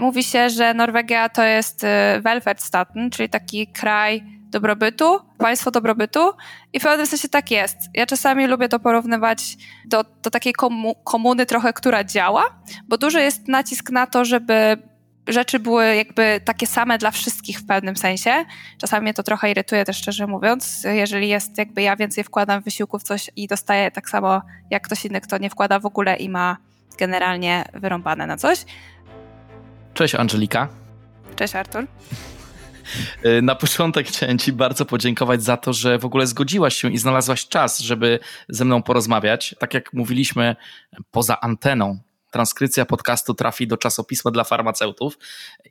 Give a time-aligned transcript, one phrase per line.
[0.00, 1.86] mówi się, że Norwegia to jest
[2.20, 6.32] Welfärdsstaten, czyli taki kraj dobrobytu, państwo dobrobytu
[6.72, 7.76] i w pewnym sensie tak jest.
[7.94, 9.56] Ja czasami lubię to porównywać
[9.86, 12.44] do, do takiej komu komuny trochę, która działa,
[12.88, 14.82] bo duży jest nacisk na to, żeby
[15.26, 18.44] rzeczy były jakby takie same dla wszystkich w pewnym sensie.
[18.78, 22.98] Czasami mnie to trochę irytuje też szczerze mówiąc, jeżeli jest jakby ja więcej wkładam wysiłku
[22.98, 26.28] w coś i dostaję tak samo jak ktoś inny, kto nie wkłada w ogóle i
[26.28, 26.56] ma
[26.98, 28.64] generalnie wyrąbane na coś.
[29.98, 30.68] Cześć Angelika.
[31.36, 31.86] Cześć Artur.
[33.24, 36.98] Y, na początek chciałem Ci bardzo podziękować za to, że w ogóle zgodziłaś się i
[36.98, 39.54] znalazłaś czas, żeby ze mną porozmawiać.
[39.58, 40.56] Tak jak mówiliśmy
[41.10, 41.98] poza anteną,
[42.30, 45.18] transkrypcja podcastu trafi do czasopisma dla farmaceutów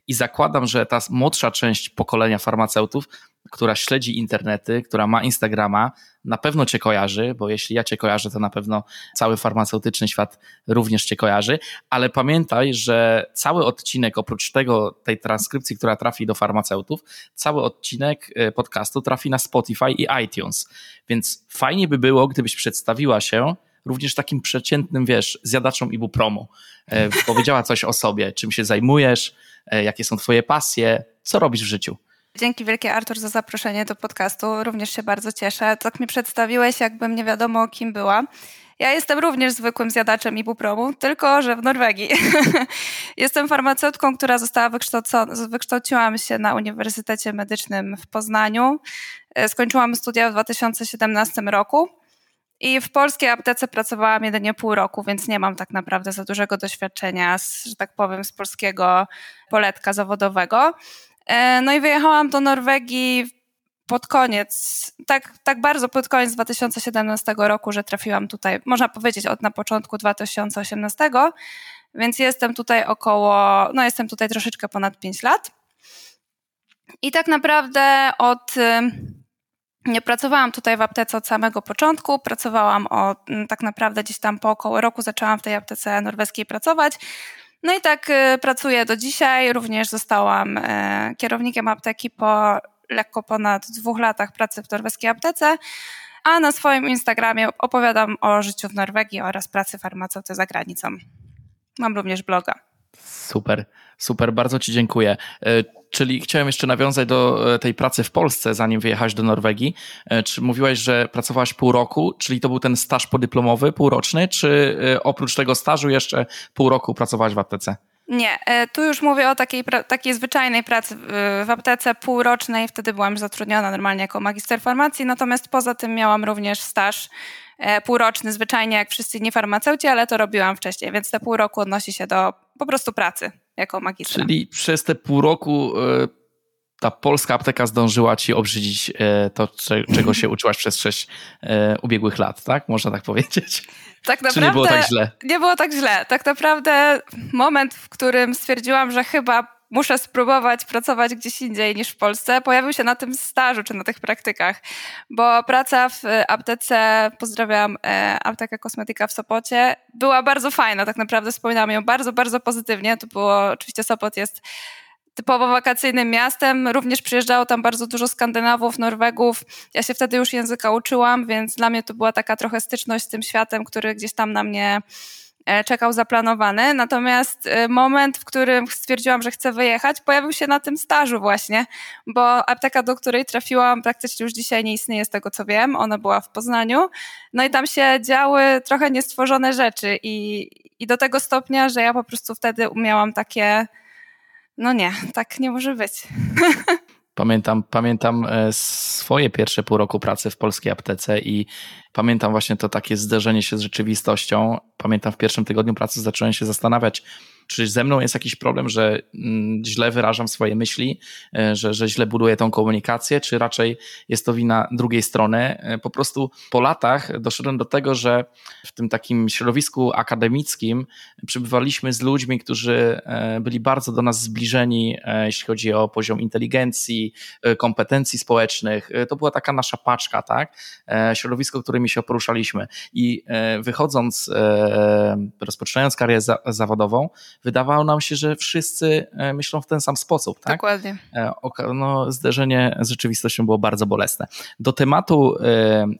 [0.06, 3.08] i zakładam, że ta młodsza część pokolenia farmaceutów,
[3.50, 5.92] która śledzi internety, która ma Instagrama,
[6.24, 8.84] na pewno cię kojarzy, bo jeśli ja cię kojarzę, to na pewno
[9.14, 11.58] cały farmaceutyczny świat również cię kojarzy,
[11.90, 17.00] ale pamiętaj, że cały odcinek, oprócz tego, tej transkrypcji, która trafi do farmaceutów,
[17.34, 20.68] cały odcinek e, podcastu trafi na Spotify i iTunes.
[21.08, 26.48] Więc fajnie by było, gdybyś przedstawiła się również takim przeciętnym, wiesz, zjadaczom ibupromu.
[26.86, 29.34] E, powiedziała coś o sobie, czym się zajmujesz,
[29.66, 31.96] e, jakie są twoje pasje, co robisz w życiu.
[32.38, 34.64] Dzięki wielkie Artur za zaproszenie do podcastu.
[34.64, 35.76] Również się bardzo cieszę.
[35.76, 38.22] Tak mi przedstawiłeś, jakbym nie wiadomo kim była.
[38.78, 42.08] Ja jestem również zwykłym zjadaczem ibupromu, tylko że w Norwegii.
[43.16, 48.80] jestem farmaceutką, która została wykształcona, wykształciłam się na Uniwersytecie Medycznym w Poznaniu.
[49.34, 51.88] E, skończyłam studia w 2017 roku.
[52.60, 56.56] I w polskiej aptece pracowałam jedynie pół roku, więc nie mam tak naprawdę za dużego
[56.56, 59.06] doświadczenia, z, że tak powiem, z polskiego
[59.50, 60.74] poletka zawodowego.
[61.28, 63.38] E, no i wyjechałam do Norwegii
[63.86, 69.42] pod koniec, tak, tak bardzo pod koniec 2017 roku, że trafiłam tutaj, można powiedzieć, od
[69.42, 71.10] na początku 2018,
[71.94, 75.50] więc jestem tutaj około, no jestem tutaj troszeczkę ponad 5 lat.
[77.02, 78.54] I tak naprawdę od
[79.86, 84.50] nie pracowałam tutaj w aptece od samego początku, pracowałam od tak naprawdę gdzieś tam po
[84.50, 86.98] około roku zaczęłam w tej aptece norweskiej pracować.
[87.62, 89.52] No i tak y, pracuję do dzisiaj.
[89.52, 92.58] Również zostałam y, kierownikiem apteki po
[92.90, 95.56] lekko ponad dwóch latach pracy w norweskiej aptece.
[96.24, 100.88] A na swoim Instagramie opowiadam o życiu w Norwegii oraz pracy farmaceuty za granicą.
[101.78, 102.54] Mam również bloga.
[103.28, 103.66] Super,
[103.98, 105.16] super, bardzo Ci dziękuję.
[105.42, 109.74] E, czyli chciałem jeszcze nawiązać do e, tej pracy w Polsce, zanim wyjechałeś do Norwegii.
[110.06, 114.78] E, czy mówiłaś, że pracowałaś pół roku, czyli to był ten staż podyplomowy, półroczny, czy
[115.04, 117.76] oprócz tego stażu jeszcze pół roku pracowałaś w aptece?
[118.08, 118.38] Nie,
[118.72, 120.96] tu już mówię o takiej, takiej zwyczajnej pracy
[121.44, 122.68] w aptece półrocznej.
[122.68, 127.08] Wtedy byłam zatrudniona normalnie jako magister farmacji, natomiast poza tym miałam również staż
[127.84, 131.92] półroczny, zwyczajnie jak wszyscy inni farmaceuci, ale to robiłam wcześniej, więc te pół roku odnosi
[131.92, 134.24] się do po prostu pracy jako magistra.
[134.24, 136.08] Czyli przez te pół roku e,
[136.80, 139.48] ta polska apteka zdążyła ci obrzydzić e, to,
[139.94, 141.06] czego się uczyłaś przez sześć
[141.82, 142.68] ubiegłych lat, tak?
[142.68, 143.68] Można tak powiedzieć?
[144.04, 144.40] Tak naprawdę.
[144.40, 145.10] Czy nie było tak źle?
[145.22, 146.06] Nie było tak źle.
[146.08, 147.00] Tak naprawdę
[147.32, 152.72] moment, w którym stwierdziłam, że chyba muszę spróbować pracować gdzieś indziej niż w Polsce, pojawił
[152.72, 154.62] się na tym stażu czy na tych praktykach,
[155.10, 161.32] bo praca w aptece, pozdrawiam e, aptekę kosmetyka w Sopocie, była bardzo fajna, tak naprawdę
[161.32, 162.96] wspominałam ją bardzo, bardzo pozytywnie.
[162.96, 164.40] To było, oczywiście Sopot jest
[165.14, 166.68] typowo wakacyjnym miastem.
[166.68, 169.42] Również przyjeżdżało tam bardzo dużo Skandynawów, Norwegów.
[169.74, 173.08] Ja się wtedy już języka uczyłam, więc dla mnie to była taka trochę styczność z
[173.08, 174.82] tym światem, który gdzieś tam na mnie E,
[175.66, 176.74] czekał zaplanowany.
[176.74, 181.66] Natomiast e, moment, w którym stwierdziłam, że chcę wyjechać, pojawił się na tym stażu właśnie,
[182.06, 185.76] bo apteka, do której trafiłam, praktycznie już dzisiaj nie istnieje z tego co wiem.
[185.76, 186.88] Ona była w Poznaniu.
[187.32, 190.48] No i tam się działy trochę niestworzone rzeczy i,
[190.78, 193.66] i do tego stopnia, że ja po prostu wtedy miałam takie,
[194.58, 196.02] no nie, tak nie może być.
[197.18, 201.46] Pamiętam, pamiętam e, swoje pierwsze pół roku pracy w polskiej aptece i
[201.92, 204.58] pamiętam właśnie to takie zderzenie się z rzeczywistością.
[204.76, 207.02] Pamiętam w pierwszym tygodniu pracy zacząłem się zastanawiać,
[207.48, 211.00] czy ze mną jest jakiś problem, że mm, źle wyrażam swoje myśli,
[211.38, 213.76] e, że, że źle buduję tą komunikację, czy raczej
[214.08, 215.58] jest to wina drugiej strony.
[215.58, 218.24] E, po prostu po latach doszedłem do tego, że
[218.66, 220.86] w tym takim środowisku akademickim
[221.26, 227.12] przybywaliśmy z ludźmi, którzy e, byli bardzo do nas zbliżeni, jeśli chodzi o poziom inteligencji,
[227.58, 228.90] kompetencji społecznych.
[229.08, 230.56] To była taka nasza paczka, tak?
[231.14, 232.66] Środowisko, którymi się poruszaliśmy.
[232.92, 233.24] I
[233.60, 234.30] wychodząc,
[235.40, 237.08] rozpoczynając karierę zawodową,
[237.44, 240.40] wydawało nam się, że wszyscy myślą w ten sam sposób.
[240.40, 240.56] Tak?
[240.56, 240.98] Dokładnie.
[241.74, 244.26] No, zderzenie z rzeczywistością było bardzo bolesne.
[244.60, 245.36] Do tematu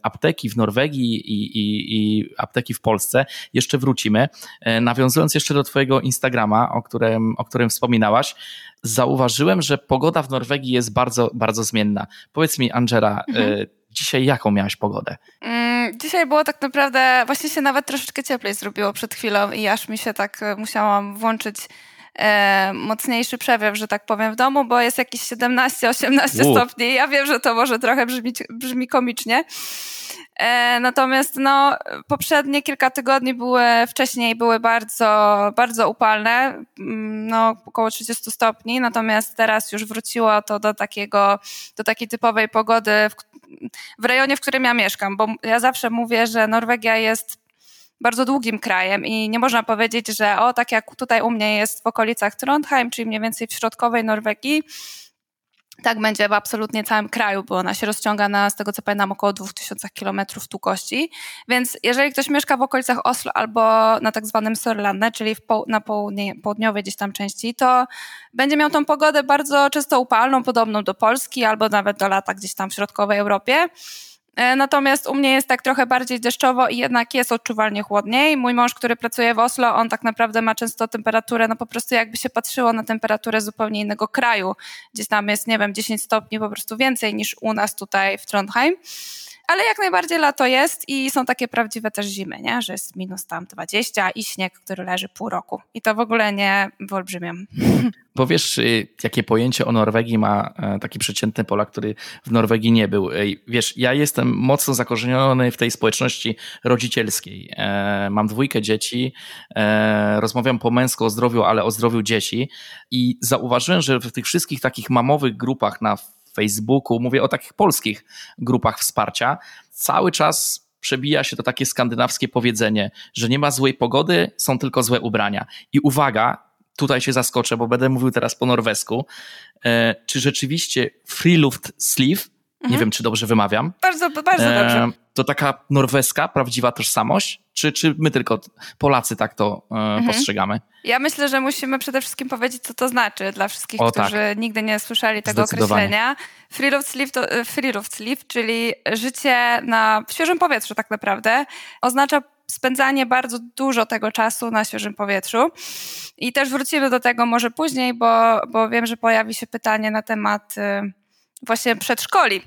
[0.02, 4.28] apteki w Norwegii i, i, i apteki w Polsce jeszcze wrócimy.
[4.80, 8.34] Nawiązując jeszcze do Twojego Instagrama, o którym, o którym wspominałaś,
[8.82, 12.06] zauważyłem, że pogoda w Norwegii jest bardzo, bardzo zmienna.
[12.32, 13.66] Powiedz mi, Angela, mhm.
[13.90, 15.16] Dzisiaj jaką miałaś pogodę?
[15.40, 19.88] Mm, dzisiaj było tak naprawdę, właśnie się nawet troszeczkę cieplej zrobiło przed chwilą i aż
[19.88, 21.56] mi się tak y, musiałam włączyć
[22.18, 26.94] e, mocniejszy przewiew, że tak powiem, w domu, bo jest jakieś 17-18 stopni.
[26.94, 30.07] Ja wiem, że to może trochę brzmi, brzmi komicznie, E,
[30.80, 31.76] natomiast no,
[32.06, 39.36] poprzednie kilka tygodni były, wcześniej były bardzo, bardzo upalne, mm, no, około 30 stopni, natomiast
[39.36, 41.38] teraz już wróciło to do takiego,
[41.76, 43.14] do takiej typowej pogody w,
[43.98, 47.38] w rejonie, w którym ja mieszkam, bo ja zawsze mówię, że Norwegia jest
[48.00, 51.82] bardzo długim krajem i nie można powiedzieć, że o, tak jak tutaj u mnie jest
[51.82, 54.62] w okolicach Trondheim, czyli mniej więcej w środkowej Norwegii,
[55.82, 59.12] tak będzie w absolutnie całym kraju, bo ona się rozciąga na, z tego co pamiętam,
[59.12, 60.20] około 2000 km
[60.50, 61.10] długości.
[61.48, 63.60] Więc jeżeli ktoś mieszka w okolicach Oslo albo
[64.00, 65.36] na tak zwanym Sørlandet, czyli
[65.66, 67.86] na południe, południowej gdzieś tam części, to
[68.34, 72.54] będzie miał tą pogodę bardzo często upalną, podobną do Polski albo nawet do lata gdzieś
[72.54, 73.68] tam w środkowej Europie.
[74.38, 78.36] E, natomiast u mnie jest tak trochę bardziej deszczowo i jednak jest odczuwalnie chłodniej.
[78.36, 81.94] Mój mąż, który pracuje w Oslo, on tak naprawdę ma często temperaturę, no po prostu
[81.94, 84.54] jakby się patrzyło na temperaturę zupełnie innego kraju.
[84.94, 88.26] Gdzieś tam jest, nie wiem, 10 stopni po prostu więcej niż u nas tutaj w
[88.26, 88.74] Trondheim
[89.48, 92.62] ale jak najbardziej lato jest i są takie prawdziwe też zimy, nie?
[92.62, 95.60] że jest minus tam 20 i śnieg, który leży pół roku.
[95.74, 97.46] I to w ogóle nie wyolbrzymiam.
[98.16, 101.94] Bo wiesz, y, jakie pojęcie o Norwegii ma e, taki przeciętny Polak, który
[102.26, 103.10] w Norwegii nie był.
[103.48, 107.50] Wiesz, ja jestem mocno zakorzeniony w tej społeczności rodzicielskiej.
[107.56, 109.12] E, mam dwójkę dzieci,
[109.54, 112.50] e, rozmawiam po męsku o zdrowiu, ale o zdrowiu dzieci
[112.90, 115.96] i zauważyłem, że w tych wszystkich takich mamowych grupach na
[116.38, 118.04] Facebooku, mówię o takich polskich
[118.38, 119.38] grupach wsparcia,
[119.70, 124.82] cały czas przebija się to takie skandynawskie powiedzenie, że nie ma złej pogody, są tylko
[124.82, 125.46] złe ubrania.
[125.72, 129.06] I uwaga, tutaj się zaskoczę, bo będę mówił teraz po norwesku.
[129.64, 132.22] E, czy rzeczywiście Freeluft Sleeve,
[132.60, 132.72] mhm.
[132.72, 133.72] nie wiem czy dobrze wymawiam.
[133.82, 134.88] Bardzo, bardzo e, dobrze.
[135.14, 137.42] To taka norweska, prawdziwa tożsamość?
[137.52, 138.40] Czy, czy my tylko
[138.78, 140.06] Polacy tak to e, mhm.
[140.06, 140.60] postrzegamy?
[140.84, 144.38] Ja myślę, że musimy przede wszystkim powiedzieć, co to znaczy dla wszystkich, o, którzy tak.
[144.38, 146.16] nigdy nie słyszeli tego określenia.
[146.50, 147.44] Free Roof Sleep, to, e,
[148.28, 151.44] czyli życie na świeżym powietrzu tak naprawdę,
[151.82, 155.50] oznacza spędzanie bardzo dużo tego czasu na świeżym powietrzu.
[156.18, 160.02] I też wrócimy do tego może później, bo, bo wiem, że pojawi się pytanie na
[160.02, 160.92] temat y,
[161.42, 162.42] właśnie przedszkoli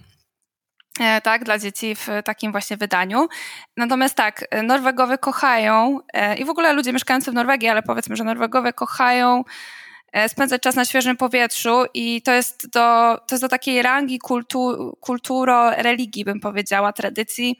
[0.99, 3.27] E, tak, dla dzieci w takim właśnie wydaniu.
[3.77, 8.23] Natomiast tak, Norwegowie kochają e, i w ogóle ludzie mieszkający w Norwegii, ale powiedzmy, że
[8.23, 9.43] Norwegowie kochają
[10.11, 14.19] e, spędzać czas na świeżym powietrzu i to jest do, to jest do takiej rangi
[14.19, 17.59] kultu, kulturo-religii, bym powiedziała, tradycji.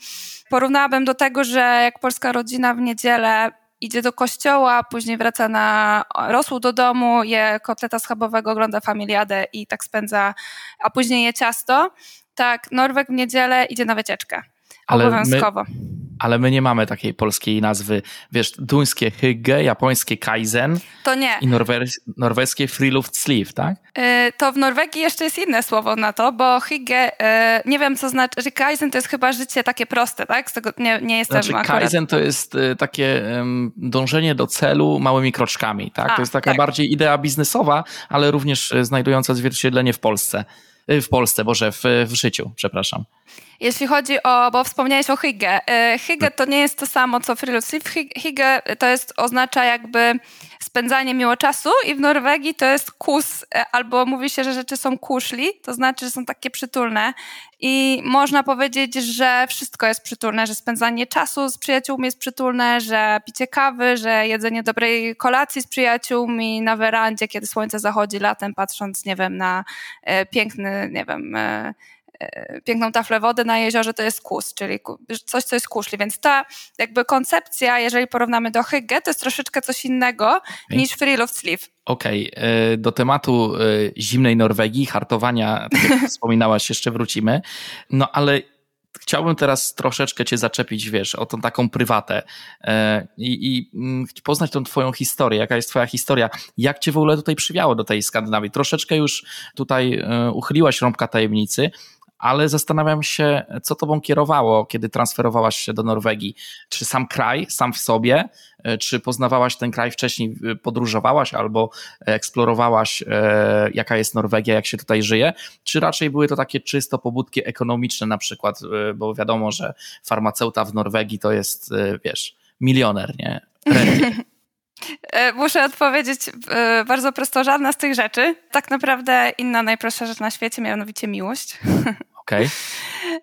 [0.50, 3.52] Porównałabym do tego, że jak polska rodzina w niedzielę
[3.82, 9.68] idzie do kościoła, później wraca na rosół do domu, je kotleta schabowego, ogląda familiadę i
[9.68, 10.34] tak spędza,
[10.80, 11.92] a później je ciasto,
[12.36, 14.44] tak, Norweg w niedzielę idzie na wycieczkę.
[14.88, 15.64] Ale Obowiązkowo.
[15.64, 15.91] My,
[16.22, 18.02] ale my nie mamy takiej polskiej nazwy.
[18.32, 20.80] Wiesz, duńskie hygge, japońskie kaizen.
[21.04, 21.38] To nie.
[21.42, 23.76] I norwes norweskie freeluft sleeve, tak?
[23.98, 24.04] Yy,
[24.38, 27.12] to w Norwegii jeszcze jest inne słowo na to, bo hygge, yy,
[27.66, 30.50] nie wiem co znaczy, że kaizen to jest chyba życie takie proste, tak?
[30.50, 31.80] Z tego nie, nie jestem znaczy, akurat...
[31.82, 33.24] kaizen to jest y, takie
[33.78, 36.12] dążenie do celu małymi kroczkami, tak?
[36.12, 36.58] A, to jest taka tak.
[36.58, 40.46] bardziej idea biznesowa, ale również y, znajdująca odzwierciedlenie w Polsce.
[40.92, 43.06] Y, w Polsce, Boże, w, w życiu, przepraszam.
[43.62, 45.60] Jeśli chodzi o, bo wspomniałeś o hygge.
[46.08, 47.84] Hygge to nie jest to samo, co friluftsliv.
[48.22, 50.20] Hygge to jest, oznacza jakby
[50.60, 54.78] spędzanie miło czasu i w Norwegii to jest kus, e, albo mówi się, że rzeczy
[54.78, 57.14] są kuszli, to znaczy, że są takie przytulne
[57.60, 63.22] i można powiedzieć, że wszystko jest przytulne, że spędzanie czasu z przyjaciółmi jest przytulne, że
[63.26, 69.06] picie kawy, że jedzenie dobrej kolacji z przyjaciółmi na werandzie, kiedy słońce zachodzi latem, patrząc,
[69.06, 69.64] nie wiem, na
[70.04, 71.74] e, piękny, nie wiem, E,
[72.64, 74.80] piękną taflę wody na jeziorze, to jest kus, czyli
[75.26, 75.98] coś, co jest kuszli.
[75.98, 76.46] Więc ta
[76.78, 80.78] jakby koncepcja, jeżeli porównamy do Hygge, to jest troszeczkę coś innego okay.
[80.78, 81.68] niż Free Love Sleeve.
[81.86, 82.44] Okej, okay.
[82.44, 83.60] E, do tematu e,
[83.98, 87.42] zimnej Norwegii, hartowania, tak jak wspominałaś, jeszcze wrócimy.
[87.90, 88.42] No ale
[89.00, 92.24] chciałbym teraz troszeczkę cię zaczepić, wiesz, o tą taką prywatę
[93.18, 97.16] i, i mm, poznać tą twoją historię, jaka jest twoja historia, jak cię w ogóle
[97.16, 98.52] tutaj przywiało do tej Skandynawii.
[98.52, 99.26] Troszeczkę już
[99.56, 101.72] tutaj uchyliłaś rąbka tajemnicy,
[102.22, 106.36] ale zastanawiam się, co tobą kierowało, kiedy transferowałaś się do Norwegii.
[106.70, 108.30] Czy sam kraj, sam w sobie,
[108.64, 111.70] e, czy poznawałaś ten kraj wcześniej, podróżowałaś albo
[112.06, 113.04] eksplorowałaś,
[113.74, 118.08] jaka jest Norwegia, jak się tutaj żyje, czy raczej były to takie czysto pobudki ekonomiczne
[118.08, 118.60] na przykład,
[118.96, 119.74] bo wiadomo, że
[120.04, 121.74] farmaceuta w Norwegii to jest,
[122.06, 123.42] wiesz, milioner, nie?
[125.14, 128.36] E, muszę odpowiedzieć e, bardzo prosto, żadna z tych rzeczy.
[128.52, 131.60] Tak naprawdę inna najprostsza rzecz na świecie, mianowicie miłość.
[132.32, 132.50] Okay.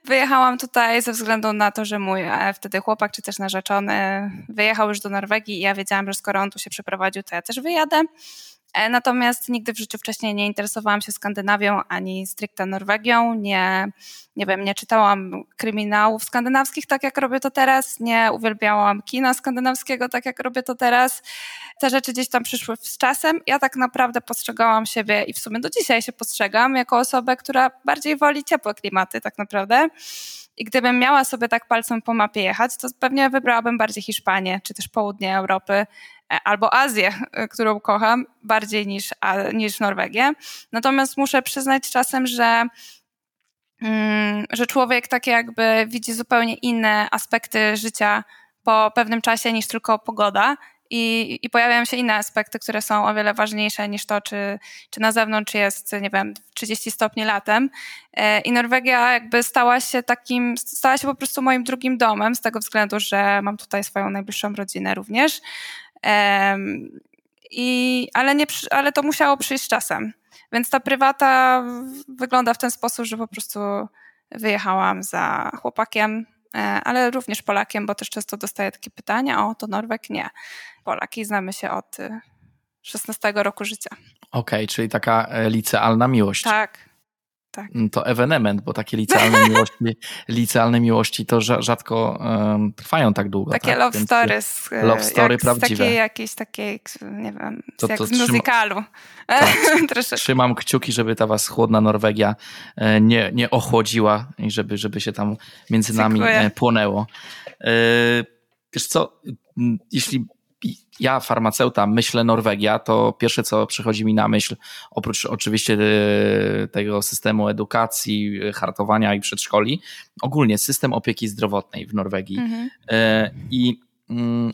[0.05, 4.89] Wyjechałam tutaj ze względu na to, że mój e, wtedy chłopak, czy też narzeczony, wyjechał
[4.89, 7.61] już do Norwegii i ja wiedziałam, że skoro on tu się przeprowadził, to ja też
[7.61, 8.03] wyjadę.
[8.75, 13.35] E, natomiast nigdy w życiu wcześniej nie interesowałam się Skandynawią ani stricte Norwegią.
[13.35, 13.89] Nie,
[14.37, 18.01] nie wiem, nie czytałam kryminałów skandynawskich tak jak robię to teraz.
[18.01, 21.23] Nie uwielbiałam kina skandynawskiego tak jak robię to teraz.
[21.81, 23.41] Te rzeczy gdzieś tam przyszły z czasem.
[23.47, 27.71] Ja tak naprawdę postrzegałam siebie i w sumie do dzisiaj się postrzegam jako osobę, która
[27.85, 29.89] bardziej woli ciepłe klimaty tak naprawdę.
[30.57, 34.75] I gdybym miała sobie tak palcem po mapie jechać, to pewnie wybrałabym bardziej Hiszpanię, czy
[34.75, 35.87] też południe Europy,
[36.29, 39.11] albo Azję, e, którą kocham, bardziej niż,
[39.55, 40.33] niż Norwegię.
[40.73, 42.67] Natomiast muszę przyznać czasem, że,
[43.83, 48.25] mm, że człowiek tak jakby widzi zupełnie inne aspekty życia
[48.63, 50.57] po pewnym czasie niż tylko pogoda
[50.91, 54.59] i, i pojawiają się inne aspekty, które są o wiele ważniejsze niż to, czy,
[54.91, 57.71] czy na zewnątrz jest, nie wiem, 30 stopni latem.
[58.13, 62.41] E, I Norwegia jakby stała się takim, stała się po prostu moim drugim domem, z
[62.41, 65.41] tego względu, że mam tutaj swoją najbliższą rodzinę również.
[67.51, 70.13] I, ale, nie, ale to musiało przyjść z czasem.
[70.53, 71.65] Więc ta prywata
[72.09, 73.61] wygląda w ten sposób, że po prostu
[74.31, 79.67] wyjechałam za chłopakiem, e, ale również Polakiem, bo też często dostaję takie pytania, o to
[79.67, 80.11] Norweg?
[80.11, 80.29] Nie.
[80.85, 81.97] Polak i znamy się od
[82.83, 83.91] 16 y, roku życia.
[83.93, 86.43] Okej, okay, czyli taka e, licealna miłość.
[86.43, 86.88] Tak.
[87.51, 87.67] Tak.
[87.75, 89.75] Mm, to ewenement, bo takie licealne miłości,
[90.29, 93.51] licealne miłości to rzadko um, trwają tak długo.
[93.53, 93.79] Takie tak?
[93.79, 94.73] love Więc stories.
[94.73, 95.85] E, love story jak prawdziwe.
[95.85, 98.83] Takie jakieś takie, nie wiem, to, jak to z trzyma, muzykalu.
[99.27, 99.57] Tak,
[100.17, 102.37] trzymam kciuki, żeby ta was chłodna Norwegia
[102.77, 105.37] e, nie, nie ochłodziła i żeby, żeby się tam
[105.71, 106.51] między nami Dziękuję.
[106.55, 107.07] płonęło.
[108.75, 109.21] Wiesz co,
[109.93, 110.27] jeśli
[111.01, 114.57] ja, farmaceuta, myślę Norwegia, to pierwsze, co przychodzi mi na myśl,
[114.91, 115.79] oprócz oczywiście
[116.63, 119.81] e, tego systemu edukacji, hartowania i przedszkoli,
[120.23, 122.39] ogólnie system opieki zdrowotnej w Norwegii.
[122.39, 122.71] Mhm.
[122.91, 123.81] E, I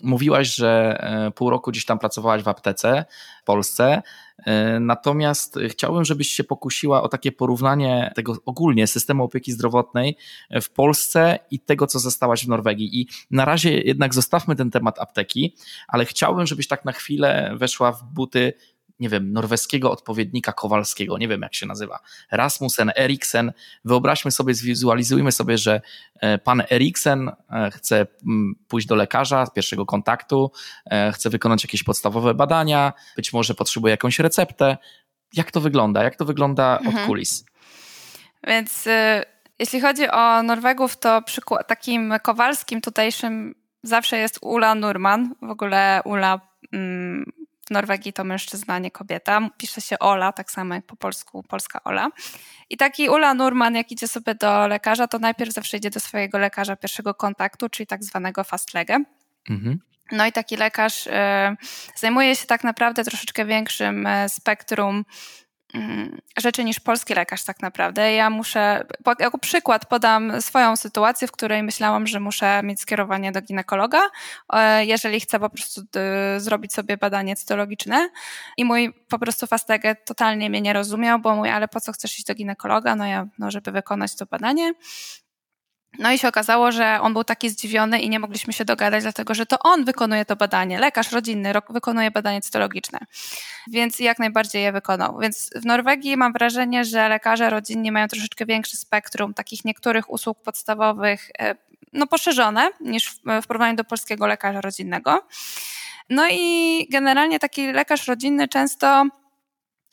[0.03, 3.05] mówiłaś, że e, pół roku gdzieś tam pracowałaś w aptece
[3.43, 4.03] w Polsce.
[4.39, 10.17] E, natomiast chciałbym, żebyś się pokusiła o takie porównanie tego ogólnie systemu opieki zdrowotnej
[10.63, 13.01] w Polsce i tego, co zostałaś w Norwegii.
[13.01, 15.57] I na razie jednak zostawmy ten temat apteki,
[15.89, 18.53] ale chciałbym, żebyś tak na chwilę weszła w buty
[19.01, 21.99] nie wiem, norweskiego odpowiednika Kowalskiego, nie wiem jak się nazywa,
[22.31, 23.53] Rasmussen, Eriksen.
[23.85, 25.81] Wyobraźmy sobie, zwizualizujmy sobie, że
[26.21, 30.53] e, pan Eriksen e, chce mm, pójść do lekarza z pierwszego kontaktu,
[30.91, 34.77] e, chce wykonać jakieś podstawowe badania, być może potrzebuje jakąś receptę.
[35.35, 36.05] Jak to wygląda?
[36.05, 37.07] Jak to wygląda od mhm.
[37.07, 37.45] kulis?
[38.47, 38.91] Więc y,
[39.59, 41.23] jeśli chodzi o Norwegów, to
[41.67, 45.35] takim kowalskim tutejszym zawsze jest Ula Nurman.
[45.43, 46.41] W ogóle Ula
[46.73, 47.33] mm,
[47.67, 49.41] w Norwegii to mężczyzna, nie kobieta.
[49.59, 52.09] Pisze się Ola, tak samo jak po polsku polska Ola.
[52.71, 56.39] I taki Ula Nurman, jak idzie sobie do lekarza, to najpierw zawsze idzie do swojego
[56.39, 59.05] lekarza pierwszego kontaktu, czyli tak zwanego fastlegę.
[59.51, 59.79] Mhm.
[60.13, 61.11] No i taki lekarz y,
[61.95, 65.05] zajmuje się tak naprawdę troszeczkę większym y, spektrum
[66.37, 68.13] rzeczy niż polski lekarz tak naprawdę.
[68.13, 68.87] Ja muszę,
[69.19, 74.01] jako przykład podam swoją sytuację, w której myślałam, że muszę mieć skierowanie do ginekologa,
[74.53, 75.81] e, jeżeli chcę po prostu
[76.39, 78.09] zrobić sobie badanie cytologiczne
[78.57, 82.19] i mój po prostu fastegę totalnie mnie nie rozumiał, bo mój, ale po co chcesz
[82.19, 82.97] iść do ginekologa?
[82.97, 84.73] No ja, no żeby wykonać to badanie.
[85.99, 89.35] No i się okazało, że on był taki zdziwiony i nie mogliśmy się dogadać, dlatego
[89.35, 90.79] że to on wykonuje to badanie.
[90.79, 92.99] Lekarz rodzinny wykonuje badanie cytologiczne,
[93.67, 95.19] więc jak najbardziej je wykonał.
[95.19, 100.43] Więc w Norwegii mam wrażenie, że lekarze rodzinni mają troszeczkę większe spektrum takich niektórych usług
[100.43, 101.55] podstawowych, e,
[101.93, 105.27] no poszerzone niż w porównaniu do polskiego lekarza rodzinnego.
[106.11, 109.07] No i generalnie taki lekarz rodzinny często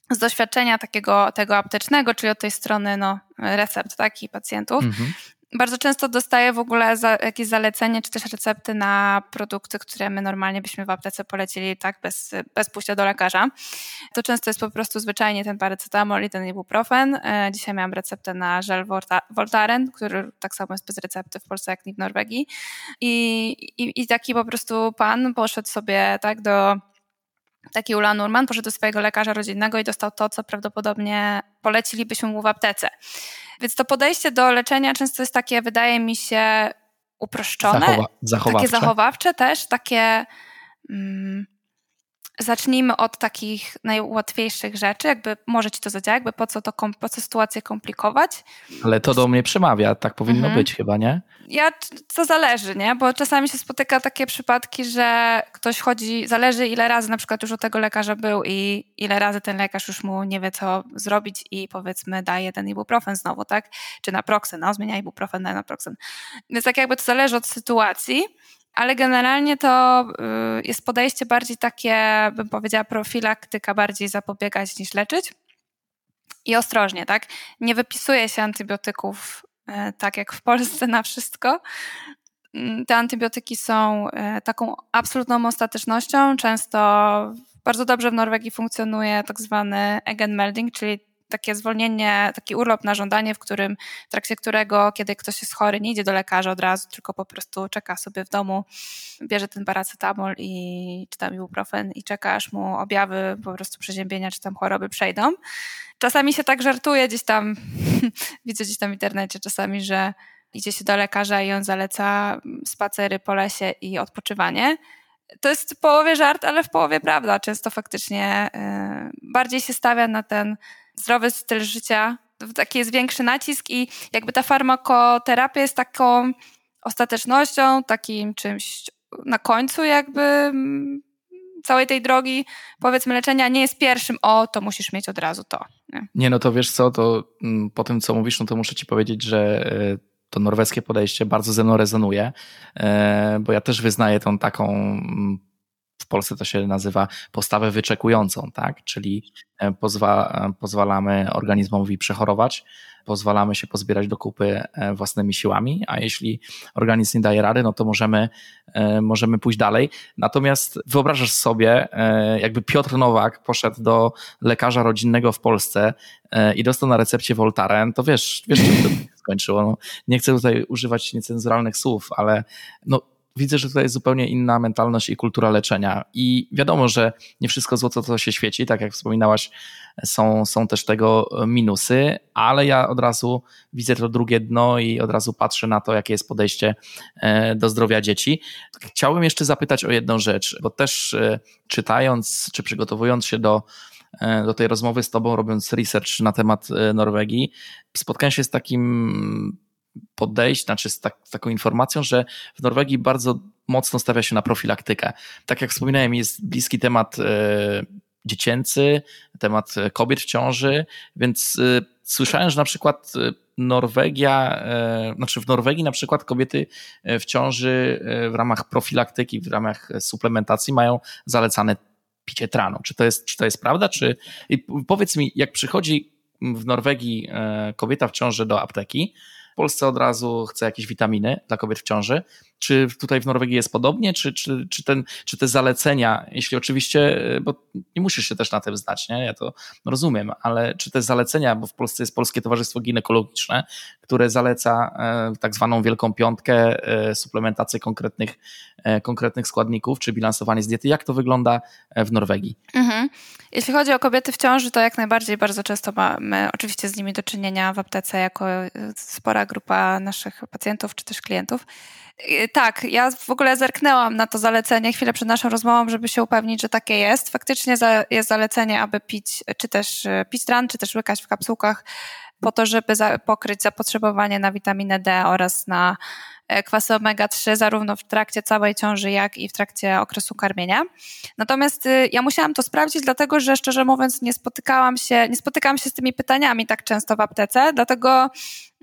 [0.10, 5.14] z doświadczenia takiego tego aptecznego, czyli od tej strony no, recept tak, i pacjentów, mhm
[5.58, 10.22] bardzo często dostaję w ogóle za, jakieś zalecenie, czy też recepty na produkty, które my
[10.22, 13.50] normalnie byśmy w aptece polecili tak bez, bez pójścia do lekarza.
[14.14, 17.16] To często jest po prostu zwyczajnie ten paracetamol i ten ibuprofen.
[17.16, 18.86] E, dzisiaj miałam receptę na żel
[19.30, 22.48] Voltaren, który tak samo jest bez recepty w Polsce jak i w Norwegii.
[23.02, 26.76] I, i, i taki po prostu pan poszedł sobie tak do
[27.74, 32.42] taki Ula Nurman poszedł do swojego lekarza rodzinnego i dostał to, co prawdopodobnie polecilibyśmy mu
[32.42, 32.90] w aptece.
[33.62, 36.72] Więc to podejście do leczenia często jest takie, wydaje mi się,
[37.20, 37.80] uproszczone.
[37.80, 38.68] Zachowa zachowawcze.
[38.68, 40.26] Takie zachowawcze też, takie...
[40.90, 41.46] Mm,
[42.42, 47.10] zacznijmy od takich najłatwiejszych rzeczy, jakby może ci to zadziała, jakby po co, to, po
[47.10, 48.44] co sytuację komplikować.
[48.84, 50.56] Ale to do mnie przemawia, tak powinno mhm.
[50.56, 51.22] być chyba, nie?
[51.48, 51.72] Ja,
[52.16, 52.96] to zależy, nie?
[52.96, 57.52] Bo czasami się spotyka takie przypadki, że ktoś chodzi, zależy ile razy na przykład już
[57.52, 61.46] u tego lekarza był i ile razy ten lekarz już mu nie wie co zrobić
[61.52, 63.70] i powiedzmy daje ten ibuprofen znowu, tak?
[64.02, 65.96] Czy naproxen, no zmienia ibuprofen na naproxen.
[66.50, 68.24] Więc tak jakby to zależy od sytuacji
[68.74, 70.02] ale generalnie to
[70.60, 75.34] y, jest podejście bardziej takie, bym powiedziała, profilaktyka, bardziej zapobiegać niż leczyć.
[76.46, 77.26] I ostrożnie, tak?
[77.60, 81.62] Nie wypisuje się antybiotyków y, tak jak w Polsce na wszystko.
[82.54, 86.38] Mm, te antybiotyki są y, taką absolutną ostatecznością.
[86.38, 86.80] Często
[87.64, 93.36] bardzo dobrze w Norwegii funkcjonuje tak zwany Egenmelding, czyli takie zwolnienie, taki urlop na żądanie,
[93.36, 96.88] w którym, w trakcie którego, kiedy ktoś jest chory, nie idzie do lekarza od razu,
[96.90, 98.66] tylko po prostu czeka sobie w domu,
[99.24, 104.32] bierze ten paracetamol i czy tam ibuprofen i czeka, aż mu objawy po prostu przeziębienia,
[104.32, 105.32] czy tam choroby przejdą.
[105.98, 107.56] Czasami się tak żartuje gdzieś tam,
[108.46, 110.14] widzę gdzieś tam w internecie czasami, że
[110.54, 114.78] idzie się do lekarza i on zaleca spacery po lesie i odpoczywanie
[115.40, 117.40] to jest w połowie żart, ale w połowie prawda.
[117.40, 120.58] Często faktycznie y, bardziej się stawia na ten
[121.02, 122.18] zdrowy styl życia,
[122.56, 126.32] taki jest większy nacisk i jakby ta farmakoterapia jest taką
[126.82, 128.90] ostatecznością, takim czymś
[129.26, 131.02] na końcu jakby mm,
[131.64, 132.46] całej tej drogi,
[132.80, 135.66] powiedzmy, leczenia nie jest pierwszym, o, to musisz mieć od razu to.
[135.94, 138.76] Nie, nie no to wiesz co, to mm, po tym, co mówisz, no to muszę
[138.76, 139.98] ci powiedzieć, że e,
[140.30, 142.32] to norweskie podejście bardzo ze mną rezonuje,
[142.76, 145.40] e, bo ja też wyznaję tą taką mm,
[146.02, 148.84] w Polsce to się nazywa postawę wyczekującą, tak?
[148.84, 149.24] Czyli
[149.60, 152.66] e, pozwa, e, pozwalamy organizmowi przechorować,
[153.06, 156.40] pozwalamy się pozbierać do kupy e, własnymi siłami, a jeśli
[156.76, 158.30] organizm nie daje rady, no to możemy,
[159.02, 159.90] możemy pójść dalej.
[160.18, 161.88] Natomiast wyobrażasz sobie,
[162.42, 165.94] jakby Piotr Nowak poszedł do lekarza rodzinnego w Polsce
[166.56, 169.62] i dostał na recepcie Voltaren, to wiesz, wiesz czym to skończyło.
[169.62, 169.78] No,
[170.08, 172.44] nie chcę tutaj używać niecenzuralnych słów, ale
[172.86, 173.02] no,
[173.36, 176.04] widzę, że tutaj jest zupełnie inna mentalność i kultura leczenia.
[176.14, 179.52] I wiadomo, że nie wszystko złoto to się świeci, tak jak wspominałaś,
[180.06, 185.12] są, są też tego minusy, ale ja od razu widzę to drugie dno i od
[185.12, 186.76] razu patrzę na to, jakie jest podejście
[187.16, 188.42] e, do zdrowia dzieci.
[188.82, 193.64] Chciałbym jeszcze zapytać o jedną rzecz, bo też e, czytając czy przygotowując się do
[194.22, 197.52] e, do tej rozmowy z Tobą, robiąc research na temat Norwegii,
[197.98, 199.58] spotkałem się z takim
[200.16, 202.26] podejść, znaczy z tak, taką informacją, że
[202.56, 205.14] w Norwegii bardzo mocno stawia się na profilaktykę.
[205.46, 207.24] Tak jak wspominałem, jest bliski temat e,
[208.26, 209.02] dziecięcy,
[209.40, 214.64] temat kobiet w ciąży, więc e, słyszałem, że na przykład e, Norwegia,
[215.16, 216.68] znaczy w Norwegii na przykład kobiety
[217.04, 218.00] w ciąży
[218.32, 221.76] w ramach profilaktyki, w ramach suplementacji mają zalecane
[222.26, 222.80] picie tranu.
[222.84, 223.90] Czy to jest, czy to jest prawda?
[223.90, 224.16] Czy,
[224.50, 227.30] I powiedz mi, jak przychodzi w Norwegii
[227.76, 229.14] kobieta w ciąży do apteki,
[229.52, 232.24] w Polsce od razu chce jakieś witaminy dla kobiet w ciąży.
[232.60, 237.18] Czy tutaj w Norwegii jest podobnie, czy, czy, czy, ten, czy te zalecenia, jeśli oczywiście,
[237.42, 237.54] bo
[237.96, 239.26] nie musisz się też na tym znać, nie?
[239.26, 239.54] ja to
[239.86, 243.64] rozumiem, ale czy te zalecenia, bo w Polsce jest Polskie Towarzystwo Ginekologiczne,
[244.12, 248.40] które zaleca e, tak zwaną wielką piątkę, e, suplementację konkretnych,
[248.84, 251.62] e, konkretnych składników, czy bilansowanie z diety, jak to wygląda
[251.96, 252.58] w Norwegii?
[252.74, 253.10] Mhm.
[253.52, 257.14] Jeśli chodzi o kobiety w ciąży, to jak najbardziej bardzo często mamy oczywiście z nimi
[257.14, 258.46] do czynienia w aptece jako
[258.96, 261.66] spora grupa naszych pacjentów czy też klientów.
[262.54, 266.62] Tak, ja w ogóle zerknęłam na to zalecenie chwilę przed naszą rozmową, żeby się upewnić,
[266.62, 267.30] że takie jest.
[267.30, 267.76] Faktycznie
[268.10, 271.84] jest zalecenie, aby pić, czy też e, pić tran, czy też łykać w kapsułkach
[272.42, 272.94] po to, żeby
[273.26, 275.96] pokryć zapotrzebowanie na witaminę D oraz na e,
[276.66, 280.84] kwasy omega-3 zarówno w trakcie całej ciąży, jak i w trakcie okresu karmienia.
[281.38, 285.78] Natomiast y, ja musiałam to sprawdzić, dlatego że szczerze mówiąc nie spotykałam się, nie spotykałam
[285.78, 288.30] się z tymi pytaniami tak często w aptece, dlatego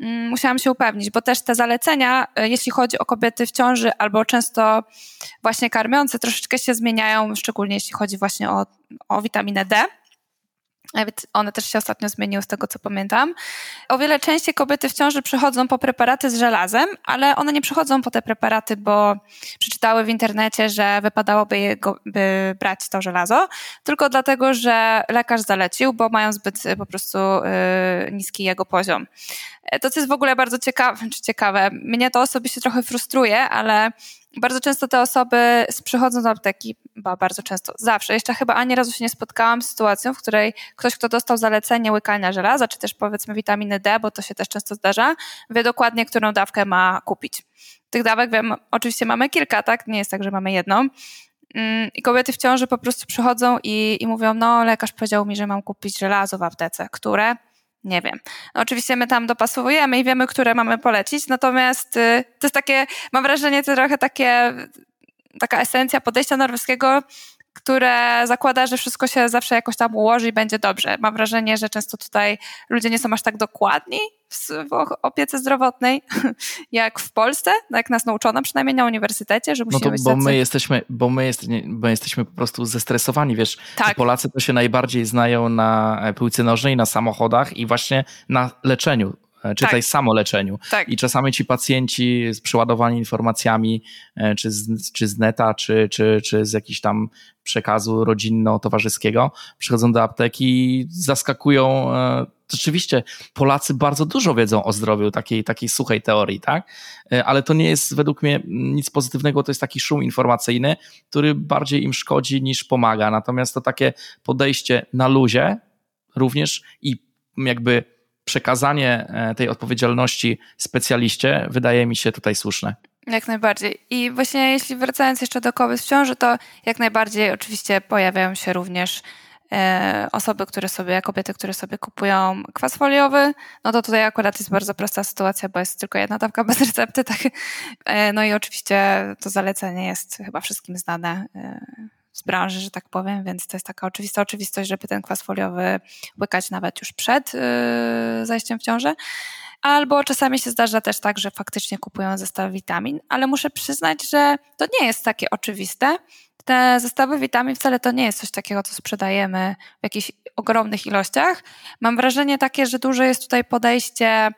[0.01, 3.93] mm, musiałam się upewnić, bo też te zalecenia, y, jeśli chodzi o kobiety w ciąży
[3.99, 4.83] albo często
[5.43, 8.67] właśnie karmiące, troszeczkę się zmieniają, szczególnie jeśli chodzi właśnie o,
[9.09, 9.85] o witaminę D.
[11.33, 13.35] One też się ostatnio zmieniły z tego, co pamiętam.
[13.89, 18.03] O wiele częściej kobiety w ciąży przychodzą po preparaty z żelazem, ale one nie przychodzą
[18.03, 19.17] po te preparaty, bo
[19.59, 23.49] przeczytały w internecie, że wypadałoby jego, by brać to żelazo,
[23.83, 27.19] tylko dlatego, że lekarz zalecił, bo mają zbyt po prostu
[28.05, 29.07] yy, niski jego poziom.
[29.81, 33.91] To, co jest w ogóle bardzo ciekawe, czy ciekawe, mnie to osobiście trochę frustruje, ale
[34.41, 38.15] bardzo często te osoby przychodzą do apteki, ba, bardzo często, zawsze.
[38.15, 41.93] Jeszcze chyba ani razu się nie spotkałam z sytuacją, w której ktoś, kto dostał zalecenie
[41.93, 45.17] łykania żelaza, czy też powiedzmy witaminy D, bo to się też często zdarza,
[45.51, 47.43] wie dokładnie, którą dawkę ma kupić.
[47.91, 49.87] Tych dawek wiem, oczywiście mamy kilka, tak?
[49.87, 50.89] Nie jest tak, że mamy jedną.
[51.55, 55.37] Mm, I kobiety w ciąży po prostu przychodzą i, i mówią, no lekarz powiedział mi,
[55.37, 57.37] że mam kupić żelazo w aptece, które
[57.85, 58.19] nie wiem.
[58.55, 62.87] No, oczywiście my tam dopasowujemy i wiemy, które mamy polecić, natomiast y, to jest takie,
[63.13, 64.55] mam wrażenie, to trochę takie,
[65.41, 67.03] taka esencja podejścia norweskiego,
[67.53, 70.97] które zakłada, że wszystko się zawsze jakoś tam ułoży i będzie dobrze.
[71.01, 72.39] Mam wrażenie, że często tutaj
[72.71, 73.99] ludzie nie są aż tak dokładni
[74.31, 76.03] w opiece zdrowotnej,
[76.73, 80.03] jak w Polsce, no jak nas nauczono przynajmniej na uniwersytecie, że musimy no to, być
[80.03, 80.23] bo tacy...
[80.23, 83.97] my jesteśmy, bo my, jest, bo jesteśmy po prostu zestresowani, wiesz, tak.
[83.97, 89.28] Polacy to się najbardziej znają na piłce nożnej, na samochodach i właśnie na leczeniu E,
[89.43, 89.85] czytaj tak.
[89.85, 90.59] samoleczeniu.
[90.71, 90.89] Tak.
[90.89, 93.83] I czasami ci pacjenci przeładowani informacjami,
[94.17, 97.09] e, czy z, czy z neta, czy, czy, czy z jakichś tam
[97.43, 100.45] przekazu rodzinno-towarzyskiego, przychodzą do apteki
[100.81, 101.95] i zaskakują.
[101.95, 103.03] E, rzeczywiście,
[103.35, 106.71] Polacy bardzo dużo wiedzą o zdrowiu, takiej, takiej suchej teorii, tak?
[107.25, 110.77] Ale to nie jest według mnie nic pozytywnego, to jest taki szum informacyjny,
[111.11, 113.11] który bardziej im szkodzi niż pomaga.
[113.11, 115.57] Natomiast to takie podejście na luzie
[116.17, 116.97] również i
[117.37, 117.98] jakby
[118.29, 122.75] przekazanie e, tej odpowiedzialności specjaliście wydaje mi się tutaj słuszne.
[123.07, 123.81] Jak najbardziej.
[123.91, 126.37] I właśnie jeśli wracając jeszcze do kobiet w ciąży, to
[126.67, 129.03] jak najbardziej oczywiście pojawiają się również
[129.53, 134.51] e, osoby, które sobie, kobiety, które sobie kupują kwas foliowy, no to tutaj akurat jest
[134.51, 137.19] bardzo prosta sytuacja, bo jest tylko jedna dawka bez recepty, tak.
[137.85, 141.27] E, no i oczywiście to zalecenie jest chyba wszystkim znane
[142.19, 145.81] z branży, że tak powiem, więc to jest taka oczywista oczywistość, żeby ten kwas foliowy
[146.21, 148.95] łykać nawet już przed yy, zajściem w ciążę.
[149.63, 154.37] Albo czasami się zdarza też tak, że faktycznie kupują zestaw witamin, ale muszę przyznać, że
[154.57, 155.99] to nie jest takie oczywiste.
[156.45, 161.43] Te zestawy witamin wcale to nie jest coś takiego, co sprzedajemy w jakichś ogromnych ilościach.
[161.81, 164.31] Mam wrażenie takie, że dużo jest tutaj podejście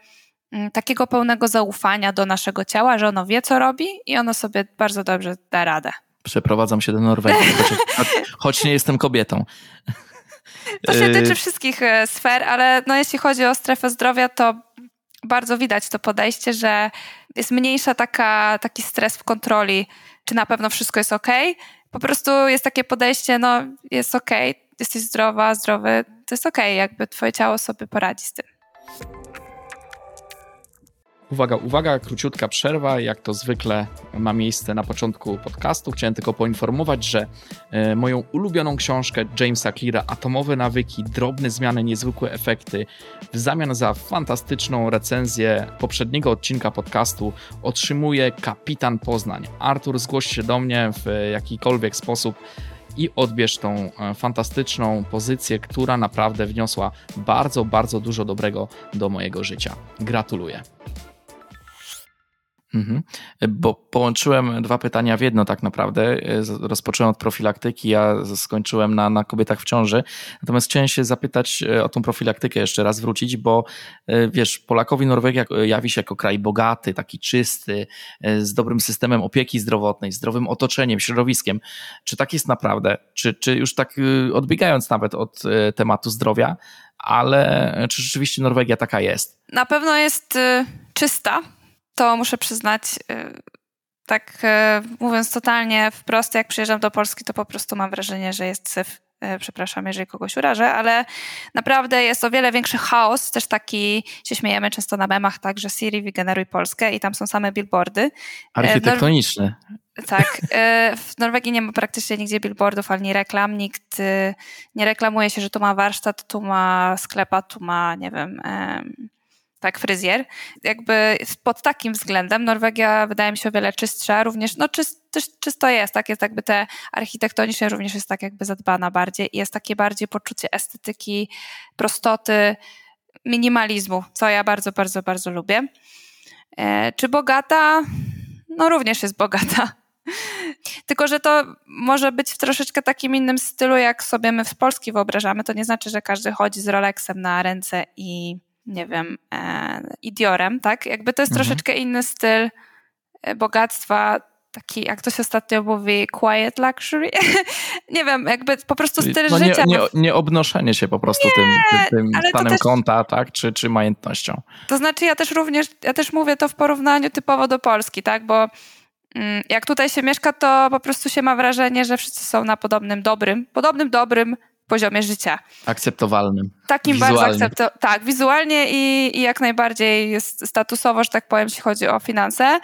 [0.52, 4.64] mm, takiego pełnego zaufania do naszego ciała, że ono wie, co robi i ono sobie
[4.78, 5.90] bardzo dobrze da radę
[6.22, 7.52] przeprowadzam się do Norwegii,
[8.42, 9.44] choć, nie jestem kobietą.
[10.86, 14.54] To się tyczy wszystkich e, sfer, ale no jeśli chodzi o strefę zdrowia, to
[15.24, 16.90] bardzo widać to podejście, że
[17.36, 19.86] jest mniejsza taka, taki stres w kontroli,
[20.24, 21.26] czy na pewno wszystko jest ok.
[21.90, 24.30] Po prostu jest takie podejście, no jest ok,
[24.80, 28.46] jesteś zdrowa, zdrowy, to jest ok, jakby twoje ciało sobie poradzi z tym.
[31.32, 35.90] Uwaga, uwaga, króciutka przerwa, jak to zwykle ma miejsce na początku podcastu.
[35.90, 37.26] Chciałem tylko poinformować, że
[37.70, 42.86] e, moją ulubioną książkę Jamesa Cleara Atomowe nawyki, drobne zmiany, niezwykłe efekty
[43.32, 49.46] w zamian za fantastyczną recenzję poprzedniego odcinka podcastu otrzymuje Kapitan Poznań.
[49.58, 52.34] Artur, zgłoś się do mnie w jakikolwiek sposób
[52.96, 59.44] i odbierz tą e, fantastyczną pozycję, która naprawdę wniosła bardzo, bardzo dużo dobrego do mojego
[59.44, 59.76] życia.
[60.00, 60.62] Gratuluję.
[62.74, 63.02] Mhm.
[63.48, 66.16] Bo połączyłem dwa pytania w jedno tak naprawdę.
[66.60, 70.02] Rozpocząłem od profilaktyki, a skończyłem na, na kobietach w ciąży.
[70.42, 73.64] Natomiast chciałem się zapytać e, o tą profilaktykę jeszcze raz wrócić, bo
[74.06, 77.86] e, wiesz, Polakowi Norwegia jawi się jako kraj bogaty, taki czysty,
[78.20, 81.60] e, z dobrym systemem opieki zdrowotnej, zdrowym otoczeniem, środowiskiem.
[82.04, 82.98] Czy tak jest naprawdę?
[83.14, 84.00] Czy, czy już tak
[84.32, 85.42] odbiegając nawet od
[85.76, 86.56] tematu zdrowia,
[86.98, 89.40] ale czy rzeczywiście Norwegia taka jest?
[89.52, 90.38] Na pewno jest
[90.94, 91.42] czysta
[91.94, 93.42] to muszę przyznać, y,
[94.06, 98.46] tak y, mówiąc totalnie wprost, jak przyjeżdżam do Polski, to po prostu mam wrażenie, że
[98.46, 99.00] jest syf.
[99.34, 101.04] Y, przepraszam, jeżeli kogoś urażę, ale
[101.54, 103.30] naprawdę jest o wiele większy chaos.
[103.30, 107.26] Też taki się śmiejemy często na memach, tak, że Siri wygeneruj Polskę i tam są
[107.26, 108.10] same billboardy.
[108.54, 109.54] Architektoniczne.
[110.06, 110.40] Tak.
[110.96, 113.58] W Norwegii nie ma praktycznie nigdzie billboardów ani reklam.
[113.58, 113.98] Nikt
[114.74, 118.40] nie reklamuje się, że tu ma warsztat, tu ma sklepa, tu ma, nie wiem
[119.60, 120.24] tak, fryzjer.
[120.62, 125.24] Jakby pod takim względem Norwegia wydaje mi się o wiele czystsza, również, no czyst, też
[125.40, 129.52] czysto jest, tak, jest jakby te architektonicznie również jest tak jakby zadbana bardziej i jest
[129.52, 131.28] takie bardziej poczucie estetyki,
[131.76, 132.56] prostoty,
[133.24, 135.66] minimalizmu, co ja bardzo, bardzo, bardzo lubię.
[136.56, 137.82] E, czy bogata?
[138.48, 139.72] No również jest bogata.
[140.86, 144.92] Tylko, że to może być w troszeczkę takim innym stylu, jak sobie my w Polski
[144.92, 145.44] wyobrażamy.
[145.44, 150.60] To nie znaczy, że każdy chodzi z Rolexem na ręce i nie wiem, e, idiorem,
[150.60, 150.86] tak?
[150.86, 151.46] Jakby to jest mhm.
[151.46, 152.50] troszeczkę inny styl
[153.22, 154.20] e, bogactwa,
[154.52, 157.10] taki, jak to się ostatnio mówi, quiet luxury.
[157.94, 159.64] nie wiem, jakby po prostu styl no życia.
[159.64, 161.46] Nie, nie, nie obnoszenie się po prostu nie, tym,
[161.90, 163.32] tym stanem też, konta, tak?
[163.32, 164.42] Czy, czy majątnością.
[164.66, 168.26] To znaczy ja też również, ja też mówię to w porównaniu typowo do Polski, tak?
[168.26, 168.48] Bo
[169.14, 172.56] Mm, jak tutaj się mieszka, to po prostu się ma wrażenie, że wszyscy są na
[172.56, 174.36] podobnym dobrym, podobnym dobrym
[174.70, 175.38] poziomie życia.
[175.66, 176.50] Akceptowalnym.
[176.66, 177.18] Takim wizualnie.
[177.18, 177.78] bardzo akceptowalnym.
[177.80, 182.60] Tak, wizualnie i, i jak najbardziej jest statusowo, że tak powiem, jeśli chodzi o finanse.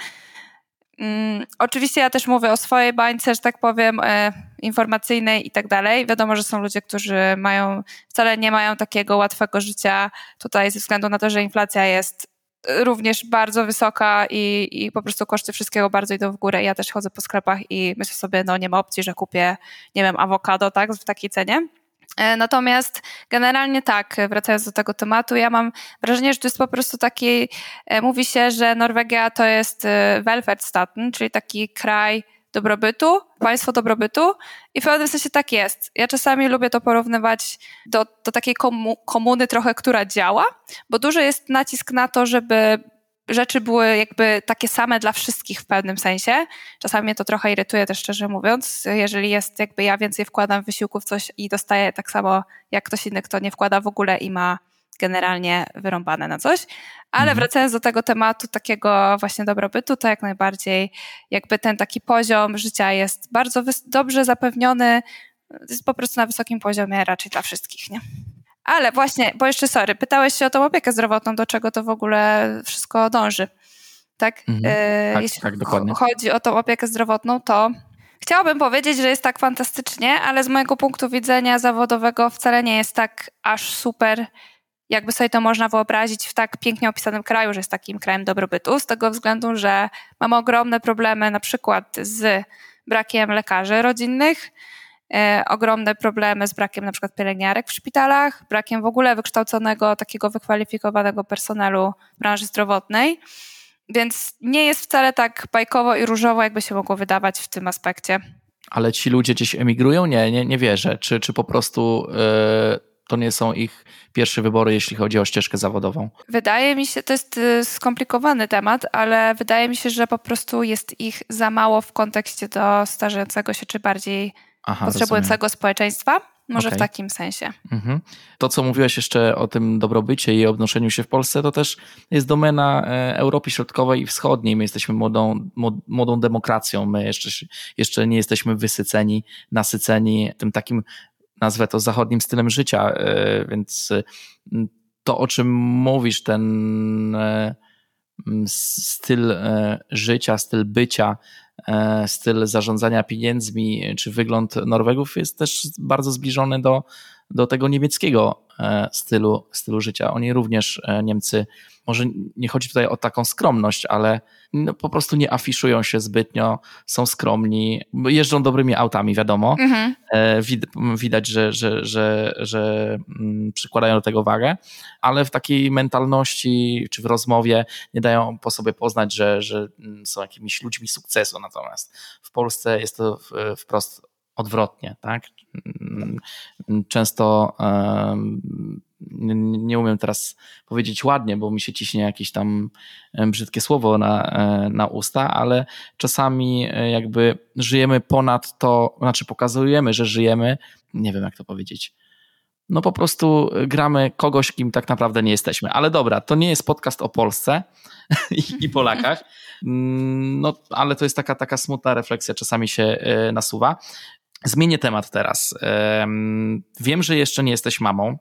[0.98, 5.68] Mm, oczywiście ja też mówię o swojej bańce, że tak powiem, e, informacyjnej i tak
[5.68, 6.06] dalej.
[6.06, 11.08] Wiadomo, że są ludzie, którzy mają, wcale nie mają takiego łatwego życia tutaj ze względu
[11.08, 12.36] na to, że inflacja jest
[12.68, 16.62] również bardzo wysoka i, i po prostu koszty wszystkiego bardzo idą w górę.
[16.62, 19.56] Ja też chodzę po sklepach i myślę sobie, no nie ma opcji, że kupię,
[19.94, 21.68] nie wiem, awokado, tak, w takiej cenie.
[22.16, 26.68] E, natomiast generalnie tak, wracając do tego tematu, ja mam wrażenie, że to jest po
[26.68, 27.48] prostu taki,
[27.86, 34.34] e, mówi się, że Norwegia to jest e, Welfärdsstaten, czyli taki kraj dobrobytu, państwo dobrobytu
[34.74, 35.90] i w pewnym sensie tak jest.
[35.94, 40.44] Ja czasami lubię to porównywać do, do takiej komu, komuny trochę, która działa,
[40.90, 42.78] bo duży jest nacisk na to, żeby
[43.28, 46.46] rzeczy były jakby takie same dla wszystkich w pewnym sensie.
[46.78, 51.00] Czasami mnie to trochę irytuje też szczerze mówiąc, jeżeli jest jakby ja więcej wkładam wysiłku
[51.00, 54.30] w coś i dostaję tak samo jak ktoś inny, kto nie wkłada w ogóle i
[54.30, 54.58] ma
[54.98, 56.66] generalnie wyrąbane na coś.
[57.10, 57.36] Ale mhm.
[57.38, 60.92] wracając do tego tematu takiego właśnie dobrobytu, to jak najbardziej
[61.30, 65.02] jakby ten taki poziom życia jest bardzo dobrze zapewniony,
[65.68, 68.00] jest po prostu na wysokim poziomie raczej dla wszystkich, nie?
[68.66, 71.88] Ale właśnie, bo jeszcze sorry, pytałeś się o tą opiekę zdrowotną, do czego to w
[71.88, 73.48] ogóle wszystko dąży.
[74.16, 74.42] Tak?
[74.48, 74.74] Mhm.
[74.76, 75.94] E, tak Jeśli tak, dokładnie.
[75.94, 77.70] chodzi o tą opiekę zdrowotną, to
[78.20, 82.94] chciałabym powiedzieć, że jest tak fantastycznie, ale z mojego punktu widzenia zawodowego wcale nie jest
[82.94, 84.26] tak aż super,
[84.88, 88.80] jakby sobie to można wyobrazić w tak pięknie opisanym kraju, że jest takim krajem dobrobytu,
[88.80, 89.88] z tego względu, że
[90.20, 92.44] mamy ogromne problemy na przykład z
[92.86, 94.50] brakiem lekarzy rodzinnych,
[95.48, 101.24] ogromne problemy z brakiem na przykład pielęgniarek w szpitalach, brakiem w ogóle wykształconego, takiego wykwalifikowanego
[101.24, 103.20] personelu w branży zdrowotnej.
[103.88, 108.20] Więc nie jest wcale tak bajkowo i różowo, jakby się mogło wydawać w tym aspekcie.
[108.70, 110.06] Ale ci ludzie gdzieś emigrują?
[110.06, 110.98] Nie, nie, nie wierzę.
[110.98, 115.58] Czy, czy po prostu yy, to nie są ich pierwsze wybory, jeśli chodzi o ścieżkę
[115.58, 116.10] zawodową?
[116.28, 120.62] Wydaje mi się, to jest y, skomplikowany temat, ale wydaje mi się, że po prostu
[120.62, 124.32] jest ich za mało w kontekście do starzejącego się, czy bardziej
[124.66, 125.58] Aha, potrzebującego rozumiem.
[125.58, 126.20] społeczeństwa.
[126.48, 126.78] Może okay.
[126.78, 127.52] w takim sensie.
[127.72, 128.00] Mhm.
[128.38, 131.76] To, co mówiłaś jeszcze o tym dobrobycie i obnoszeniu się w Polsce, to też
[132.10, 134.56] jest domena e, Europy Środkowej i Wschodniej.
[134.56, 135.50] My jesteśmy młodą,
[135.86, 136.86] młodą demokracją.
[136.86, 140.82] My jeszcze, jeszcze nie jesteśmy wysyceni, nasyceni tym takim,
[141.40, 142.90] nazwę to zachodnim stylem życia.
[142.90, 143.92] E, więc
[145.04, 147.54] to, o czym mówisz, ten e,
[148.46, 149.34] styl
[149.90, 151.16] życia, styl bycia,
[152.06, 156.84] styl zarządzania pieniędzmi czy wygląd Norwegów jest też bardzo zbliżony do,
[157.30, 160.14] do tego niemieckiego e, stylu, stylu życia.
[160.14, 161.46] Oni również, e, Niemcy,
[161.86, 162.04] może
[162.36, 164.20] nie chodzi tutaj o taką skromność, ale
[164.52, 169.56] no, po prostu nie afiszują się zbytnio, są skromni, jeżdżą dobrymi autami, wiadomo.
[169.60, 169.94] Mhm.
[170.96, 174.56] Widać, że, że, że, że mm, przykładają do tego wagę,
[175.00, 180.06] ale w takiej mentalności czy w rozmowie nie dają po sobie poznać, że, że mm,
[180.06, 181.40] są jakimiś ludźmi sukcesu.
[181.40, 183.18] Natomiast w Polsce jest to
[183.56, 184.02] wprost
[184.36, 185.22] odwrotnie, tak?
[185.80, 186.18] Mm,
[186.88, 187.56] często
[189.58, 192.70] nie umiem teraz powiedzieć ładnie, bo mi się ciśnie jakieś tam
[193.26, 199.92] brzydkie słowo na, e, na usta, ale czasami e, jakby żyjemy ponad to, znaczy pokazujemy,
[199.92, 200.58] że żyjemy,
[200.94, 201.94] nie wiem jak to powiedzieć.
[202.68, 205.70] No po prostu gramy kogoś, kim tak naprawdę nie jesteśmy.
[205.70, 207.62] Ale dobra, to nie jest podcast o Polsce
[208.60, 209.24] i, Polakach.
[209.62, 213.76] Mm, no, ale to jest taka, taka smutna refleksja, czasami się e, nasuwa.
[214.44, 215.54] Zmienię temat teraz.
[216.80, 218.18] Wiem, że jeszcze nie jesteś mamą,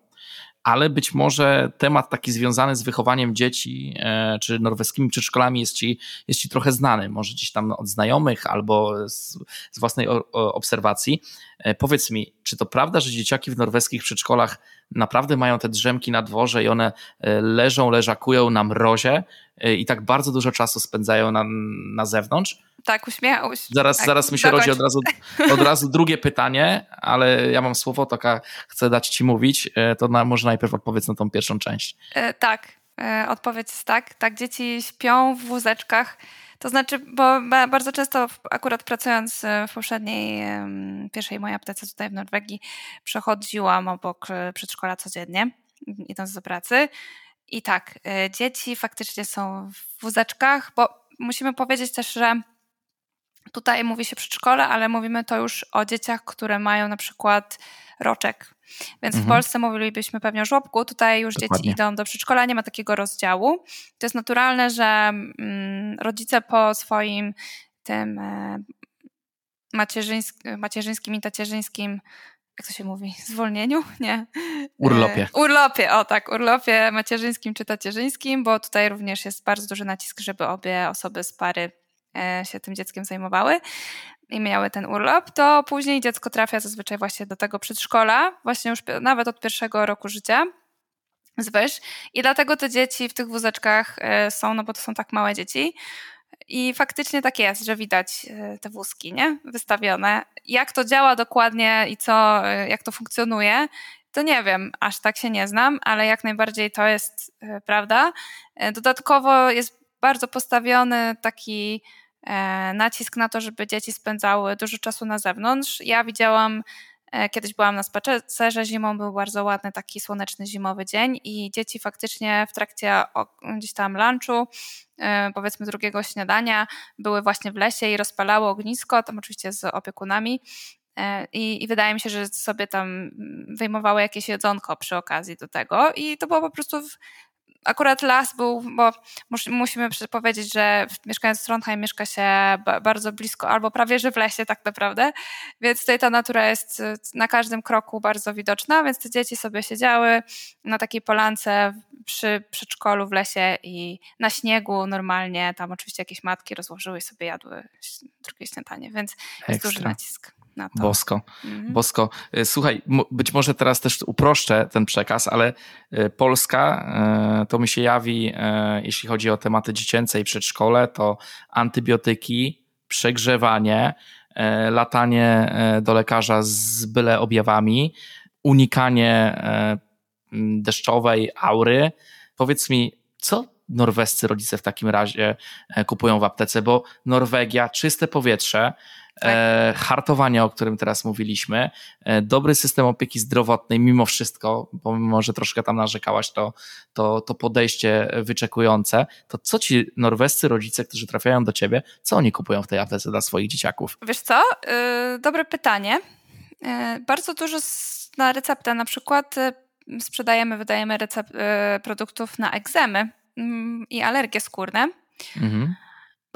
[0.65, 5.99] ale być może temat taki związany z wychowaniem dzieci e, czy norweskimi przedszkolami jest ci,
[6.27, 7.09] jest ci trochę znany.
[7.09, 9.37] Może gdzieś tam od znajomych albo z,
[9.71, 11.21] z własnej obserwacji.
[11.59, 14.57] E, powiedz mi, czy to prawda, że dzieciaki w norweskich przedszkolach
[14.91, 19.23] naprawdę mają te drzemki na dworze i one e, leżą, leżakują na mrozie
[19.61, 21.43] i tak bardzo dużo czasu spędzają na,
[21.95, 22.63] na zewnątrz?
[22.85, 24.99] Tak, uśmiechał Zaraz, tak, zaraz mi się rodzi od razu,
[25.53, 28.17] od razu drugie pytanie, ale ja mam słowo, to
[28.67, 31.97] chcę dać ci mówić, e, to na, może najpierw odpowiedz na tą pierwszą część.
[32.15, 32.67] E, tak,
[33.01, 34.13] e, odpowiedź jest tak.
[34.13, 36.17] Tak, dzieci śpią w wózeczkach.
[36.59, 40.47] To znaczy, bo bardzo często akurat pracując w poprzedniej,
[41.11, 42.59] pierwszej mojej aptece tutaj w Norwegii,
[43.03, 45.51] przechodziłam obok przedszkola codziennie,
[45.87, 46.89] idąc do pracy.
[47.47, 47.99] I tak,
[48.31, 52.41] dzieci faktycznie są w wózeczkach, bo musimy powiedzieć też, że
[53.51, 57.59] Tutaj mówi się przedszkole, ale mówimy to już o dzieciach, które mają na przykład
[57.99, 58.55] roczek.
[59.03, 59.23] Więc mhm.
[59.23, 61.57] w Polsce mówilibyśmy pewnie o żłobku, tutaj już Dokładnie.
[61.57, 63.63] dzieci idą do przedszkola, nie ma takiego rozdziału.
[63.97, 67.33] To jest naturalne, że mm, rodzice po swoim
[67.83, 68.21] tym
[70.57, 72.01] macierzyńskim i tacierzyńskim
[72.59, 73.83] jak to się mówi, zwolnieniu?
[73.99, 74.25] Nie.
[74.77, 75.23] Urlopie.
[75.23, 80.19] E, urlopie, o tak, urlopie macierzyńskim czy tacierzyńskim, bo tutaj również jest bardzo duży nacisk,
[80.19, 81.71] żeby obie osoby z pary
[82.17, 83.59] e, się tym dzieckiem zajmowały
[84.29, 88.79] i miały ten urlop, to później dziecko trafia zazwyczaj właśnie do tego przedszkola, właśnie już
[89.01, 90.45] nawet od pierwszego roku życia
[91.37, 91.79] zwyż.
[92.13, 95.33] I dlatego te dzieci w tych wózeczkach e, są, no bo to są tak małe
[95.33, 95.73] dzieci,
[96.47, 99.39] i faktycznie tak jest, że widać e, te wózki, nie?
[99.45, 100.25] Wystawione.
[100.45, 103.67] Jak to działa dokładnie i co, e, jak to funkcjonuje,
[104.11, 108.13] to nie wiem, aż tak się nie znam, ale jak najbardziej to jest e, prawda.
[108.73, 111.81] Dodatkowo jest bardzo postawiony taki
[112.73, 115.79] nacisk na to, żeby dzieci spędzały dużo czasu na zewnątrz.
[115.79, 116.63] Ja widziałam
[117.31, 122.47] Kiedyś byłam na spacerze zimą, był bardzo ładny taki słoneczny zimowy dzień i dzieci faktycznie
[122.49, 123.03] w trakcie
[123.57, 124.47] gdzieś tam lunchu
[124.97, 126.67] E, powiedzmy drugiego śniadania,
[126.99, 130.41] były właśnie w lesie i rozpalały ognisko, tam oczywiście z opiekunami.
[130.97, 133.11] E, I, I, wydaje mi się, że sobie tam
[133.47, 135.93] wyjmowały jakieś jedzonko przy okazji do tego.
[135.95, 136.81] I to było po prostu
[137.65, 138.91] akurat las był, bo
[139.47, 142.23] musimy powiedzieć, że mieszkając w Trondheim mieszka się
[142.83, 145.11] bardzo blisko, albo prawie że w lesie tak naprawdę,
[145.61, 149.63] więc tutaj ta natura jest y, na każdym kroku bardzo widoczna, więc te dzieci sobie
[149.63, 150.23] siedziały
[150.63, 151.73] na takiej polance
[152.05, 157.27] przy przedszkolu w lesie i na śniegu normalnie, tam oczywiście jakieś matki rozłożyły i sobie
[157.27, 157.67] jadły
[158.23, 159.53] drugie śniadanie, więc Ekstra.
[159.53, 160.81] jest duży nacisk na to.
[160.81, 161.73] Bosko, mhm.
[161.73, 162.09] bosko.
[162.37, 165.53] Y, słuchaj, być może teraz też uproszczę ten przekaz, ale
[165.93, 168.33] y, Polska y, to mi się jawi,
[168.83, 171.17] jeśli chodzi o tematy dziecięce i przedszkole, to
[171.49, 173.93] antybiotyki, przegrzewanie,
[174.71, 177.93] latanie do lekarza z byle objawami,
[178.43, 179.41] unikanie
[180.61, 181.91] deszczowej aury.
[182.35, 185.35] Powiedz mi, co norwescy rodzice w takim razie
[185.85, 188.73] kupują w aptece, bo Norwegia, czyste powietrze,
[189.21, 189.31] tak.
[189.33, 191.69] E, hartowanie, o którym teraz mówiliśmy,
[192.01, 196.53] e, dobry system opieki zdrowotnej, mimo wszystko, pomimo, że troszkę tam narzekałaś, to,
[196.93, 202.31] to, to podejście wyczekujące, to co ci norwescy rodzice, którzy trafiają do ciebie, co oni
[202.31, 203.97] kupują w tej aptece dla swoich dzieciaków?
[204.07, 204.41] Wiesz co?
[204.67, 205.99] Yy, dobre pytanie.
[206.61, 207.57] Yy, bardzo dużo
[208.17, 209.35] na receptę na przykład
[209.87, 211.29] yy, sprzedajemy, wydajemy recept,
[211.83, 214.89] produktów na egzemy mm, i alergie skórne.
[215.37, 215.75] Mhm.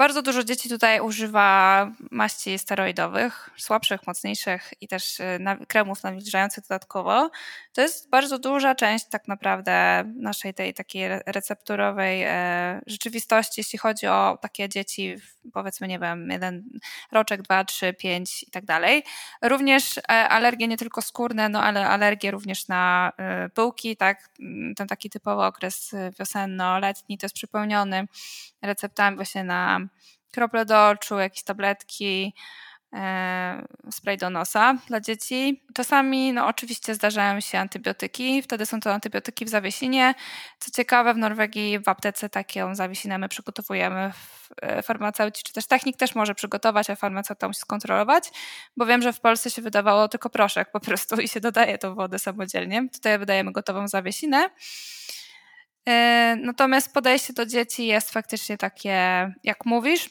[0.00, 7.30] Bardzo dużo dzieci tutaj używa maści steroidowych, słabszych, mocniejszych i też y, kremów nawilżających dodatkowo.
[7.72, 14.06] To jest bardzo duża część tak naprawdę naszej tej takiej recepturowej e, rzeczywistości, jeśli chodzi
[14.06, 15.16] o takie dzieci,
[15.52, 16.64] powiedzmy, nie wiem, jeden
[17.12, 19.02] roczek, dwa, trzy, pięć i tak dalej.
[19.42, 24.28] Również e, alergie nie tylko skórne, no ale alergie również na e, pyłki, tak,
[24.76, 28.06] ten taki typowy okres wiosenno-letni to jest przypełniony
[28.62, 29.89] receptami właśnie na
[30.32, 32.34] krople do oczu, jakieś tabletki,
[32.92, 35.64] e, spray do nosa dla dzieci.
[35.74, 40.14] Czasami, no oczywiście zdarzają się antybiotyki, wtedy są to antybiotyki w zawiesinie.
[40.58, 44.12] Co ciekawe, w Norwegii w aptece taką zawiesinę my przygotowujemy
[44.62, 48.24] e, farmaceuci, czy też technik też może przygotować, a farmaceuta musi skontrolować,
[48.76, 51.94] bo wiem, że w Polsce się wydawało tylko proszek po prostu i się dodaje tą
[51.94, 52.88] wodę samodzielnie.
[52.92, 54.50] Tutaj wydajemy gotową zawiesinę.
[55.88, 58.94] E, natomiast podejście do dzieci jest faktycznie takie,
[59.44, 60.10] jak mówisz.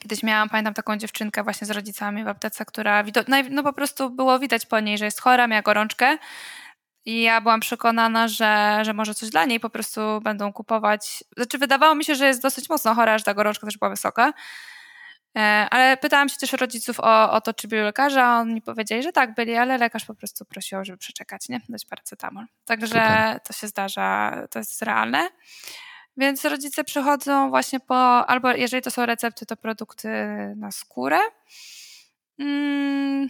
[0.00, 3.04] Kiedyś miałam, pamiętam taką dziewczynkę właśnie z rodzicami w aptece, która
[3.50, 6.18] no, po prostu było widać po niej, że jest chora, miała gorączkę.
[7.04, 11.24] I ja byłam przekonana, że, że może coś dla niej po prostu będą kupować.
[11.36, 14.32] Znaczy, wydawało mi się, że jest dosyć mocno chora, że ta gorączka też była wysoka.
[15.36, 15.40] E,
[15.70, 19.12] ale pytałam się też rodziców o, o to, czy byli lekarza, a oni powiedzieli, że
[19.12, 21.60] tak, byli, ale lekarz po prostu prosił, żeby przeczekać, nie?
[21.68, 22.44] Dać paracetamol.
[22.64, 23.40] Także Super.
[23.40, 25.28] to się zdarza, to jest realne.
[26.16, 30.08] Więc rodzice przychodzą właśnie po, albo jeżeli to są recepty, to produkty
[30.56, 31.18] na skórę.
[32.38, 33.28] Mm,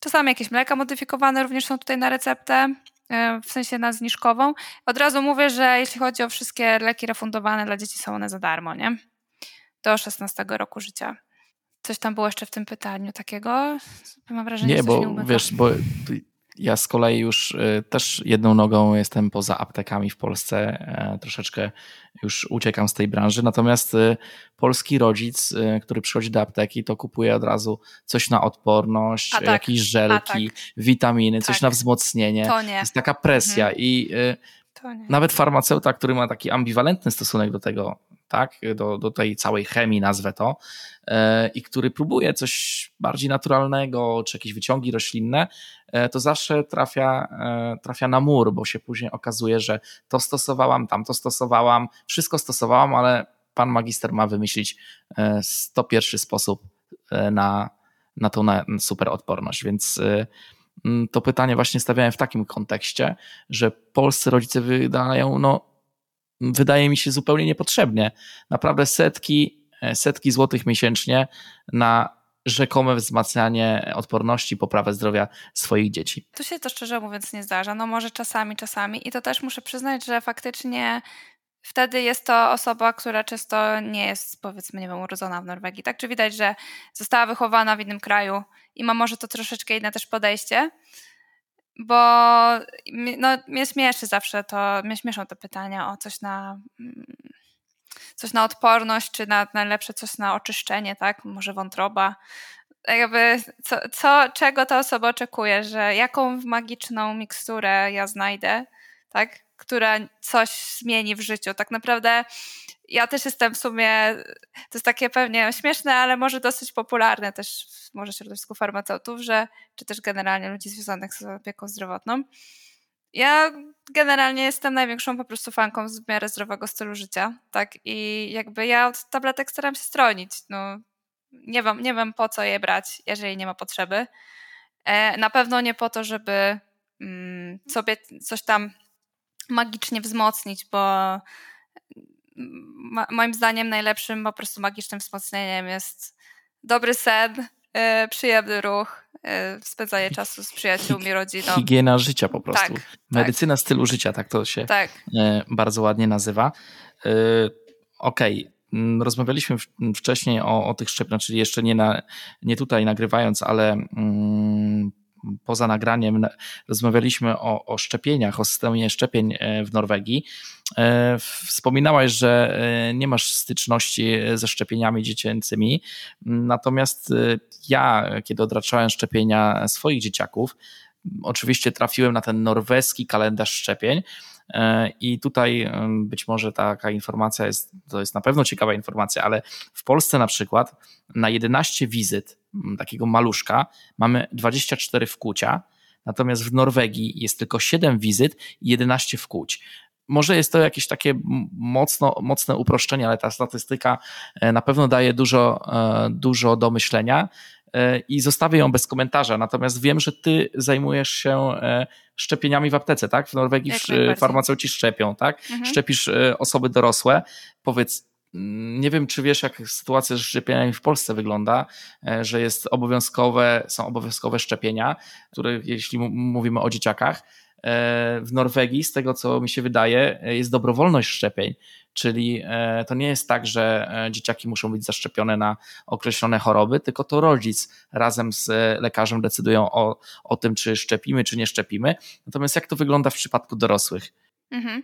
[0.00, 2.74] czasami jakieś mleka modyfikowane również są tutaj na receptę,
[3.10, 4.54] e, w sensie na zniżkową.
[4.86, 8.38] Od razu mówię, że jeśli chodzi o wszystkie leki refundowane dla dzieci, są one za
[8.38, 8.96] darmo, nie?
[9.82, 11.16] Do 16 roku życia.
[11.82, 13.78] Coś tam było jeszcze w tym pytaniu takiego?
[14.30, 15.70] Mam wrażenie, nie, bo nie wiesz, bo
[16.58, 21.70] ja z kolei już y, też jedną nogą jestem poza aptekami w Polsce, e, troszeczkę
[22.22, 23.42] już uciekam z tej branży.
[23.42, 24.16] Natomiast y,
[24.56, 29.42] polski rodzic, y, który przychodzi do apteki, to kupuje od razu coś na odporność, tak,
[29.42, 30.58] jakieś żelki, tak.
[30.76, 31.46] witaminy, tak.
[31.46, 32.46] coś na wzmocnienie.
[32.46, 32.72] To nie.
[32.72, 33.84] Jest taka presja mhm.
[33.84, 34.10] i
[35.08, 37.98] nawet farmaceuta, który ma taki ambiwalentny stosunek do tego,
[38.32, 40.56] tak, do, do tej całej chemii, nazwę to,
[41.06, 45.48] e, i który próbuje coś bardziej naturalnego, czy jakieś wyciągi roślinne,
[45.92, 50.86] e, to zawsze trafia, e, trafia na mur, bo się później okazuje, że to stosowałam,
[50.86, 54.76] tam to stosowałam, wszystko stosowałam, ale pan magister ma wymyślić
[55.42, 56.62] 101 sposób
[57.32, 57.70] na,
[58.16, 60.00] na tą na super odporność, więc
[61.12, 63.16] to pytanie właśnie stawiałem w takim kontekście,
[63.50, 65.71] że polscy rodzice wydają, no
[66.42, 68.10] wydaje mi się zupełnie niepotrzebnie,
[68.50, 71.28] naprawdę setki, setki złotych miesięcznie
[71.72, 76.28] na rzekome wzmacnianie odporności, poprawę zdrowia swoich dzieci.
[76.36, 77.74] Tu się to szczerze mówiąc nie zdarza.
[77.74, 79.08] No może czasami, czasami.
[79.08, 81.02] I to też muszę przyznać, że faktycznie
[81.62, 85.82] wtedy jest to osoba, która często nie jest, powiedzmy, nie wiem, urodzona w Norwegii.
[85.82, 86.54] Tak, czy widać, że
[86.94, 88.42] została wychowana w innym kraju
[88.74, 90.70] i ma może to troszeczkę inne też podejście.
[91.78, 91.94] Bo
[93.18, 97.04] no, mnie śmieszy zawsze to, mnie śmieszą te pytania o coś na mm,
[98.14, 101.24] coś na odporność, czy na najlepsze coś na oczyszczenie, tak?
[101.24, 102.16] Może wątroba.
[102.88, 108.64] Jakby co, co, czego ta osoba oczekuje, że jaką magiczną miksturę ja znajdę,
[109.08, 109.38] tak?
[109.56, 111.54] Która coś zmieni w życiu.
[111.54, 112.24] Tak naprawdę
[112.92, 114.14] ja też jestem w sumie,
[114.54, 119.48] to jest takie pewnie śmieszne, ale może dosyć popularne też w może środowisku farmaceutów, że,
[119.74, 122.22] czy też generalnie ludzi związanych z opieką zdrowotną,
[123.12, 123.50] ja
[123.90, 127.72] generalnie jestem największą po prostu fanką w miarę zdrowego stylu życia, tak?
[127.84, 130.30] I jakby ja od tabletek staram się stronić.
[130.48, 130.78] No,
[131.32, 134.06] nie wiem, nie wiem po co je brać, jeżeli nie ma potrzeby.
[134.84, 136.60] E, na pewno nie po to, żeby
[137.00, 138.70] mm, sobie coś tam
[139.48, 141.20] magicznie wzmocnić, bo
[142.36, 146.16] mm, moim zdaniem najlepszym po prostu magicznym wzmocnieniem jest
[146.62, 151.52] dobry sen, e, przyjemny ruch, E, spędzanie czasu z przyjaciółmi, rodziną.
[151.54, 152.74] Higiena życia po prostu.
[152.74, 153.60] Tak, Medycyna tak.
[153.60, 154.90] stylu życia, tak to się tak.
[155.16, 156.52] E, bardzo ładnie nazywa.
[157.06, 157.10] E,
[157.98, 158.52] okej, okay.
[159.00, 159.56] Rozmawialiśmy
[159.96, 162.02] wcześniej o, o tych szczepieniach, czyli jeszcze nie, na,
[162.42, 164.92] nie tutaj nagrywając, ale mm,
[165.44, 166.26] poza nagraniem
[166.68, 170.24] rozmawialiśmy o, o szczepieniach, o systemie szczepień w Norwegii.
[170.78, 171.16] E,
[171.46, 175.82] wspominałaś, że e, nie masz styczności ze szczepieniami dziecięcymi,
[176.26, 180.56] natomiast e, ja, kiedy odraczałem szczepienia swoich dzieciaków,
[181.22, 184.02] oczywiście trafiłem na ten norweski kalendarz szczepień.
[185.00, 185.70] I tutaj
[186.04, 189.42] być może taka informacja jest, to jest na pewno ciekawa informacja, ale
[189.72, 190.76] w Polsce na przykład
[191.14, 192.38] na 11 wizyt
[192.78, 193.66] takiego maluszka
[193.98, 195.62] mamy 24 wkłucia,
[196.06, 199.64] natomiast w Norwegii jest tylko 7 wizyt i 11 wkłuć.
[200.08, 201.14] Może jest to jakieś takie
[201.52, 203.98] mocno, mocne uproszczenie, ale ta statystyka
[204.40, 207.28] e, na pewno daje dużo, e, dużo do myślenia
[208.08, 209.38] i zostawię ją bez komentarza.
[209.38, 211.54] Natomiast wiem, że ty zajmujesz się
[212.16, 213.28] szczepieniami w aptece, tak?
[213.28, 213.72] W Norwegii
[214.16, 215.38] farmaceuci szczepią, tak?
[215.50, 215.64] Mhm.
[215.64, 217.22] Szczepisz osoby dorosłe.
[217.62, 221.66] Powiedz, mm, nie wiem, czy wiesz, jak sytuacja z szczepieniami w Polsce wygląda,
[222.20, 224.96] że jest obowiązkowe, są obowiązkowe szczepienia,
[225.32, 227.51] które jeśli mówimy o dzieciakach, E,
[228.22, 231.54] w Norwegii, z tego co mi się wydaje, e, jest dobrowolność szczepień.
[231.92, 235.56] Czyli e, to nie jest tak, że dzieciaki muszą być zaszczepione na
[235.86, 238.48] określone choroby, tylko to rodzic razem z
[238.80, 241.94] lekarzem decydują o, o tym, czy szczepimy, czy nie szczepimy.
[242.26, 244.12] Natomiast jak to wygląda w przypadku dorosłych?
[244.50, 244.82] Mhm.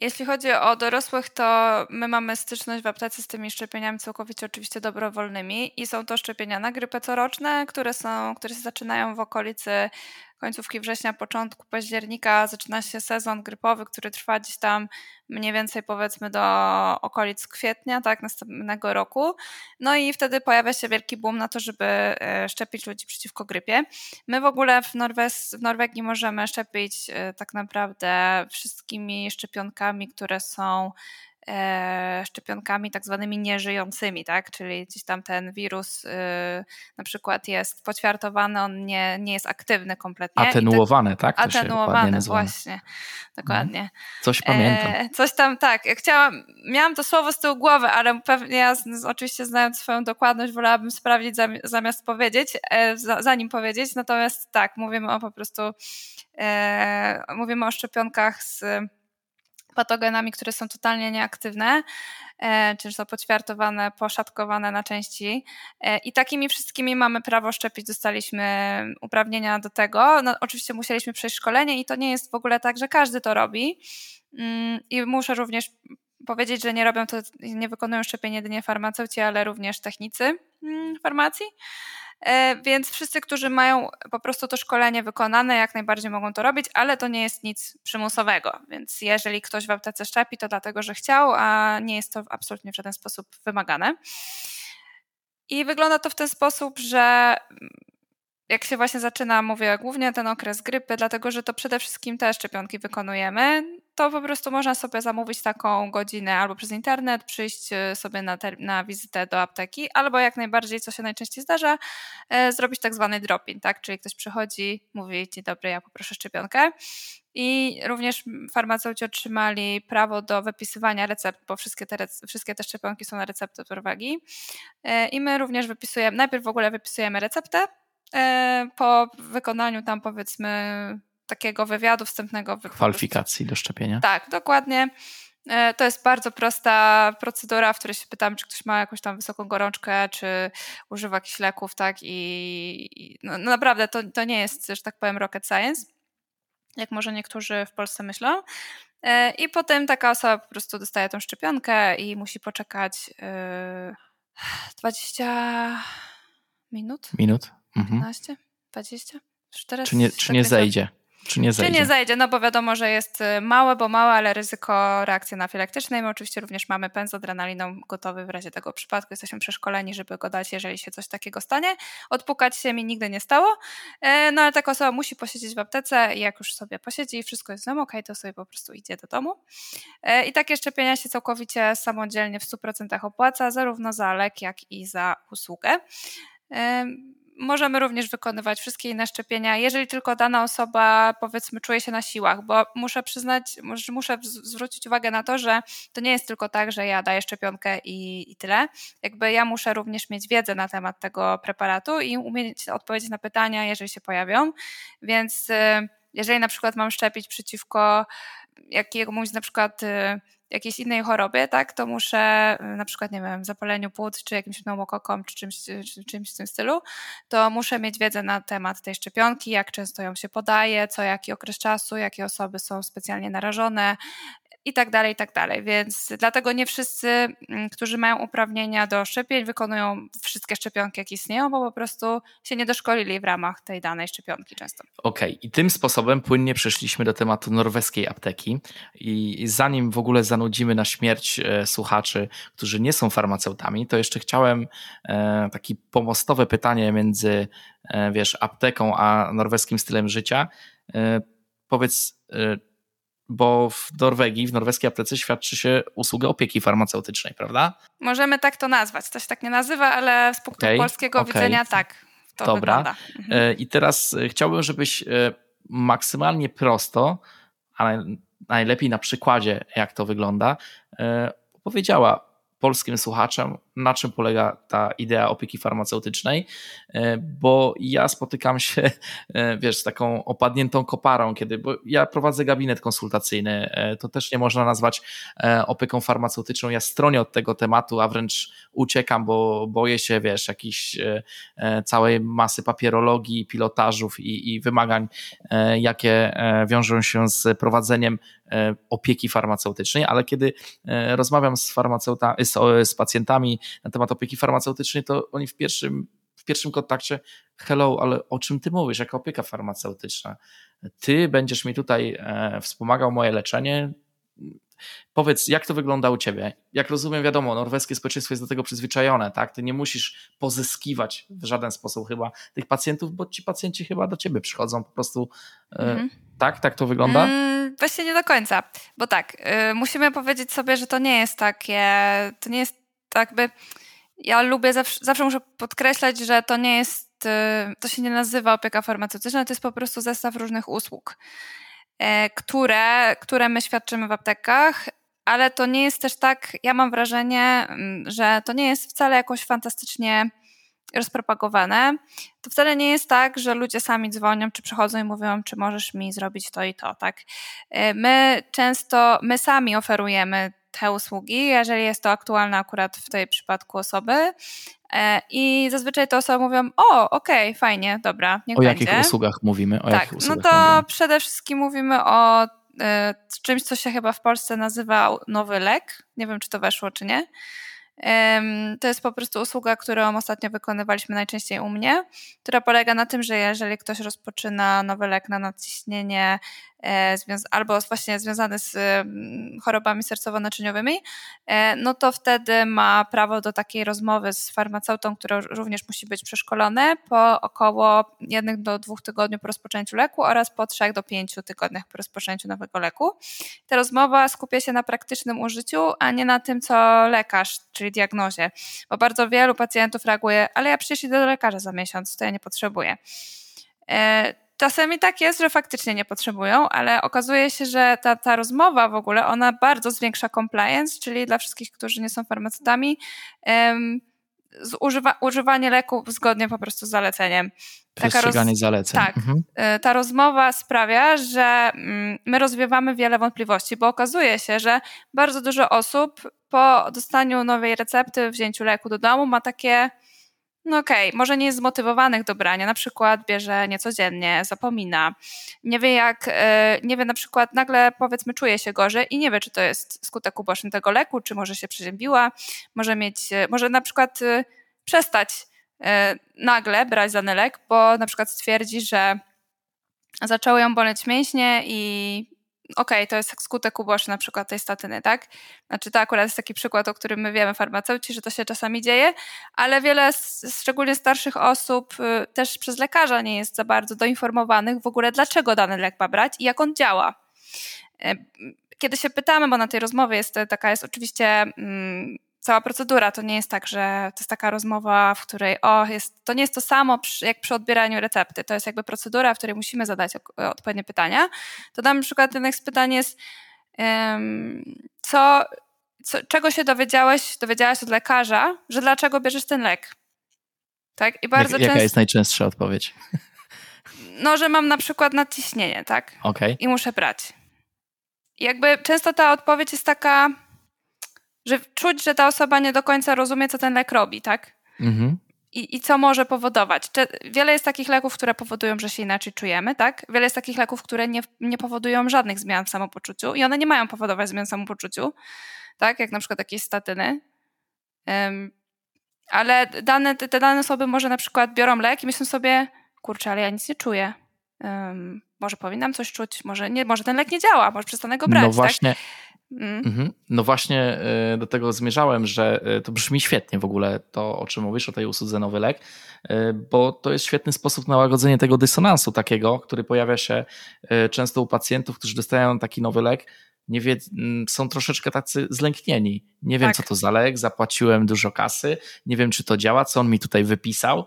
[0.00, 4.80] Jeśli chodzi o dorosłych, to my mamy styczność w aptece z tymi szczepieniami całkowicie oczywiście
[4.80, 9.90] dobrowolnymi i są to szczepienia na grypę coroczne, które, są, które się zaczynają w okolicy
[10.38, 14.88] końcówki września, początku października zaczyna się sezon grypowy, który trwa gdzieś tam
[15.28, 16.40] mniej więcej powiedzmy do
[17.02, 19.36] okolic kwietnia, tak, następnego roku.
[19.80, 23.84] No i wtedy pojawia się wielki boom na to, żeby e, szczepić ludzi przeciwko grypie.
[24.26, 30.40] My w ogóle w, Norwes w Norwegii możemy szczepić e, tak naprawdę wszystkimi szczepionkami, które
[30.40, 30.92] są
[31.48, 34.50] E, szczepionkami tak zwanymi nieżyjącymi, tak?
[34.50, 36.08] Czyli gdzieś tam ten wirus y,
[36.98, 40.48] na przykład jest poćwiartowany, on nie, nie jest aktywny kompletnie.
[40.48, 41.36] Atenuowany, tak?
[41.36, 41.46] tak?
[41.46, 42.80] Atenuowany, właśnie.
[43.36, 43.80] Dokładnie.
[43.80, 44.00] Mhm.
[44.22, 44.92] Coś pamiętam.
[44.92, 45.86] E, coś tam, tak.
[45.86, 48.74] Ja chciałam, miałam to słowo z tyłu głowy, ale pewnie ja
[49.04, 53.94] oczywiście znając swoją dokładność wolałabym sprawdzić zamiast powiedzieć, e, zanim powiedzieć.
[53.94, 55.62] Natomiast tak, mówimy o po prostu,
[56.38, 58.64] e, mówimy o szczepionkach z
[59.78, 61.82] patogenami, które są totalnie nieaktywne,
[62.38, 65.44] e, czyli są poćwiartowane, poszatkowane na części.
[65.80, 67.86] E, I takimi wszystkimi mamy prawo szczepić.
[67.86, 68.44] Dostaliśmy
[69.00, 70.22] uprawnienia do tego.
[70.22, 73.34] No, oczywiście musieliśmy przejść szkolenie i to nie jest w ogóle tak, że każdy to
[73.34, 73.78] robi.
[74.38, 75.70] Mm, I muszę również
[76.26, 81.46] powiedzieć, że nie robią to, nie wykonują szczepień jedynie farmaceuci, ale również technicy mm, farmacji.
[82.20, 86.66] E, więc wszyscy, którzy mają po prostu to szkolenie wykonane, jak najbardziej mogą to robić,
[86.74, 88.60] ale to nie jest nic przymusowego.
[88.68, 92.72] Więc jeżeli ktoś w aptece szczepi, to dlatego, że chciał, a nie jest to absolutnie
[92.72, 93.94] w żaden sposób wymagane.
[95.48, 97.36] I wygląda to w ten sposób, że
[98.48, 102.34] jak się właśnie zaczyna, mówię głównie ten okres grypy, dlatego że to przede wszystkim te
[102.34, 103.77] szczepionki wykonujemy.
[103.98, 108.84] To po prostu można sobie zamówić taką godzinę albo przez internet, przyjść sobie na, na
[108.84, 111.78] wizytę do apteki, albo jak najbardziej, co się najczęściej zdarza,
[112.50, 113.80] zrobić tak zwany drop-in, tak?
[113.80, 116.72] Czyli ktoś przychodzi, mówi, dzień dobry, ja poproszę szczepionkę.
[117.34, 123.16] I również farmaceuci otrzymali prawo do wypisywania recept, bo wszystkie te, wszystkie te szczepionki są
[123.16, 124.18] na receptę Torwagi.
[124.84, 127.66] E, I my również wypisujemy, najpierw w ogóle wypisujemy receptę,
[128.14, 130.48] e, po wykonaniu tam powiedzmy
[131.28, 132.56] takiego wywiadu wstępnego.
[132.56, 134.00] Kwalifikacji do szczepienia.
[134.00, 134.88] Tak, dokładnie.
[135.46, 139.16] E, to jest bardzo prosta procedura, w której się pytam, czy ktoś ma jakąś tam
[139.16, 140.50] wysoką gorączkę, czy
[140.90, 141.96] używa jakichś leków, tak?
[142.02, 145.82] I no, naprawdę to, to nie jest, że tak powiem, rocket science
[146.78, 148.42] jak może niektórzy w Polsce myślą.
[149.02, 153.10] E, I potem taka osoba po prostu dostaje tą szczepionkę i musi poczekać
[154.78, 155.78] 20 e,
[156.72, 157.10] minut?
[157.18, 157.50] Minut?
[157.76, 158.00] Mhm.
[158.00, 158.36] 15?
[158.72, 159.18] 20?
[159.84, 160.88] Czy nie, czy nie zejdzie?
[161.28, 161.72] Czy nie zejdzie?
[161.72, 165.34] Czy nie zejdzie, no bo wiadomo, że jest y, małe, bo małe, ale ryzyko reakcji
[165.34, 166.02] anafilaktycznej.
[166.02, 169.08] My oczywiście również mamy pen z adrenaliną gotowy w razie tego przypadku.
[169.10, 171.76] Jesteśmy przeszkoleni, żeby go dać, jeżeli się coś takiego stanie.
[172.10, 173.56] Odpukać się mi nigdy nie stało,
[174.00, 177.22] e, no ale taka osoba musi posiedzieć w aptece i jak już sobie posiedzi i
[177.22, 179.34] wszystko jest w domu, okay, to sobie po prostu idzie do domu.
[180.02, 184.86] E, I takie szczepienia się całkowicie samodzielnie w 100% opłaca, zarówno za lek, jak i
[184.86, 185.78] za usługę.
[187.38, 192.46] Możemy również wykonywać wszystkie inne szczepienia, jeżeli tylko dana osoba, powiedzmy, czuje się na siłach,
[192.46, 193.58] bo muszę przyznać,
[193.90, 195.60] muszę zwrócić uwagę na to, że
[195.92, 198.68] to nie jest tylko tak, że ja daję szczepionkę i, i tyle.
[199.02, 203.64] Jakby ja muszę również mieć wiedzę na temat tego preparatu i umieć odpowiedzieć na pytania,
[203.64, 204.52] jeżeli się pojawią.
[205.02, 208.06] Więc y, jeżeli na przykład mam szczepić przeciwko
[208.70, 210.20] jakiemuś na przykład y,
[210.50, 214.62] jakiejś innej chorobie, tak, to muszę y, na przykład, nie wiem, zapaleniu płuc, czy jakimś
[214.62, 216.80] pneumokokom, czy czymś, czy czymś w tym stylu,
[217.28, 221.32] to muszę mieć wiedzę na temat tej szczepionki, jak często ją się podaje, co jaki
[221.32, 223.96] okres czasu, jakie osoby są specjalnie narażone,
[224.68, 225.62] i tak dalej, i tak dalej.
[225.62, 231.50] Więc dlatego nie wszyscy, mm, którzy mają uprawnienia do szczepień, wykonują wszystkie szczepionki, jakie istnieją,
[231.50, 234.84] bo po prostu się nie doszkolili w ramach tej danej szczepionki często.
[235.02, 235.40] Okej, okay.
[235.42, 238.60] i tym sposobem płynnie przeszliśmy do tematu norweskiej apteki.
[238.94, 244.20] I zanim w ogóle zanudzimy na śmierć e, słuchaczy, którzy nie są farmaceutami, to jeszcze
[244.20, 244.66] chciałem
[245.04, 247.48] e, takie pomostowe pytanie między,
[247.84, 250.48] e, wiesz, apteką a norweskim stylem życia.
[251.68, 252.18] Powiedz,
[253.28, 257.72] bo w Norwegii, w norweskiej aptece świadczy się usługę opieki farmaceutycznej, prawda?
[258.00, 259.10] Możemy tak to nazwać.
[259.10, 261.32] To się tak nie nazywa, ale z punktu okay, polskiego okay.
[261.32, 261.94] widzenia tak
[262.36, 262.60] to Dobra.
[262.60, 262.94] wygląda.
[263.18, 263.42] Mhm.
[263.42, 265.06] E, I teraz e, chciałbym, żebyś e,
[265.68, 267.18] maksymalnie prosto,
[267.76, 268.04] ale
[268.48, 270.56] najlepiej na przykładzie, jak to wygląda,
[271.64, 276.46] opowiedziała polskim słuchaczom, na czym polega ta idea opieki farmaceutycznej,
[276.88, 278.90] e, bo ja spotykam się,
[279.34, 284.32] e, wiesz, z taką opadniętą koparą, kiedy, bo ja prowadzę gabinet konsultacyjny, e, to też
[284.32, 285.02] nie można nazwać
[285.66, 286.68] opieką farmaceutyczną.
[286.68, 290.98] Ja stronię od tego tematu, a wręcz uciekam, bo boję się, wiesz, jakiejś
[291.84, 295.08] całej masy papierologii, pilotażów i, i wymagań,
[295.78, 296.32] jakie
[296.68, 298.18] wiążą się z prowadzeniem
[298.90, 300.52] opieki farmaceutycznej, ale kiedy
[301.10, 302.54] rozmawiam z farmaceutami, z,
[302.88, 306.06] z pacjentami na temat opieki farmaceutycznej, to oni w pierwszym,
[306.36, 307.20] w pierwszym kontakcie,
[307.56, 310.36] hello, ale o czym ty mówisz, jaka opieka farmaceutyczna?
[311.00, 313.92] Ty będziesz mi tutaj e, wspomagał moje leczenie,
[315.14, 316.52] Powiedz, jak to wygląda u ciebie?
[316.72, 319.52] Jak rozumiem, wiadomo, norweskie społeczeństwo jest do tego przyzwyczajone, tak?
[319.52, 324.16] Ty nie musisz pozyskiwać w żaden sposób chyba tych pacjentów, bo ci pacjenci chyba do
[324.16, 325.28] ciebie przychodzą po prostu.
[325.72, 326.10] E, mhm.
[326.38, 326.60] Tak?
[326.60, 327.24] Tak to wygląda?
[327.24, 328.62] Mm, właśnie nie do końca,
[328.98, 329.36] bo tak,
[329.70, 331.82] y, musimy powiedzieć sobie, że to nie jest takie,
[332.40, 333.50] to nie jest tak by.
[334.18, 337.28] Ja lubię, zawsze, zawsze muszę podkreślać, że to nie jest, y,
[337.80, 341.18] to się nie nazywa opieka farmaceutyczna, to jest po prostu zestaw różnych usług,
[341.98, 344.88] e, które, które my świadczymy w aptekach,
[345.24, 349.16] ale to nie jest też tak, ja mam wrażenie, mm, że to nie jest wcale
[349.16, 350.30] jakoś fantastycznie
[350.94, 351.96] rozpropagowane.
[352.40, 355.94] To wcale nie jest tak, że ludzie sami dzwonią, czy przychodzą i mówią, czy możesz
[355.94, 357.16] mi zrobić to i to, tak?
[357.70, 363.26] E, my często, my sami oferujemy te usługi, jeżeli jest to aktualne akurat w tej
[363.26, 364.32] przypadku osoby.
[364.92, 368.84] E, I zazwyczaj te osoby mówią, o, okej, okay, fajnie, dobra, niech O będzie.
[368.84, 369.82] jakich usługach mówimy?
[369.82, 370.84] O tak, no to mówimy?
[370.86, 372.48] przede wszystkim mówimy o y,
[373.42, 376.02] czymś, co się chyba w Polsce nazywa nowy lek.
[376.16, 377.26] Nie wiem, czy to weszło, czy nie.
[378.80, 382.04] To jest po prostu usługa, którą ostatnio wykonywaliśmy najczęściej u mnie,
[382.42, 386.38] która polega na tym, że jeżeli ktoś rozpoczyna nowy lek na nadciśnienie
[386.77, 386.77] e,
[387.50, 390.96] albo właśnie związany z mm, chorobami sercowo-naczyniowymi,
[391.46, 396.24] e, no to wtedy ma prawo do takiej rozmowy z farmaceutą, który również musi być
[396.24, 401.34] przeszkolony po około 1 do 2 tygodni po rozpoczęciu leku oraz po 3 do 5
[401.44, 403.10] tygodniach po rozpoczęciu nowego leku.
[403.66, 408.50] Ta rozmowa skupia się na praktycznym użyciu, a nie na tym, co lekarz, czyli diagnozie,
[408.90, 412.30] bo bardzo wielu pacjentów reaguje, ale ja przecież idę do lekarza za miesiąc, to ja
[412.30, 412.96] nie potrzebuję.
[414.58, 418.94] Czasami tak jest, że faktycznie nie potrzebują, ale okazuje się, że ta, ta rozmowa w
[418.94, 422.98] ogóle, ona bardzo zwiększa compliance, czyli dla wszystkich, którzy nie są farmaceutami,
[423.46, 424.00] um,
[424.80, 427.50] używa, używanie leku zgodnie po prostu z zaleceniem.
[427.94, 428.58] Przestrzeganie roz...
[428.58, 429.00] zaleceń.
[429.00, 429.16] Tak.
[429.16, 429.44] Mhm.
[429.54, 434.80] E, ta rozmowa sprawia, że mm, my rozwiewamy wiele wątpliwości, bo okazuje się, że
[435.14, 439.90] bardzo dużo osób po dostaniu nowej recepty, wzięciu leku do domu ma takie
[440.68, 445.14] no okej, okay, może nie jest zmotywowanych do brania, na przykład bierze niecodziennie, zapomina,
[445.64, 449.30] nie wie jak, e, nie wie na przykład nagle powiedzmy czuje się gorzej i nie
[449.30, 452.32] wie, czy to jest skutek uboczny tego leku, czy może się przeziębiła,
[452.74, 454.44] może mieć, e, może na przykład e,
[454.84, 455.30] przestać
[456.36, 459.18] nagle brać dany lek, bo na przykład stwierdzi, że
[460.22, 462.37] zaczęły ją boleć mięśnie i
[462.76, 465.26] okej, okay, to jest skutek uboczny na przykład tej statyny, tak?
[465.66, 468.82] Znaczy to akurat jest taki przykład, o którym my wiemy farmaceuci, że to się czasami
[468.82, 469.14] dzieje,
[469.54, 470.10] ale wiele,
[470.60, 475.54] szczególnie starszych osób, y, też przez lekarza nie jest za bardzo doinformowanych w ogóle, dlaczego
[475.54, 477.14] dany lek ma brać i jak on działa.
[478.04, 478.24] Y,
[478.78, 483.12] kiedy się pytamy, bo na tej rozmowie jest taka, jest oczywiście mm, cała procedura.
[483.12, 486.40] To nie jest tak, że to jest taka rozmowa, w której o, jest, to nie
[486.40, 488.44] jest to samo przy, jak przy odbieraniu recepty.
[488.44, 491.28] To jest jakby procedura, w której musimy zadać odpowiednie pytania.
[491.72, 493.18] To na przykład jedno z pytań jest,
[493.78, 494.64] um,
[495.02, 495.44] co,
[496.04, 499.94] co, czego się dowiedziałeś, dowiedziałaś od lekarza, że dlaczego bierzesz ten lek?
[500.94, 501.22] Tak?
[501.22, 502.94] I bardzo Jak, często, jaka jest najczęstsza odpowiedź?
[504.20, 506.12] No, że mam na przykład nadciśnienie, tak?
[506.22, 506.56] Okay.
[506.60, 507.32] I muszę brać.
[508.38, 510.30] I jakby często ta odpowiedź jest taka
[511.48, 514.52] że czuć, że ta osoba nie do końca rozumie, co ten lek robi, tak?
[514.80, 515.18] Mhm.
[515.52, 516.90] I, I co może powodować?
[517.24, 520.06] Wiele jest takich leków, które powodują, że się inaczej czujemy, tak?
[520.08, 523.66] Wiele jest takich leków, które nie, nie powodują żadnych zmian w samopoczuciu i one nie
[523.66, 525.12] mają powodować zmian w samopoczuciu,
[525.76, 525.98] tak?
[525.98, 527.20] Jak na przykład jakieś statyny.
[528.06, 528.52] Um,
[529.30, 532.66] ale dane, te dane osoby może na przykład biorą lek i myślą sobie,
[533.02, 534.12] kurczę, ale ja nic nie czuję.
[534.64, 538.28] Um, może powinnam coś czuć, może, nie, może ten lek nie działa, może przestanę go
[538.28, 538.42] brać.
[538.42, 538.56] No tak?
[538.56, 538.98] właśnie, tak?
[539.52, 539.86] Mm.
[539.86, 540.12] Mhm.
[540.30, 544.46] No właśnie e, do tego zmierzałem, że e, to brzmi świetnie w ogóle to, o
[544.46, 545.80] czym mówisz, o tej usłudze nowy lek,
[546.24, 550.44] e, bo to jest świetny sposób na łagodzenie tego dysonansu takiego, który pojawia się
[551.10, 553.26] często u pacjentów, którzy dostają taki nowy lek,
[553.68, 553.96] nie wie,
[554.48, 556.24] są troszeczkę tacy zlęknieni.
[556.42, 556.76] Nie wiem, tak.
[556.76, 560.18] co to za lek, zapłaciłem dużo kasy, nie wiem, czy to działa, co on mi
[560.18, 561.06] tutaj wypisał.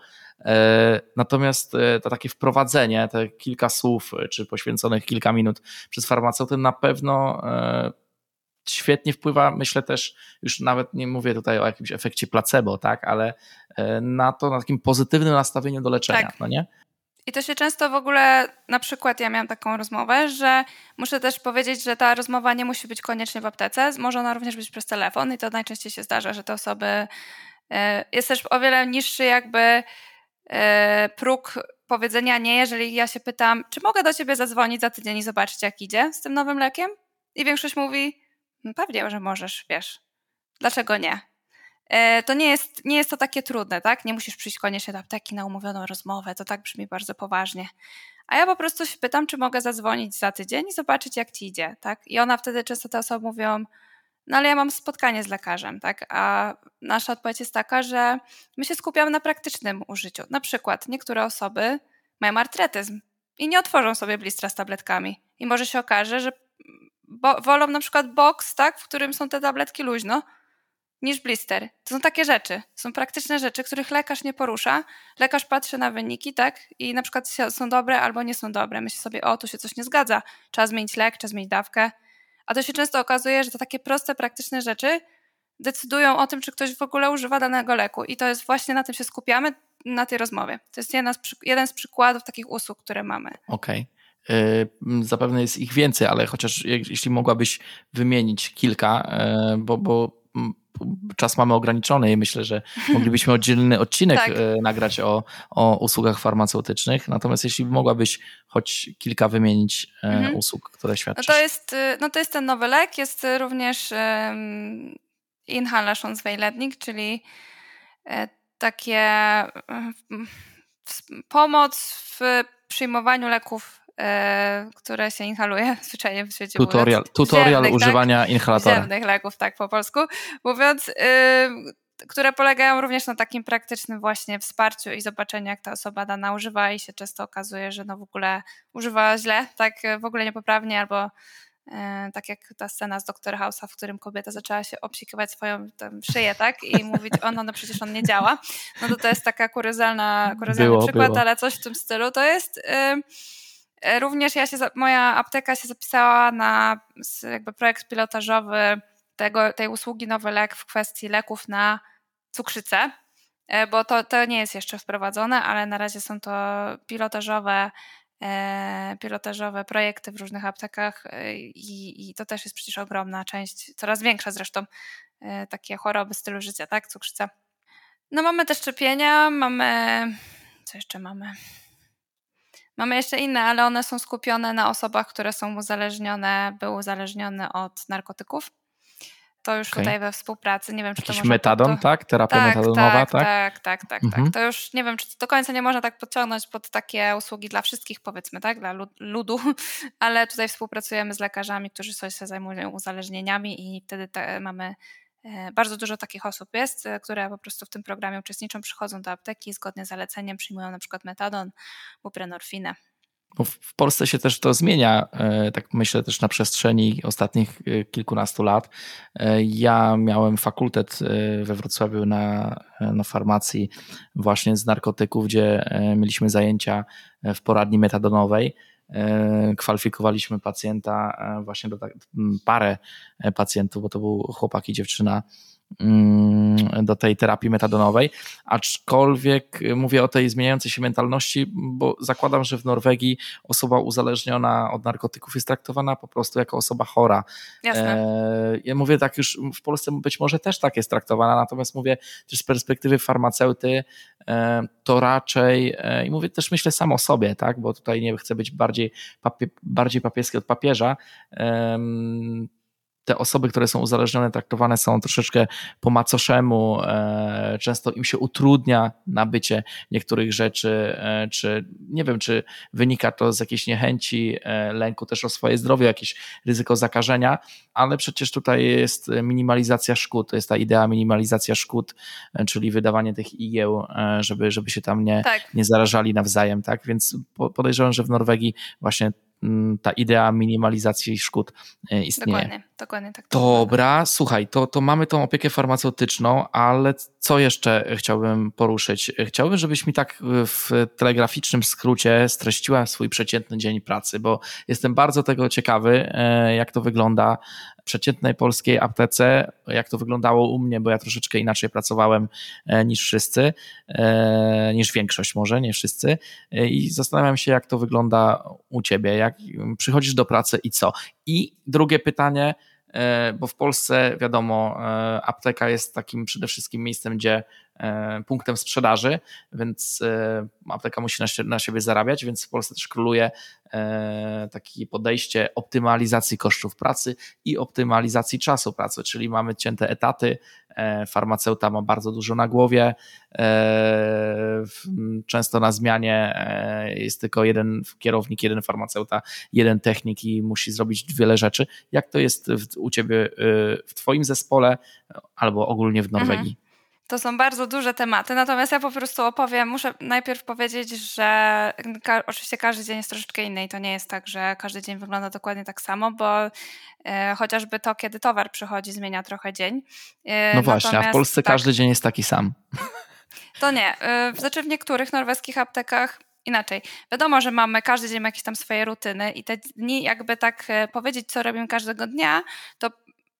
[1.17, 1.71] Natomiast
[2.03, 7.41] to takie wprowadzenie, te kilka słów, czy poświęconych kilka minut przez farmaceutę na pewno
[8.69, 13.33] świetnie wpływa, myślę też, już nawet nie mówię tutaj o jakimś efekcie placebo, tak, ale
[13.77, 16.39] e, na to, na takim pozytywnym nastawieniu do leczenia, tak.
[16.39, 16.65] no nie?
[17.27, 20.63] I to się często w ogóle, na przykład ja miałam taką rozmowę, że
[20.97, 24.55] muszę też powiedzieć, że ta rozmowa nie musi być koniecznie w aptece, może ona również
[24.55, 27.07] być przez telefon i to najczęściej się zdarza, że te osoby,
[27.71, 29.83] e, jest też o wiele niższy jakby e,
[31.15, 31.53] próg
[31.87, 35.61] powiedzenia nie, jeżeli ja się pytam, czy mogę do ciebie zadzwonić za tydzień i zobaczyć
[35.61, 36.91] jak idzie z tym nowym lekiem?
[37.35, 38.21] I większość mówi,
[38.63, 39.99] no pewnie, że możesz, wiesz.
[40.59, 41.21] Dlaczego nie?
[41.89, 44.05] E, to nie jest, nie jest to takie trudne, tak?
[44.05, 47.67] Nie musisz przyjść koniecznie do apteki na umówioną rozmowę, to tak brzmi bardzo poważnie.
[48.27, 51.47] A ja po prostu się pytam, czy mogę zadzwonić za tydzień i zobaczyć, jak ci
[51.47, 52.01] idzie, tak?
[52.07, 53.65] I ona wtedy często te osoby mówią,
[54.27, 56.05] no ale ja mam spotkanie z lekarzem, tak?
[56.09, 58.19] A nasza odpowiedź jest taka, że
[58.57, 60.23] my się skupiamy na praktycznym użyciu.
[60.29, 61.79] Na przykład niektóre osoby
[62.19, 63.01] mają artretyzm
[63.37, 65.21] i nie otworzą sobie blistra z tabletkami.
[65.39, 66.31] I może się okaże, że
[67.07, 70.23] bo, wolą na przykład box, tak, w którym są te tabletki luźno,
[71.01, 71.69] niż blister.
[71.83, 74.83] To są takie rzeczy, są praktyczne rzeczy, których lekarz nie porusza.
[75.19, 78.81] Lekarz patrzy na wyniki, tak, i na przykład są dobre albo nie są dobre.
[78.81, 81.91] Myśli sobie, o, tu się coś nie zgadza, trzeba zmienić lek, trzeba zmienić dawkę.
[82.51, 84.99] A to się często okazuje, że to takie proste, praktyczne rzeczy
[85.59, 88.03] decydują o tym, czy ktoś w ogóle używa danego leku.
[88.03, 89.53] I to jest właśnie na tym się skupiamy
[89.85, 90.59] na tej rozmowie.
[90.71, 93.29] To jest jeden z, jeden z przykładów takich usług, które mamy.
[93.47, 93.85] Okej.
[94.23, 95.03] Okay.
[95.03, 97.59] Zapewne jest ich więcej, ale chociaż jeśli mogłabyś
[97.93, 100.21] wymienić kilka, e, bo, bo
[101.15, 102.61] czas mamy ograniczony i myślę, że
[102.93, 104.29] moglibyśmy oddzielny odcinek tak.
[104.29, 107.07] E, nagrać o, o usługach farmaceutycznych.
[107.07, 110.35] Natomiast jeśli mogłabyś choć kilka wymienić mhm.
[110.35, 111.27] usług, które świadczysz.
[111.27, 114.95] No to, jest, no to jest ten nowy lek, jest również um,
[115.47, 117.23] Inhalationsweilednik, czyli
[118.57, 119.09] takie
[121.27, 122.19] pomoc w
[122.67, 123.80] przyjmowaniu leków
[124.75, 127.15] które się inhaluje zwyczajnie w świecie Tutorial, mówiąc.
[127.15, 128.29] tutorial Ziemnych, używania tak?
[128.29, 128.75] inhalatora.
[128.75, 129.99] Ziemnych leków, tak po polsku
[130.43, 130.91] mówiąc
[132.07, 136.71] które polegają również na takim praktycznym właśnie wsparciu i zobaczeniu, jak ta osoba dana używa
[136.71, 138.41] i się często okazuje, że no w ogóle
[138.73, 141.09] używa źle, tak w ogóle niepoprawnie albo
[141.71, 143.35] e, tak jak ta scena z Dr.
[143.35, 146.63] House'a, w którym kobieta zaczęła się obsikiwać swoją tam, szyję, tak?
[146.63, 148.37] I mówić, o no, no przecież on nie działa.
[148.81, 151.19] No to to jest taka kuriozalna, kuriozalny było, przykład, było.
[151.19, 152.11] ale coś w tym stylu.
[152.11, 152.57] To jest...
[152.57, 153.40] Y
[153.99, 156.79] Również ja się, moja apteka się zapisała na
[157.23, 158.81] jakby projekt pilotażowy
[159.15, 161.79] tego, tej usługi Nowy Lek w kwestii leków na
[162.31, 162.91] cukrzycę,
[163.47, 166.31] e, bo to, to nie jest jeszcze wprowadzone, ale na razie są to
[166.85, 167.71] pilotażowe,
[168.23, 173.75] e, pilotażowe projekty w różnych aptekach e, i, i to też jest przecież ogromna część,
[173.75, 174.65] coraz większa zresztą,
[175.49, 177.29] takie choroby stylu życia, tak, cukrzyca.
[178.11, 180.07] No mamy te szczepienia, mamy,
[180.65, 181.33] co jeszcze mamy?
[182.77, 187.89] Mamy jeszcze inne, ale one są skupione na osobach, które są uzależnione, były uzależnione od
[187.89, 188.51] narkotyków.
[189.43, 189.83] To już okay.
[189.83, 190.73] tutaj we współpracy.
[190.73, 191.83] Nie wiem, czy Jakiś to metadon, to...
[191.83, 192.05] tak?
[192.05, 193.09] Terapia tak, metadonowa, tak?
[193.09, 194.03] Tak, tak, tak, tak.
[194.03, 194.23] Mhm.
[194.23, 194.33] tak.
[194.33, 197.61] To już nie wiem, czy do końca nie można tak podciągnąć pod takie usługi dla
[197.61, 198.59] wszystkich, powiedzmy, tak?
[198.59, 199.39] Dla ludu,
[199.99, 204.75] ale tutaj współpracujemy z lekarzami, którzy sobie się zajmują uzależnieniami i wtedy te, mamy
[205.53, 209.11] bardzo dużo takich osób jest, e, które po prostu w tym programie uczestniczą, przychodzą do
[209.11, 211.51] apteki i zgodnie z zaleceniem przyjmują na przykład metadon,
[212.03, 212.75] buprenorfinę.
[213.45, 218.43] W Polsce się też to zmienia, e, tak myślę też na przestrzeni ostatnich e, kilkunastu
[218.43, 218.69] lat.
[219.15, 220.99] E, ja miałem fakultet
[221.43, 223.69] we Wrocławiu na, na farmacji
[224.15, 226.85] właśnie z narkotyków, gdzie mieliśmy zajęcia
[227.23, 228.55] w poradni metadonowej.
[229.57, 231.93] Kwalifikowaliśmy pacjenta, właśnie do tak,
[232.45, 232.77] parę
[233.35, 235.23] pacjentów, bo to był chłopak i dziewczyna
[236.83, 238.09] do tej terapii metadonowej,
[238.45, 244.85] aczkolwiek mówię o tej zmieniającej się mentalności, bo zakładam, że w Norwegii osoba uzależniona od
[244.85, 247.23] narkotyków jest traktowana po prostu jako osoba chora.
[247.63, 247.95] Jasne.
[247.95, 251.97] E, ja mówię tak już w Polsce być może też tak jest traktowana, natomiast mówię
[252.29, 253.83] też z perspektywy farmaceuty
[254.27, 258.17] e, to raczej e, i mówię też myślę sam o sobie, tak, bo tutaj nie
[258.17, 258.91] chcę być bardziej,
[259.21, 260.97] papie, bardziej papieski od papieża,
[263.05, 265.47] te osoby, które są uzależnione, traktowane są troszeczkę
[265.79, 272.43] po macoszemu, e, często im się utrudnia nabycie niektórych rzeczy, e, czy nie wiem, czy
[272.73, 277.37] wynika to z jakiejś niechęci, e, lęku też o swoje zdrowie, jakieś ryzyko zakażenia,
[277.73, 281.95] ale przecież tutaj jest minimalizacja szkód, to jest ta idea minimalizacja szkód,
[282.47, 283.85] czyli wydawanie tych igieł,
[284.19, 285.53] żeby, żeby się tam nie, tak.
[285.53, 287.17] nie zarażali nawzajem, tak, więc
[287.55, 289.11] podejrzewam, że w Norwegii właśnie
[289.81, 291.53] ta idea minimalizacji szkód
[291.91, 292.39] e, istnieje.
[292.39, 293.25] Dokładnie, dokładnie tak.
[293.31, 299.11] Dobra, słuchaj, to, to mamy tą opiekę farmaceutyczną, ale co jeszcze chciałbym poruszyć?
[299.25, 305.23] Chciałbym, żebyś mi tak w telegraficznym skrócie streściła swój przeciętny dzień pracy, bo jestem bardzo
[305.23, 307.37] tego ciekawy, e, jak to wygląda
[307.83, 312.29] przeciętnej polskiej aptece, jak to wyglądało u mnie, bo ja troszeczkę inaczej pracowałem
[312.67, 313.53] e, niż wszyscy,
[313.87, 316.17] e, niż większość może, nie wszyscy.
[316.51, 319.37] E, I zastanawiam się, jak to wygląda u ciebie, jak
[319.77, 320.93] przychodzisz do pracy i co.
[321.25, 322.55] I drugie pytanie,
[323.39, 324.77] bo w Polsce wiadomo,
[325.23, 327.43] apteka jest takim przede wszystkim miejscem, gdzie
[327.81, 329.19] E, punktem sprzedaży,
[329.53, 333.31] więc e, apteka musi na siebie zarabiać, więc w Polsce też króluje
[333.73, 337.15] e, takie podejście optymalizacji kosztów pracy
[337.45, 340.37] i optymalizacji czasu pracy, czyli mamy cięte etaty,
[341.07, 342.95] farmaceuta ma bardzo dużo na głowie,
[345.25, 346.35] często na zmianie
[346.95, 349.21] jest tylko jeden kierownik, jeden farmaceuta,
[349.53, 351.67] jeden technik i musi zrobić wiele rzeczy.
[351.91, 352.47] Jak to jest
[352.77, 353.29] u Ciebie
[353.87, 354.77] w Twoim zespole
[355.35, 356.57] albo ogólnie w Norwegii?
[356.57, 356.70] Mhm.
[357.11, 362.23] To są bardzo duże tematy, natomiast ja po prostu opowiem, muszę najpierw powiedzieć, że ka
[362.27, 365.29] oczywiście każdy dzień jest troszeczkę inny i to nie jest tak, że każdy dzień wygląda
[365.29, 366.51] dokładnie tak samo, bo
[367.05, 369.81] e, chociażby to, kiedy towar przychodzi, zmienia trochę dzień.
[370.25, 372.53] E, no właśnie, a w Polsce tak, każdy dzień jest taki sam.
[373.59, 374.01] To nie.
[374.01, 376.81] E, znaczy w niektórych norweskich aptekach inaczej.
[377.11, 380.63] Wiadomo, że mamy, każdy dzień ma jakieś tam swoje rutyny i te dni, jakby tak
[380.67, 382.41] e, powiedzieć, co robimy każdego dnia,
[382.77, 382.89] to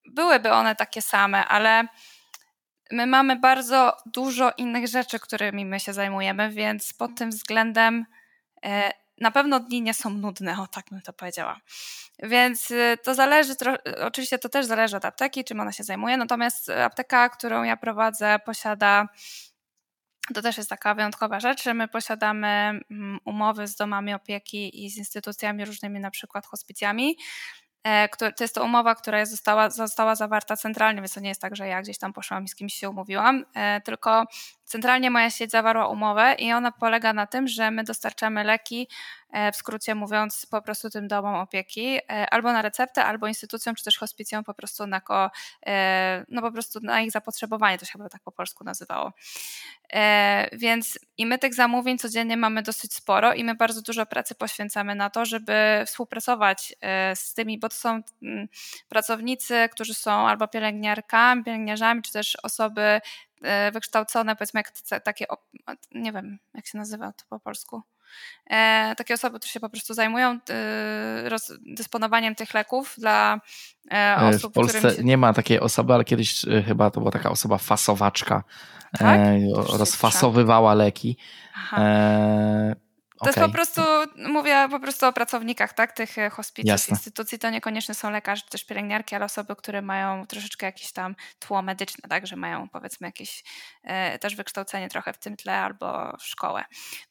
[0.05, 1.88] byłyby one takie same, ale
[2.92, 8.06] my mamy bardzo dużo innych rzeczy, którymi my się zajmujemy, więc pod tym względem
[8.66, 11.60] e, na pewno dni nie są nudne, o tak bym to powiedziała.
[12.24, 13.54] Więc e, to zależy,
[14.02, 18.39] oczywiście to też zależy od apteki, czym ona się zajmuje, natomiast apteka, którą ja prowadzę,
[18.46, 19.08] posiada
[20.34, 24.98] to też jest taka wyjątkowa rzecz, my posiadamy mm, umowy z domami opieki i z
[24.98, 27.18] instytucjami różnymi, na przykład hospicjami,
[28.18, 31.68] to jest to umowa, która została, została zawarta centralnie, więc to nie jest tak, że
[31.68, 34.26] ja gdzieś tam poszłam i z kimś się umówiłam, e, tylko
[34.72, 38.88] centralnie moja sieć zawarła umowę i ona polega na tym, że my dostarczamy leki
[39.32, 43.76] E, w skrócie mówiąc, po prostu tym domom opieki, e, albo na receptę, albo instytucjom,
[43.76, 45.32] czy też hospicjom po prostu na, ko,
[45.65, 49.13] e, no po prostu na ich zapotrzebowanie, to się chyba tak po polsku nazywało.
[50.53, 54.95] Więc i my tych zamówień codziennie mamy dosyć sporo i my bardzo dużo pracy poświęcamy
[54.95, 55.53] na to, żeby
[55.86, 56.76] współpracować
[57.15, 58.47] z tymi, bo to są mm,
[58.89, 63.01] pracownicy, którzy są albo pielęgniarkami, pielęgniarzami, czy też osoby
[63.74, 65.26] wykształcone, powiedzmy, jak takie,
[65.92, 67.82] nie wiem, jak się nazywa to po polsku
[68.50, 71.38] E, takie osoby, które się po prostu zajmują e,
[71.76, 73.42] dysponowaniem tych leków dla
[73.92, 74.52] e, osób.
[74.52, 75.04] W Polsce się...
[75.04, 78.44] nie ma takiej osoby, ale kiedyś chyba to była taka osoba fasowaczka.
[79.00, 79.20] Tak?
[79.54, 81.18] rozfasowywała leki.
[81.56, 81.82] Aha.
[83.22, 83.43] To okay.
[83.43, 83.82] jest po prostu,
[84.15, 88.65] mówię po prostu o pracownikach, tak, tych e, hospicjów, instytucji, to niekoniecznie są lekarze, też
[88.65, 93.43] pielęgniarki, ale osoby, które mają troszeczkę jakieś tam tło medyczne, tak, że mają powiedzmy jakieś
[93.84, 96.63] e, też wykształcenie trochę w tym tle albo szkołę.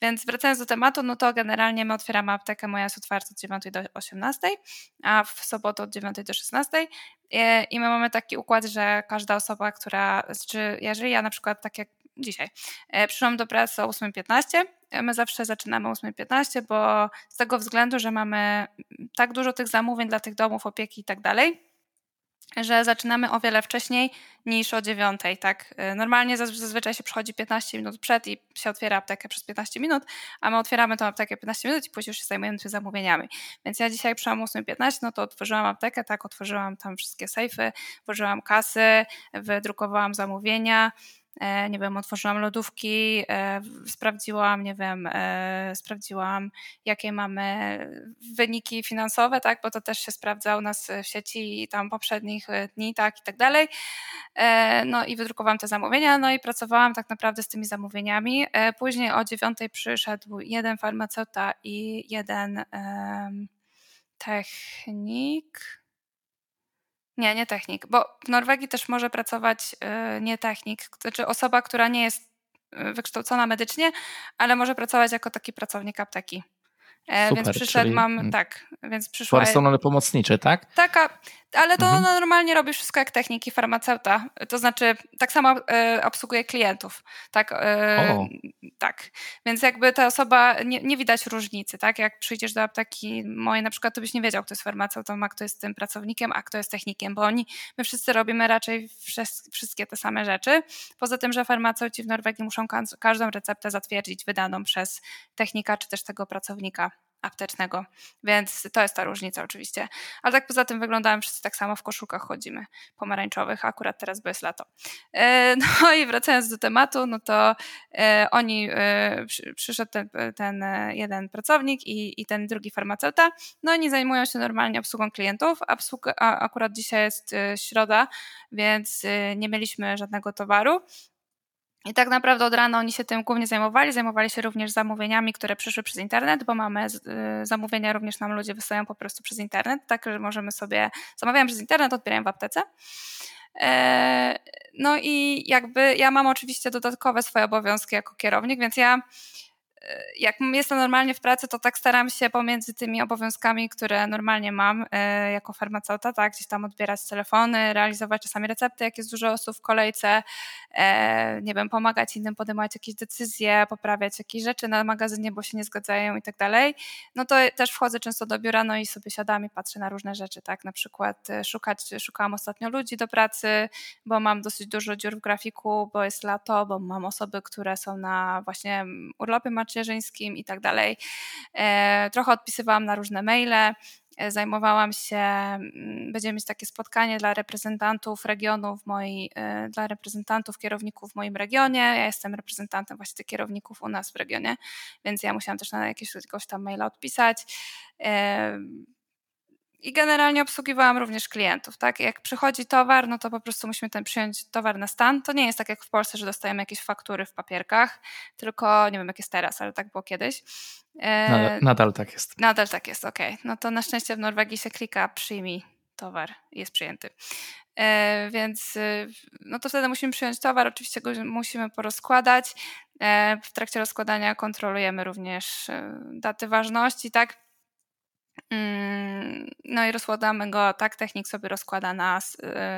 [0.03, 3.65] Więc wracając do tematu, no to generalnie my otwieramy aptekę, moja jest otwarta od 9
[3.71, 4.49] do 18,
[5.03, 6.87] a w sobotę od 9 do 16
[7.33, 11.63] e, i my mamy taki układ, że każda osoba, która, czy jeżeli ja na przykład
[11.63, 11.89] tak jak
[12.21, 12.49] dzisiaj.
[12.89, 14.65] E, przyszłam do pracy o 8.15.
[14.91, 18.67] E, my zawsze zaczynamy o 8.15, bo z tego względu, że mamy
[19.17, 21.71] tak dużo tych zamówień dla tych domów opieki i tak dalej,
[22.57, 24.11] że zaczynamy o wiele wcześniej
[24.47, 25.21] niż o 9.
[25.41, 25.75] Tak?
[25.77, 30.03] E, normalnie zazwyczaj się przychodzi 15 minut przed i się otwiera aptekę przez 15 minut,
[30.41, 33.29] a my otwieramy tą aptekę 15 minut i później już się zajmujemy zamówieniami.
[33.65, 37.73] Więc ja dzisiaj przyszłam o 8.15, no to otworzyłam aptekę, tak, otworzyłam tam wszystkie sejfy,
[38.07, 40.93] włożyłam kasy, wydrukowałam zamówienia,
[41.71, 46.51] nie wiem, otworzyłam lodówki, e, sprawdziłam, nie wiem, e, sprawdziłam,
[46.85, 47.79] jakie mamy
[48.37, 52.95] wyniki finansowe, tak, bo to też się sprawdza u nas w sieci tam poprzednich dni,
[52.95, 53.69] tak, i tak dalej.
[54.87, 58.47] No i wydrukowałam te zamówienia, no i pracowałam tak naprawdę z tymi zamówieniami.
[58.79, 62.65] Później o dziewiątej przyszedł jeden farmaceuta i jeden
[64.19, 65.80] technik,
[67.17, 69.77] nie, nie technik, bo w Norwegii też może pracować
[70.19, 72.31] y, nie technik, znaczy osoba, która nie jest
[72.73, 73.93] y, wykształcona medycznie,
[74.39, 76.43] ale może pracować jako taki pracownik apteki.
[77.09, 79.41] E, Super, więc przyszedł, mam, tak, więc przyszła...
[79.41, 80.75] Personel pomocniczy, tak?
[80.75, 81.19] Taka,
[81.53, 82.03] ale to mhm.
[82.03, 87.57] normalnie robi wszystko jak techniki farmaceuta, to znaczy tak samo y, obsługuje klientów, tak, y,
[88.79, 89.11] tak,
[89.47, 93.71] więc jakby ta osoba, nie, nie, widać różnicy, tak, jak przyjdziesz do apteki mojej na
[93.71, 96.59] przykład, to byś nie wiedział, kto jest farmaceutą, a kto jest tym pracownikiem, a kto
[96.59, 97.47] jest technikiem, bo oni,
[97.79, 98.89] my wszyscy robimy raczej
[99.53, 100.63] wszystkie te same rzeczy,
[100.99, 102.67] poza tym, że farmaceuci w Norwegii muszą
[102.99, 105.01] każdą receptę zatwierdzić wydaną przez
[105.35, 106.91] technika czy też tego pracownika
[107.23, 107.85] aptecznego,
[108.25, 109.89] więc to jest ta różnica oczywiście.
[110.23, 112.65] Ale tak poza tym wyglądamy wszyscy tak samo, w koszulkach chodzimy,
[112.97, 114.65] pomarańczowych, akurat teraz bez lato.
[115.13, 117.57] E, no i wracając do tematu, no to
[117.99, 123.31] e, oni, e, przyszedł ten, ten jeden pracownik i, i ten drugi farmaceuta,
[123.63, 128.09] no oni zajmują się normalnie obsługą klientów, Obsługa, a akurat dzisiaj jest środa,
[128.53, 129.03] więc
[129.37, 130.81] nie mieliśmy żadnego towaru,
[131.85, 133.93] i tak naprawdę od rana oni się tym głównie zajmowali.
[133.93, 138.55] Zajmowali się również zamówieniami, które przyszły przez internet, bo mamy y, zamówienia również nam ludzie
[138.55, 142.63] wysyłają po prostu przez internet, tak że możemy sobie, zamawiają przez internet, odbierają w aptece.
[143.61, 144.39] E,
[144.79, 149.03] no i jakby ja mam oczywiście dodatkowe swoje obowiązki jako kierownik, więc ja
[150.19, 154.87] jak jestem normalnie w pracy, to tak staram się pomiędzy tymi obowiązkami, które normalnie mam
[154.91, 159.57] e, jako farmaceuta, tak, gdzieś tam odbierać telefony, realizować czasami recepty, jak jest dużo osób
[159.57, 160.23] w kolejce,
[160.71, 165.57] e, nie wiem, pomagać innym podejmować jakieś decyzje, poprawiać jakieś rzeczy na magazynie, bo się
[165.57, 166.75] nie zgadzają i tak dalej,
[167.15, 170.15] no to też wchodzę często do biura, no i sobie siadam i patrzę na różne
[170.15, 173.69] rzeczy, tak, na przykład e, szukać, szukałam ostatnio ludzi do pracy,
[174.07, 177.97] bo mam dosyć dużo dziur w grafiku, bo jest lato, bo mam osoby, które są
[177.97, 178.85] na właśnie
[179.19, 180.97] urlopy macierzyńskim i tak dalej.
[181.55, 183.75] E, trochę odpisywałam na różne maile,
[184.17, 190.59] e, zajmowałam się, mm, będziemy mieć takie spotkanie dla reprezentantów regionów, moi, e, dla reprezentantów
[190.59, 191.81] kierowników w moim regionie.
[191.81, 194.57] Ja jestem reprezentantem właśnie tych kierowników u nas w regionie,
[195.05, 197.47] więc ja musiałam też na jakiegoś tam maila odpisać.
[199.83, 202.01] I generalnie obsługiwałam również klientów, tak?
[202.01, 205.23] Jak przychodzi towar, no to po prostu musimy ten przyjąć towar na stan.
[205.23, 208.01] To nie jest tak jak w Polsce, że dostajemy jakieś faktury w papierkach,
[208.37, 210.43] tylko nie wiem jak jest teraz, ale tak było kiedyś.
[210.95, 212.39] Nadal, nadal tak jest.
[212.41, 213.35] Nadal tak jest, okej.
[213.35, 213.39] Okay.
[213.45, 215.65] No to na szczęście w Norwegii się klika przyjmij
[215.97, 217.11] towar jest przyjęty.
[217.77, 219.09] E, więc y,
[219.41, 222.55] no to wtedy musimy przyjąć towar, oczywiście go musimy porozkładać.
[223.01, 225.67] E, w trakcie rozkładania kontrolujemy również
[226.13, 227.50] daty ważności, tak?
[228.51, 232.19] Mm, no i rozkładamy go, tak technik sobie rozkłada na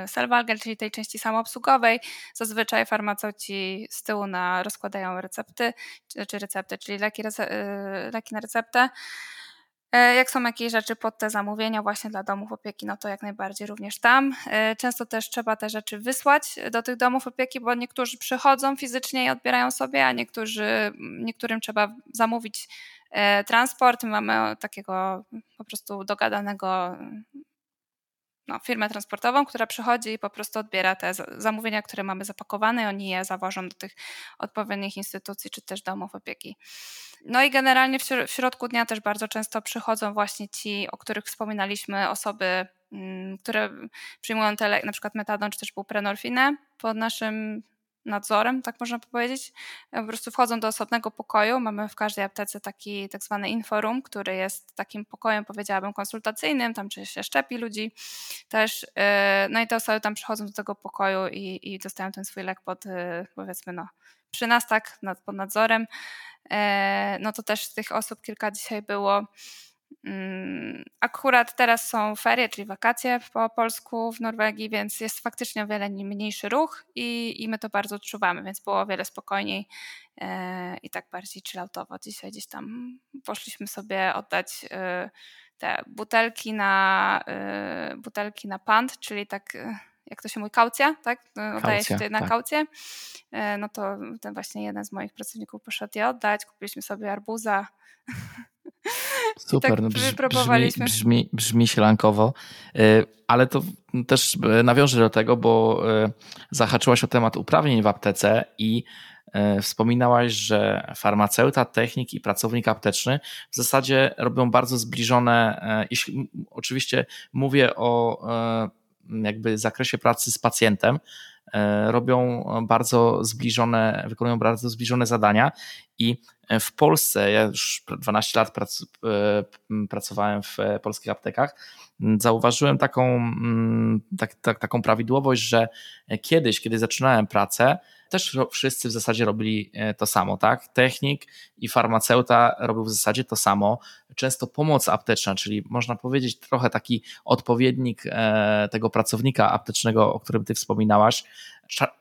[0.05, 0.31] y, self
[0.63, 2.01] czyli tej części samoobsługowej.
[2.35, 5.73] Zazwyczaj farmaceuci z tyłu na, rozkładają recepty,
[6.29, 8.89] czy recepty, czyli leki, y, leki na receptę.
[9.93, 13.23] E, jak są jakieś rzeczy pod te zamówienia właśnie dla domów opieki, no to jak
[13.23, 14.35] najbardziej również tam.
[14.47, 19.25] E, często też trzeba te rzeczy wysłać do tych domów opieki, bo niektórzy przychodzą fizycznie
[19.25, 22.69] i odbierają sobie, a niektórzy, niektórym trzeba zamówić
[23.47, 24.03] transport.
[24.03, 25.25] Mamy takiego
[25.59, 26.97] po prostu dogadanego
[28.49, 32.87] no, firmę transportową, która przychodzi i po prostu odbiera te zamówienia, które mamy zapakowane i
[32.87, 33.93] oni je zawożą do tych
[34.39, 36.57] odpowiednich instytucji czy też domów opieki.
[37.25, 42.09] No i generalnie w środku dnia też bardzo często przychodzą właśnie ci, o których wspominaliśmy,
[42.09, 43.71] osoby, mm, które
[44.21, 47.63] przyjmują te, na przykład metadon czy też buprenorfinę pod naszym
[48.05, 49.53] nadzorem, tak można powiedzieć.
[49.91, 51.61] Po prostu wchodzą do osobnego pokoju.
[51.61, 56.89] Mamy w każdej aptece taki tak zwany inforum, który jest takim pokojem, powiedziałabym, konsultacyjnym, tam
[56.89, 57.93] czy się szczepi ludzi
[58.49, 58.83] też.
[58.83, 58.87] Y,
[59.51, 62.61] no i te osoby tam przychodzą do tego pokoju i, i dostają ten swój lek
[62.61, 62.91] pod, y,
[63.35, 63.89] powiedzmy, no,
[64.31, 65.87] przy nas, tak, pod nadzorem.
[66.51, 69.27] E, no to też tych osób kilka dzisiaj było.
[70.05, 75.67] Mm, akurat teraz są ferie, czyli wakacje po polsku w Norwegii, więc jest faktycznie o
[75.67, 79.69] wiele mniejszy ruch i, i my to bardzo odczuwamy, więc było o wiele spokojniej
[80.21, 81.99] e, i tak bardziej chilloutowo.
[81.99, 85.11] Dzisiaj gdzieś tam poszliśmy sobie oddać e,
[85.59, 87.25] te butelki na,
[87.97, 89.53] butelki na pant, czyli tak
[90.07, 91.25] jak to się mówi, kaucja, tak?
[91.37, 92.29] No, oddaje się tutaj na tak.
[92.29, 92.65] kaucję.
[93.31, 97.67] E, no to ten właśnie jeden z moich pracowników poszedł je oddać, kupiliśmy sobie arbuza.
[99.39, 102.35] Super, tak no brzmi, brzmi, brzmi sielankowo,
[102.75, 103.63] e, ale to
[104.07, 105.83] też e, nawiążę do tego, bo
[106.51, 108.85] zahaczyłaś o temat uprawnień w aptece i
[109.63, 113.21] Wspominałaś, że farmaceuta, technik i pracownik apteczny
[113.51, 115.61] w zasadzie robią bardzo zbliżone,
[115.91, 118.23] jeśli oczywiście mówię o
[119.23, 120.99] jakby zakresie pracy z pacjentem
[121.53, 125.53] e, robią bardzo zbliżone, wykonują bardzo zbliżone zadania
[126.03, 126.17] i
[126.61, 131.55] w Polsce, ja już 12 lat prac, e, pracowałem w polskich aptekach,
[132.19, 133.33] zauważyłem taką,
[134.19, 135.69] tak, tak, taką prawidłowość, że
[136.23, 137.79] kiedyś, kiedy zaczynałem pracę,
[138.13, 140.69] też wszyscy w zasadzie robili e, to samo, tak?
[140.69, 141.27] Technik
[141.57, 143.79] i farmaceuta robił w zasadzie to samo.
[144.15, 150.45] Często pomoc apteczna, czyli można powiedzieć trochę taki odpowiednik e, tego pracownika aptecznego, o którym
[150.45, 151.25] ty wspominałaś,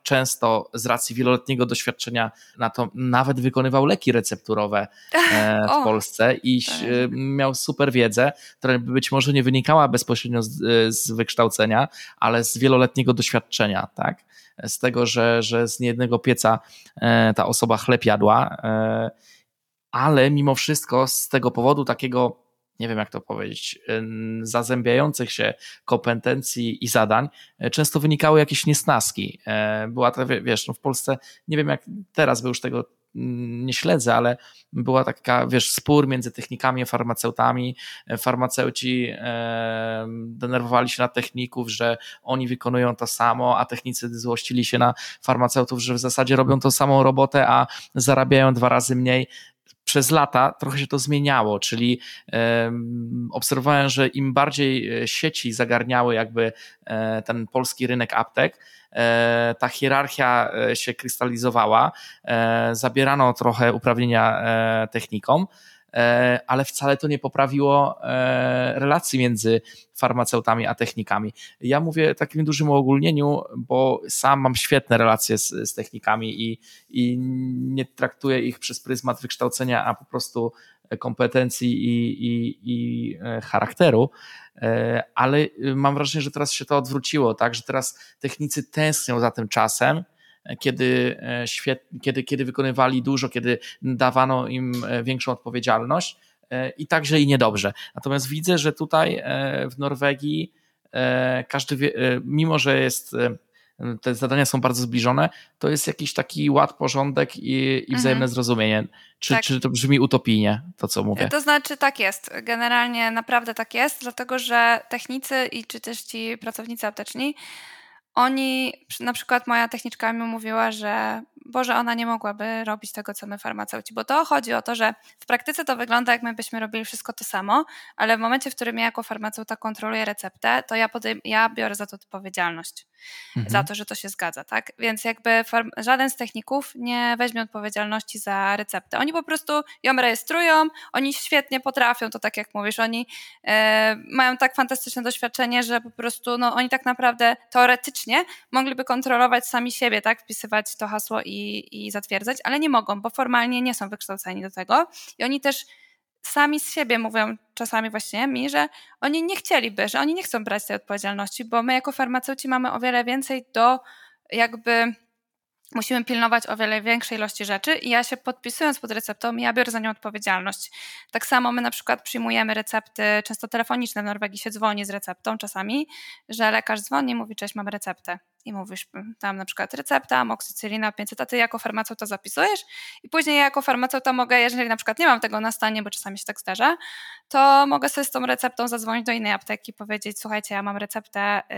[0.03, 4.87] często z racji wieloletniego doświadczenia na to nawet wykonywał leki recepturowe
[5.33, 6.75] e, w Polsce i tak.
[7.11, 10.59] miał super wiedzę, która być może nie wynikała bezpośrednio z,
[10.95, 14.23] z wykształcenia, ale z wieloletniego doświadczenia, tak?
[14.63, 16.59] z tego, że, że z niejednego pieca
[16.95, 19.11] e, ta osoba chleb jadła, e,
[19.91, 22.40] ale mimo wszystko z tego powodu takiego
[22.81, 24.01] nie wiem jak to powiedzieć, e,
[24.41, 25.53] zazębiających się
[25.85, 27.29] kompetencji i zadań,
[27.71, 29.39] często wynikały jakieś niesnaski.
[29.89, 31.17] Była to, wiesz, no w Polsce,
[31.47, 34.37] nie wiem jak teraz, by już tego Mm, nie śledzę, ale
[34.73, 37.75] była taka, wiesz, spór między technikami a farmaceutami.
[38.17, 44.77] Farmaceuci e, denerwowali się na techników, że oni wykonują to samo, a technicy złościli się
[44.77, 49.27] na farmaceutów, że w zasadzie robią tą samą robotę, a zarabiają dwa razy mniej
[49.91, 51.99] przez lata trochę się to zmieniało, czyli
[53.31, 56.53] obserwowałem, że im bardziej e, sieci zagarniały jakby
[56.85, 58.57] e, ten polski rynek aptek,
[58.95, 61.91] E, ta hierarchia się krystalizowała,
[62.71, 64.43] zabierano trochę uprawnienia
[64.91, 65.47] technikom,
[66.47, 67.97] ale wcale to nie poprawiło
[68.75, 69.61] relacji między
[69.95, 71.33] farmaceutami a technikami.
[71.61, 77.17] Ja mówię takim dużym uogólnieniu, bo sam mam świetne relacje z, z technikami i, i
[77.57, 80.51] nie traktuję ich przez pryzmat wykształcenia, a po prostu
[80.99, 84.09] kompetencji i, i, i charakteru.
[84.61, 89.19] E, ale y, mam wrażenie, że teraz się to odwróciło, tak, że teraz technicy tęsknią
[89.19, 90.03] za tym czasem, e,
[90.59, 94.73] kiedy, e, świet, kiedy, kiedy wykonywali dużo, kiedy dawano im
[95.03, 96.17] większą odpowiedzialność
[96.77, 97.73] i także i niedobrze.
[97.95, 99.23] Natomiast widzę, że tutaj
[99.71, 100.53] w Norwegii
[101.47, 103.15] każdy, wie, mimo że jest
[104.01, 105.29] te zadania są bardzo zbliżone,
[105.59, 108.31] to jest jakiś taki ład, porządek i, i wzajemne mhm.
[108.31, 108.87] zrozumienie.
[109.19, 109.43] Czy, tak.
[109.43, 111.27] czy to brzmi utopijnie, to co mówię?
[111.29, 112.31] To znaczy tak jest.
[112.43, 117.35] Generalnie naprawdę tak jest, dlatego że technicy i czy też ci pracownicy apteczni,
[118.15, 123.27] oni, na przykład moja techniczka mi mówiła, że Boże, ona nie mogłaby robić tego, co
[123.27, 126.59] my farmaceuci, bo to chodzi o to, że w praktyce to wygląda, jak my byśmy
[126.59, 127.65] robili wszystko to samo,
[127.97, 131.75] ale w momencie, w którym ja jako farmaceuta kontroluję receptę, to ja, podejm- ja biorę
[131.75, 132.87] za to odpowiedzialność.
[133.37, 133.51] Mhm.
[133.51, 134.71] za to, że to się zgadza, tak?
[134.79, 135.43] Więc jakby
[135.77, 138.97] żaden z techników nie weźmie odpowiedzialności za receptę.
[138.97, 143.07] Oni po prostu ją rejestrują, oni świetnie potrafią, to tak jak mówisz, oni
[143.43, 149.47] e, mają tak fantastyczne doświadczenie, że po prostu no, oni tak naprawdę teoretycznie mogliby kontrolować
[149.47, 150.21] sami siebie, tak?
[150.21, 154.51] Wpisywać to hasło i, i zatwierdzać, ale nie mogą, bo formalnie nie są wykształceni do
[154.51, 154.87] tego
[155.17, 155.65] i oni też
[156.27, 158.67] sami z siebie mówią czasami właśnie mi, że
[159.01, 162.71] oni nie chcieliby, że oni nie chcą brać tej odpowiedzialności, bo my jako farmaceuci mamy
[162.71, 163.79] o wiele więcej do
[164.31, 164.95] jakby
[165.75, 169.71] musimy pilnować o wiele większej ilości rzeczy i ja się podpisując pod receptą, ja biorę
[169.71, 170.71] za nią odpowiedzialność.
[171.11, 175.37] Tak samo my na przykład przyjmujemy recepty, często telefoniczne w Norwegii się dzwoni z receptą
[175.37, 175.87] czasami,
[176.29, 178.87] że lekarz dzwoni i mówi, cześć, mam receptę i mówisz
[179.19, 182.59] tam na przykład recepta, amoksicylina 500, a ty jako farmaceuta zapisujesz?
[183.03, 185.89] I później ja jako farmaceuta mogę, jeżeli na przykład nie mam tego na stanie, bo
[185.89, 186.77] czasami się tak zdarza,
[187.27, 191.41] to mogę sobie z tą receptą zadzwonić do innej apteki, powiedzieć, słuchajcie, ja mam receptę,
[191.49, 191.55] yy,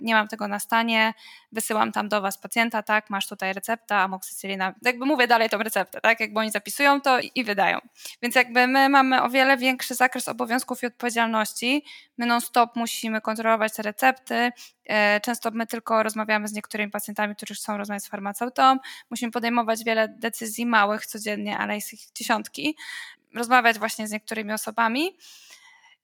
[0.00, 1.14] nie mam tego na stanie,
[1.52, 6.00] wysyłam tam do was pacjenta, tak, masz tutaj recepta, amoksicylina, jakby mówię dalej tą receptę,
[6.00, 7.78] tak, jakby oni zapisują to i, i wydają.
[8.22, 11.84] Więc jakby my mamy o wiele większy zakres obowiązków i odpowiedzialności,
[12.18, 14.52] my non stop musimy kontrolować te recepty,
[15.22, 18.78] często my tylko rozmawiamy z niektórymi pacjentami, którzy chcą rozmawiać z farmaceutą.
[19.10, 22.76] Musimy podejmować wiele decyzji małych codziennie, ale jest ich dziesiątki.
[23.34, 25.16] Rozmawiać właśnie z niektórymi osobami.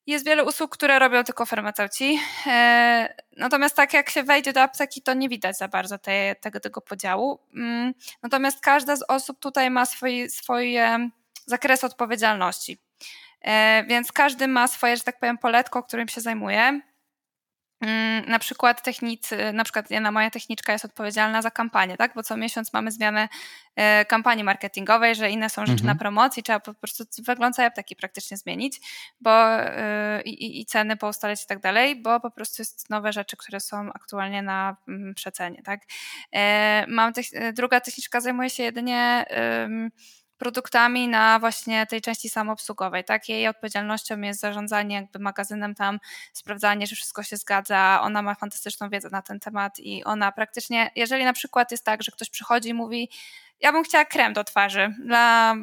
[0.06, 2.20] Jest wiele usług, które robią tylko farmaceuci.
[2.46, 6.60] E, natomiast tak jak się wejdzie do apteki, to nie widać za bardzo tej, tego,
[6.60, 7.40] tego podziału.
[7.54, 11.10] Mm, natomiast każda z osób tutaj ma swój, swoje
[11.46, 12.78] zakres odpowiedzialności.
[13.42, 16.80] E, więc każdy ma swoje, że tak powiem, poletko, którym się zajmuje.
[17.80, 22.14] Mm, na przykład technicy, na przykład jedna moja techniczka jest odpowiedzialna za kampanię, tak?
[22.14, 23.28] Bo co miesiąc mamy zmianę
[23.76, 25.86] e, kampanii marketingowej, że inne są rzeczy mhm.
[25.96, 28.80] na promocji, trzeba po prostu wygląd apteki praktycznie zmienić,
[29.20, 33.36] bo e, i, i ceny poustalać i tak dalej, bo po prostu jest nowe rzeczy,
[33.36, 35.80] które są aktualnie na mm, przecenie, tak?
[36.32, 37.12] E, mam
[37.52, 39.24] druga techniczka zajmuje się jedynie
[40.40, 43.04] produktami na właśnie tej części samoobsługowej.
[43.04, 43.28] Tak?
[43.28, 46.00] Jej odpowiedzialnością jest zarządzanie jakby magazynem tam,
[46.32, 48.00] sprawdzanie, że wszystko się zgadza.
[48.02, 52.02] Ona ma fantastyczną wiedzę na ten temat i ona praktycznie, jeżeli na przykład jest tak,
[52.02, 53.10] że ktoś przychodzi i mówi,
[53.60, 55.54] ja bym chciała krem do twarzy dla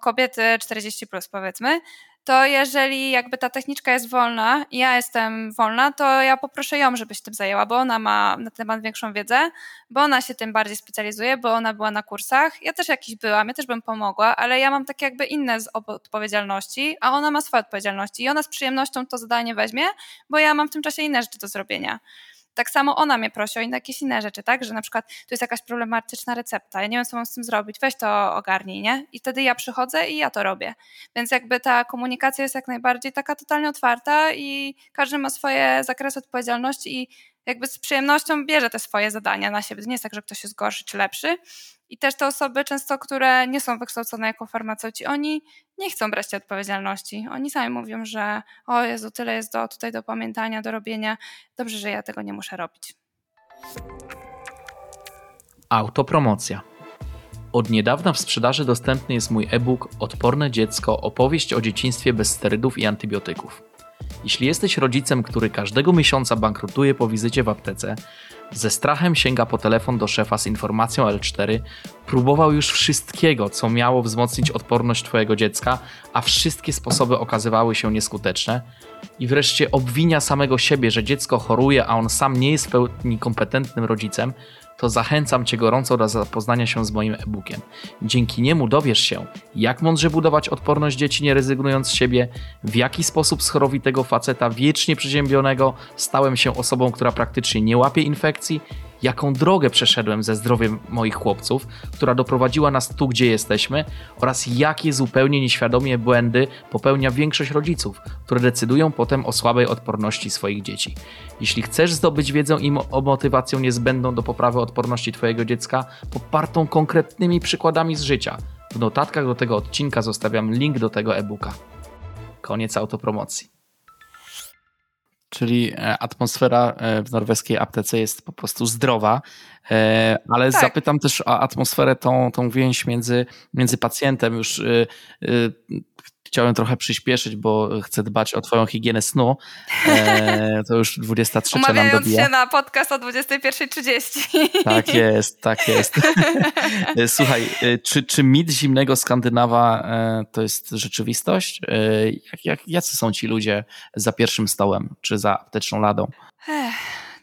[0.00, 1.80] kobiety 40 plus powiedzmy,
[2.24, 6.96] to jeżeli jakby ta techniczka jest wolna i ja jestem wolna, to ja poproszę ją,
[6.96, 9.50] żeby się tym zajęła, bo ona ma na temat większą wiedzę,
[9.90, 12.62] bo ona się tym bardziej specjalizuje, bo ona była na kursach.
[12.62, 16.96] Ja też jakiś byłam, ja też bym pomogła, ale ja mam takie jakby inne odpowiedzialności,
[17.00, 19.84] a ona ma swoje odpowiedzialności i ona z przyjemnością to zadanie weźmie,
[20.30, 21.98] bo ja mam w tym czasie inne rzeczy do zrobienia
[22.54, 24.64] tak samo ona mnie prosi o jakieś inne rzeczy, tak?
[24.64, 27.44] Że na przykład tu jest jakaś problematyczna recepta, ja nie wiem, co mam z tym
[27.44, 29.06] zrobić, weź to ogarnij, nie?
[29.12, 30.74] I wtedy ja przychodzę i ja to robię.
[31.16, 36.18] Więc jakby ta komunikacja jest jak najbardziej taka totalnie otwarta i każdy ma swoje zakresy
[36.18, 37.08] odpowiedzialności i
[37.46, 39.82] jakby z przyjemnością bierze te swoje zadania na siebie.
[39.82, 41.36] To nie jest tak, że ktoś jest gorszy czy lepszy.
[41.88, 45.42] I też te osoby często, które nie są wykształcone jako farmaceuci, oni
[45.78, 47.26] nie chcą brać tej odpowiedzialności.
[47.30, 51.16] Oni sami mówią, że o Jezu, tyle jest do, tutaj do pamiętania, do robienia.
[51.56, 52.94] Dobrze, że ja tego nie muszę robić.
[55.68, 56.60] Autopromocja.
[57.52, 62.78] Od niedawna w sprzedaży dostępny jest mój e-book Odporne dziecko opowieść o dzieciństwie bez sterydów
[62.78, 63.73] i antybiotyków.
[64.24, 67.96] Jeśli jesteś rodzicem, który każdego miesiąca bankrutuje po wizycie w aptece,
[68.52, 71.60] ze strachem sięga po telefon do szefa z informacją L4,
[72.06, 75.78] próbował już wszystkiego, co miało wzmocnić odporność Twojego dziecka,
[76.12, 78.60] a wszystkie sposoby okazywały się nieskuteczne,
[79.18, 83.18] i wreszcie obwinia samego siebie, że dziecko choruje, a on sam nie jest w pełni
[83.18, 84.32] kompetentnym rodzicem,
[84.76, 87.60] to zachęcam Cię gorąco do zapoznania się z moim e-bookiem.
[88.02, 92.28] Dzięki niemu dowiesz się, jak mądrze budować odporność dzieci, nie rezygnując z siebie,
[92.64, 98.02] w jaki sposób z chorowitego faceta wiecznie przeziębionego stałem się osobą, która praktycznie nie łapie
[98.02, 98.60] infekcji
[99.04, 103.84] jaką drogę przeszedłem ze zdrowiem moich chłopców, która doprowadziła nas tu, gdzie jesteśmy,
[104.20, 110.62] oraz jakie zupełnie nieświadomie błędy popełnia większość rodziców, które decydują potem o słabej odporności swoich
[110.62, 110.94] dzieci.
[111.40, 117.40] Jeśli chcesz zdobyć wiedzę i o motywację niezbędną do poprawy odporności Twojego dziecka, popartą konkretnymi
[117.40, 118.36] przykładami z życia,
[118.72, 121.54] w notatkach do tego odcinka zostawiam link do tego e-booka.
[122.40, 123.53] Koniec autopromocji.
[125.34, 129.22] Czyli e, atmosfera e, w norweskiej aptece jest po prostu zdrowa,
[129.70, 130.60] e, ale tak.
[130.60, 134.34] zapytam też o atmosferę, tą, tą więź między, między pacjentem.
[134.34, 134.62] Już
[136.34, 139.36] chciałem trochę przyspieszyć, bo chcę dbać o twoją higienę snu.
[139.88, 142.24] E, to już 23 Umawiając nam dobija.
[142.24, 144.64] się na podcast o 21.30.
[144.64, 145.94] Tak jest, tak jest.
[146.96, 151.60] E, słuchaj, e, czy, czy mit zimnego Skandynawa e, to jest rzeczywistość?
[152.32, 153.64] Jak, jak, jacy są ci ludzie
[153.96, 156.10] za pierwszym stołem, czy za apteczną ladą?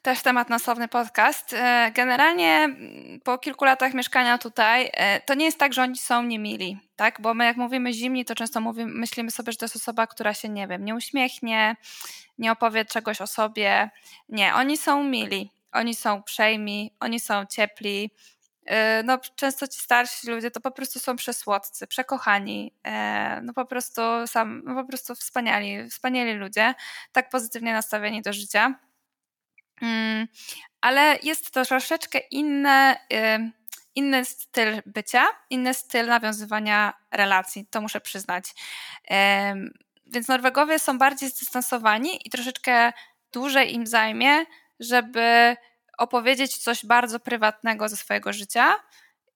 [0.01, 1.55] Też temat na słowny podcast.
[1.93, 4.91] Generalnie mm, po kilku latach mieszkania tutaj,
[5.25, 7.21] to nie jest tak, że oni są niemili, tak?
[7.21, 10.33] Bo my jak mówimy zimni, to często mówimy, myślimy sobie, że to jest osoba, która
[10.33, 11.75] się, nie wiem, nie uśmiechnie,
[12.37, 13.89] nie opowie czegoś o sobie.
[14.29, 18.11] Nie, oni są mili, oni są uprzejmi, oni są ciepli.
[18.65, 22.73] E, no, często ci starsi ludzie to po prostu są przesłodcy, przekochani,
[23.41, 26.73] no po prostu sam, no po prostu wspaniali, wspaniali ludzie,
[27.11, 28.79] tak pozytywnie nastawieni do życia.
[29.81, 30.27] Mm,
[30.81, 32.97] ale jest to troszeczkę inne,
[33.95, 38.45] inny styl bycia, inny styl nawiązywania relacji, to muszę przyznać.
[40.07, 42.93] Więc Norwegowie są bardziej zdystansowani i troszeczkę
[43.33, 44.45] dłużej im zajmie,
[44.79, 45.55] żeby
[45.97, 48.75] opowiedzieć coś bardzo prywatnego ze swojego życia,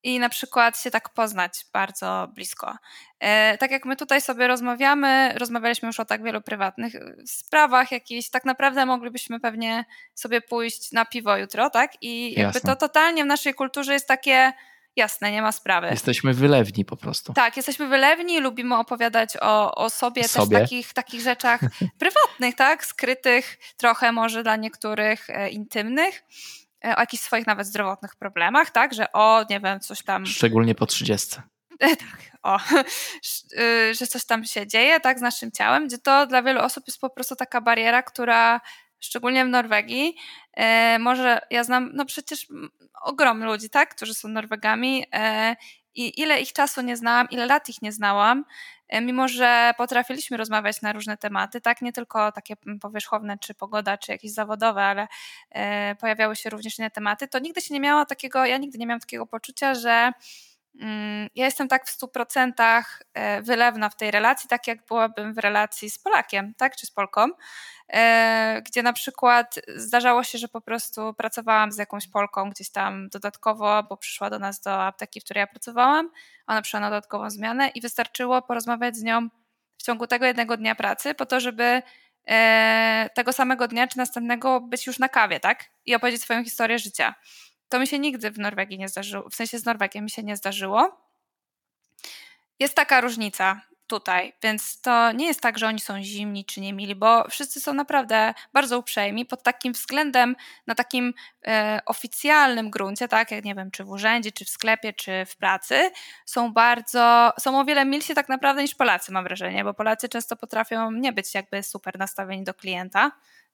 [0.06, 2.77] i na przykład się tak poznać bardzo blisko.
[3.19, 7.91] E, tak jak my tutaj sobie rozmawiamy, rozmawialiśmy już o tak wielu prywatnych e, sprawach
[7.91, 11.91] jakichś, tak naprawdę moglibyśmy pewnie sobie pójść na piwo jutro, tak?
[12.02, 12.61] I jakby Jasne.
[12.61, 14.53] to totalnie w naszej kulturze jest takie
[14.95, 15.88] jasne, nie ma sprawy.
[15.88, 17.34] Jesteśmy wylewni po prostu.
[17.34, 20.57] Tak, jesteśmy wylewni, lubimy opowiadać o, o sobie, sobie.
[20.57, 21.61] też takich, takich rzeczach
[21.99, 22.86] prywatnych, tak?
[22.86, 26.23] Skrytych, trochę może dla niektórych e, intymnych.
[26.86, 30.26] E, o jakichś swoich nawet zdrowotnych problemach, tak, że o, nie wiem, coś tam...
[30.26, 31.36] Szczególnie po 30.
[31.80, 32.60] E, tak, o,
[33.60, 36.84] y, że coś tam się dzieje, tak, z naszym ciałem, gdzie to dla wielu osób
[36.88, 38.62] jest po prostu taka bariera, która
[38.99, 40.16] szczególnie w Norwegii,
[40.53, 42.48] e, może ja znam, no przecież
[43.02, 45.06] ogrom ludzi, tak, którzy są Norwegami
[45.95, 48.45] i ile ich czasu nie znałam, ile lat ich nie znałam,
[48.91, 54.12] mimo że potrafiliśmy rozmawiać na różne tematy, tak, nie tylko takie powierzchowne, czy pogoda, czy
[54.12, 55.07] jakieś zawodowe, ale
[55.49, 58.88] e, pojawiały się również inne tematy, to nigdy się nie miało takiego, ja nigdy nie
[58.88, 60.12] miałam takiego poczucia, że
[60.82, 65.34] mm, ja jestem tak w stu procentach e, wylewna w tej relacji, tak jak byłabym
[65.34, 67.30] w relacji z Polakiem, tak, czy z Polką,
[67.94, 73.10] E, gdzie na przykład zdarzało się, że po prostu pracowałam z jakąś Polką gdzieś tam
[73.10, 76.10] dodatkowo, bo przyszła do nas do apteki, w której ja pracowałam,
[76.47, 79.30] ona przyszła na dodatkową zmianę i wystarczyło porozmawiać z nią
[79.77, 81.81] w ciągu tego jednego dnia pracy po to, żeby
[82.27, 85.65] e, tego samego dnia czy następnego być już na kawie, tak?
[85.85, 87.15] I opowiedzieć swoją historię życia.
[87.69, 90.38] To mi się nigdy w Norwegii nie zdarzyło, w sensie z Norwegiem mi się nie
[90.38, 91.01] zdarzyło.
[92.59, 96.95] Jest taka różnica tutaj, więc to nie jest tak, że oni są zimni czy niemili,
[96.95, 100.36] bo wszyscy są naprawdę bardzo uprzejmi pod takim względem,
[100.68, 101.14] na takim
[101.48, 105.36] e, oficjalnym gruncie, tak, jak nie wiem, czy w urzędzie, czy w sklepie, czy w
[105.36, 105.91] pracy,
[106.26, 110.36] są bardzo, są o wiele milsi tak naprawdę niż Polacy, mam wrażenie, bo Polacy często
[110.36, 113.12] potrafią nie być jakby super nastawieni do klienta,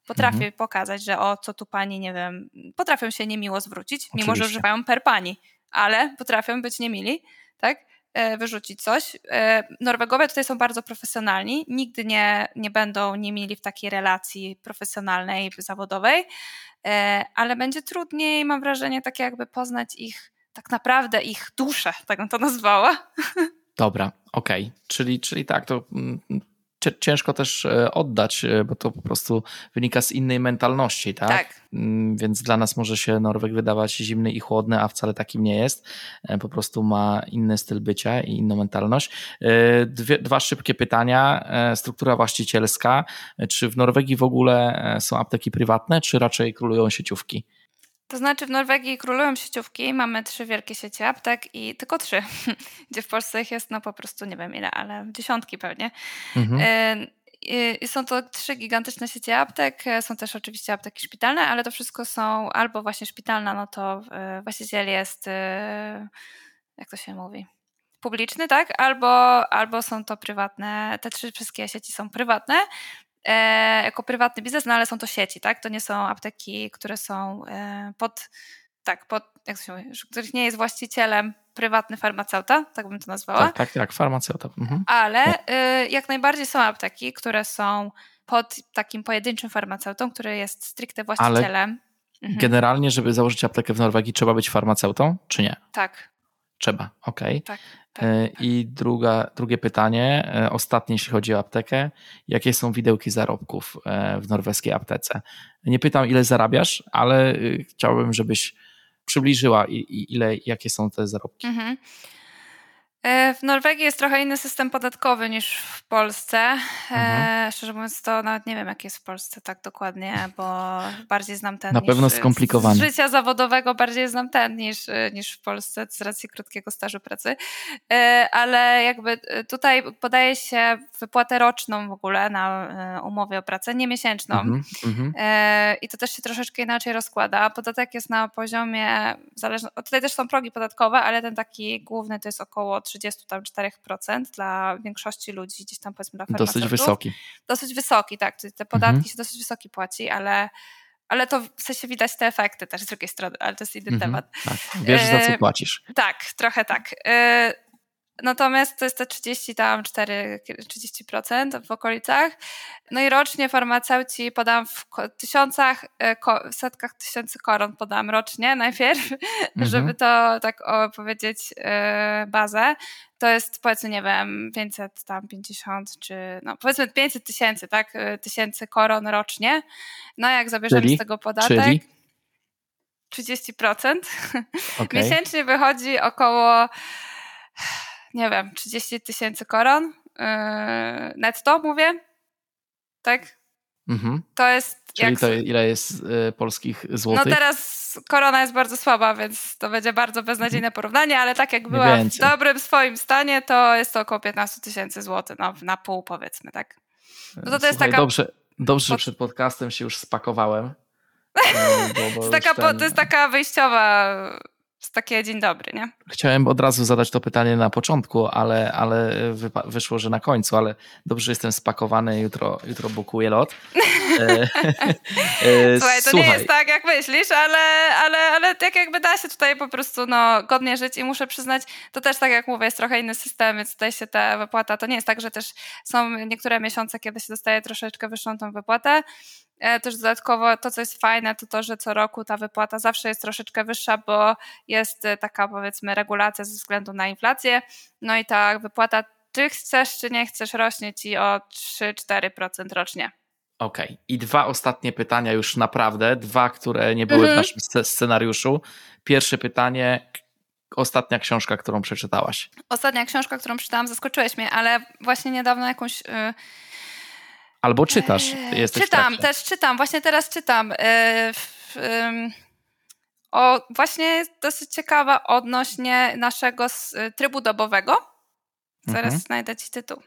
[0.08, 0.52] potrafią mhm.
[0.52, 4.32] pokazać, że o, co tu pani, nie wiem, potrafią się niemiło zwrócić, Oczywiście.
[4.32, 5.42] mimo że używają per pani,
[5.72, 7.24] ale potrafią być niemili,
[7.58, 7.91] tak?
[8.14, 9.18] E, wyrzucić coś.
[9.32, 14.60] E, Norwegowie tutaj są bardzo profesjonalni, nigdy nie, nie będą nie mieli w takiej relacji
[14.64, 16.24] profesjonalnej, zawodowej,
[16.88, 22.20] e, ale będzie trudniej, mam wrażenie, tak jakby poznać ich, tak naprawdę ich duszę, tak
[22.20, 23.12] bym to nazwała.
[23.78, 24.64] Dobra, okej.
[24.64, 24.80] Okay.
[24.88, 26.20] Czyli, czyli tak, to mm,
[27.00, 29.44] ciężko też e, oddać, e, bo to po prostu
[29.76, 31.30] wynika z innej mentalności, tak?
[31.30, 31.62] tak?
[31.74, 35.56] Mm, więc dla nas może się Norweg wydawać zimny i chłodny, a wcale takim nie
[35.56, 35.88] jest.
[36.24, 39.12] E, po prostu ma inny styl bycia i inną mentalność.
[39.88, 41.46] Dwie, dwa szybkie pytania.
[41.76, 43.06] Struktura właścicielska.
[43.50, 47.46] Czy w Norwegii w ogóle są apteki prywatne, czy raczej królują sieciówki?
[48.12, 52.24] To znaczy w Norwegii królują sieciówki, mamy trzy wielkie sieci aptek i tylko trzy,
[52.92, 55.92] gdzie w Polsce ich jest no po prostu nie wiem ile, ale dziesiątki pewnie.
[56.36, 57.08] Mhm.
[57.82, 62.06] I są to trzy gigantyczne sieci aptek, są też oczywiście apteki szpitalne, ale to wszystko
[62.06, 66.08] są albo właśnie szpitalna, no to e, właściciel jest, e,
[66.78, 67.48] jak to się mówi,
[68.02, 68.82] publiczny, tak?
[68.82, 69.10] Albo,
[69.54, 72.68] albo są to prywatne, te trzy wszystkie sieci są prywatne, e,
[73.84, 75.64] jako prywatny biznes, no ale są to sieci, tak?
[75.64, 78.30] To nie są apteki, które są e, pod,
[78.84, 83.40] tak, pod, jak się mówi, których nie jest właścicielem prywatny farmaceuta, tak bym to nazwała.
[83.40, 84.50] Tak, tak, tak farmaceuta.
[84.58, 84.84] Mhm.
[84.88, 87.92] Ale e, jak najbardziej są apteki, które są
[88.26, 91.46] pod takim pojedynczym farmaceutą, który jest stricte właścicielem.
[91.46, 91.78] Ale
[92.22, 92.40] mhm.
[92.40, 95.56] generalnie, żeby założyć aptekę w Norwegii, trzeba być farmaceutą, czy nie?
[95.72, 96.12] Tak.
[96.62, 96.90] Trzeba.
[97.02, 97.42] Okay.
[97.42, 97.60] Tak.
[97.94, 98.42] Tak, e, tak.
[98.42, 101.92] I druga, drugie pytanie, e, ostatnie jeśli chodzi o aptekę.
[102.28, 105.22] Jakie są widełki zarobków e, w norweskiej aptece?
[105.64, 107.36] Nie pytam, ile zarabiasz, ale
[107.70, 108.56] chciałbym, żebyś
[109.06, 111.48] przybliżyła, ile, jakie są te zarobki.
[111.48, 111.78] Mhm.
[113.04, 116.38] E, w Norwegii jest trochę inny system podatkowy niż w Polsce.
[116.38, 116.58] E,
[116.92, 117.52] mhm.
[117.52, 120.80] szczerze mówiąc, to nawet nie wiem, jak jest w Polsce tak dokładnie, bo
[121.10, 121.74] bardziej znam ten.
[121.74, 122.76] Na niż, pewno skomplikowany.
[122.76, 127.36] Z życia zawodowego bardziej znam ten niż, niż w Polsce, z racji krótkiego stażu pracy.
[127.92, 129.20] E, ale jakby
[129.50, 134.40] tutaj podaje się wypłatę roczną w ogóle na umowie o pracę, nie miesięczną.
[134.40, 135.14] Mhm, mhm.
[135.82, 137.50] I to też się troszeczkę inaczej rozkłada.
[137.50, 142.28] Podatek jest na poziomie, zależno, tutaj też są progi podatkowe, ale ten taki główny to
[142.28, 146.56] jest około 34% dla większości ludzi, gdzieś tam powiedzmy dla farmaceutów.
[146.56, 147.14] Dosyć wysoki.
[147.48, 148.38] Dosyć wysoki, tak.
[148.56, 149.10] Te podatki mhm.
[149.10, 150.50] się dosyć wysoki płaci, ale
[151.12, 153.92] ale to w sensie widać te efekty też z drugiej strony, ale to jest inny
[153.92, 154.32] mhm, temat.
[154.46, 154.84] Tak.
[154.84, 155.84] Wiesz, za co e, płacisz.
[155.96, 156.96] tak, trochę tak.
[157.06, 157.54] E,
[158.24, 160.40] Natomiast to jest te 30 tam 4,
[160.70, 162.38] 30% w okolicach.
[162.92, 164.86] No i rocznie farmaceuci podam w
[165.18, 166.16] tysiącach, e,
[166.52, 169.18] w setkach tysięcy koron podam rocznie najpierw, mhm.
[169.58, 170.58] żeby to tak
[170.96, 172.76] powiedzieć e, bazę.
[173.18, 177.90] To jest powiedzmy, nie wiem, 500 tam 50 czy no powiedzmy 500 tysięcy, tak?
[177.94, 179.62] E, tysięcy koron rocznie.
[180.18, 180.96] No jak zabierzemy Czyli?
[180.96, 181.64] z tego podatek.
[181.64, 181.82] Czyli?
[183.12, 183.96] 30%.
[184.80, 185.04] Okay.
[185.04, 186.70] Miesięcznie wychodzi około
[188.14, 190.26] nie wiem, 30 tysięcy koron yy,
[191.18, 192.00] netto mówię,
[193.02, 193.42] tak?
[193.90, 194.22] Mhm.
[194.36, 194.94] To jest...
[194.94, 195.20] Czyli jak...
[195.20, 197.26] to ile jest y, polskich złotych?
[197.26, 200.74] No teraz korona jest bardzo słaba, więc to będzie bardzo beznadziejne mhm.
[200.74, 205.02] porównanie, ale tak jak była w dobrym swoim stanie, to jest to około 15 tysięcy
[205.02, 206.76] złotych, no na pół powiedzmy, tak?
[207.36, 207.98] No to, to jest taka...
[207.98, 210.74] Dobrze, dobrze że przed podcastem się już spakowałem.
[211.96, 212.78] Bo, bo to, taka, ten...
[212.78, 214.16] to jest taka wyjściowa
[214.82, 215.92] jest takie dzień dobry, nie?
[216.10, 219.14] Chciałem od razu zadać to pytanie na początku, ale, ale
[219.66, 220.76] wyszło, że na końcu, ale
[221.06, 223.56] dobrze, że jestem spakowany, jutro, jutro bukuję lot.
[224.20, 224.28] E,
[225.42, 226.28] e, Słuchaj, to Słuchaj.
[226.28, 227.58] nie jest tak, jak myślisz, ale,
[227.96, 231.64] ale, ale tak jakby da się tutaj po prostu no, godnie żyć i muszę przyznać,
[231.92, 234.86] to też tak jak mówię, jest trochę inny system, więc tutaj się ta wypłata, to
[234.86, 235.54] nie jest tak, że też
[235.84, 239.04] są niektóre miesiące, kiedy się dostaje troszeczkę wyższą tą wypłatę,
[239.80, 243.22] też dodatkowo to, co jest fajne, to to, że co roku ta wypłata zawsze jest
[243.22, 244.36] troszeczkę wyższa, bo
[244.68, 247.62] jest e, taka powiedzmy regulacja ze względu na inflację.
[248.02, 253.12] No i ta wypłata, czy chcesz, czy nie chcesz, rośnie ci o 3-4% rocznie.
[253.60, 253.86] Okej.
[253.86, 253.98] Okay.
[254.08, 257.36] I dwa ostatnie pytania już naprawdę, dwa, które nie były mhm.
[257.36, 258.62] w naszym scenariuszu.
[259.04, 260.12] Pierwsze pytanie,
[260.76, 262.50] ostatnia książka, którą przeczytałaś?
[262.70, 266.02] Ostatnia książka, którą przeczytałam, zaskoczyłeś mnie, ale właśnie niedawno jakąś...
[266.02, 266.34] Yy
[267.62, 268.34] Albo czytasz.
[268.34, 269.78] Eee, jesteś czytam, też czytam.
[269.78, 270.74] Właśnie teraz czytam.
[270.78, 271.34] Eee,
[273.32, 276.68] o, właśnie jest dosyć ciekawa odnośnie naszego
[277.16, 277.98] trybu dobowego.
[278.86, 279.22] Zaraz mhm.
[279.22, 280.02] znajdę ci tytuł.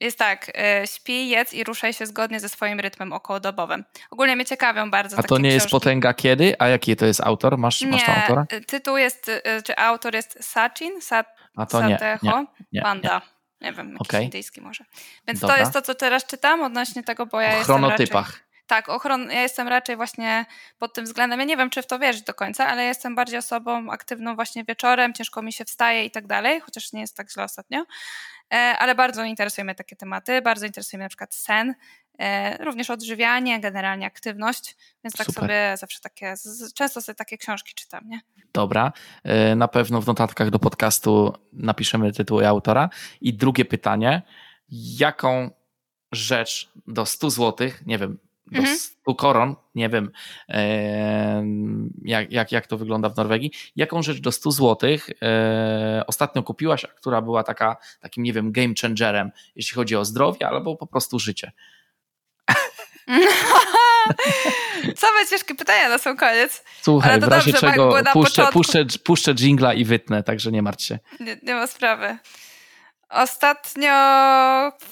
[0.00, 3.84] Jest tak, e, śpi, jedz i ruszaj się zgodnie ze swoim rytmem okołodobowym.
[4.10, 5.54] Ogólnie mnie ciekawią bardzo A to nie książki.
[5.54, 6.54] jest Potęga Kiedy?
[6.58, 7.58] A jaki to jest autor?
[7.58, 8.46] Masz, nie, masz tam autora?
[8.66, 9.30] tytuł jest,
[9.64, 11.26] czy autor jest Sachin, Sat,
[11.56, 13.14] A to Sateho, nie, nie, nie, Banda.
[13.24, 14.24] Nie wiem, jakiś okay.
[14.24, 14.84] indyjski może.
[15.26, 15.56] Więc Dobra.
[15.56, 18.26] to jest to, co teraz czytam odnośnie tego, bo ja o jestem chronotypach.
[18.26, 20.46] Raczej, tak, ochron, ja jestem raczej właśnie
[20.78, 23.38] pod tym względem, ja nie wiem, czy w to wierzyć do końca, ale jestem bardziej
[23.38, 27.30] osobą aktywną właśnie wieczorem, ciężko mi się wstaje i tak dalej, chociaż nie jest tak
[27.30, 27.84] źle ostatnio.
[28.52, 31.74] E, ale bardzo interesują mnie takie tematy, bardzo interesuje mnie na przykład sen,
[32.18, 35.42] e, również odżywianie, generalnie aktywność, więc tak Super.
[35.42, 36.34] sobie zawsze takie,
[36.74, 38.20] często sobie takie książki czytam, nie?
[38.52, 38.92] Dobra,
[39.24, 42.88] e, na pewno w notatkach do podcastu napiszemy tytuł autora.
[43.20, 44.22] I drugie pytanie,
[44.98, 45.50] jaką
[46.12, 48.18] rzecz do 100 zł, nie wiem,
[48.50, 48.78] do mhm.
[48.78, 50.10] 100 koron, nie wiem
[52.02, 54.90] jak, jak, jak to wygląda w Norwegii, jaką rzecz do 100 zł
[56.06, 60.76] ostatnio kupiłaś, która była taka, takim, nie wiem, game changerem, jeśli chodzi o zdrowie albo
[60.76, 61.52] po prostu życie?
[64.96, 66.64] Same ciężkie pytania na sam koniec.
[66.82, 70.98] Słuchaj, w razie dobrze, czego puszczę, puszczę, puszczę dżingla i wytnę, także nie martw się.
[71.20, 72.18] Nie, nie ma sprawy.
[73.08, 73.92] Ostatnio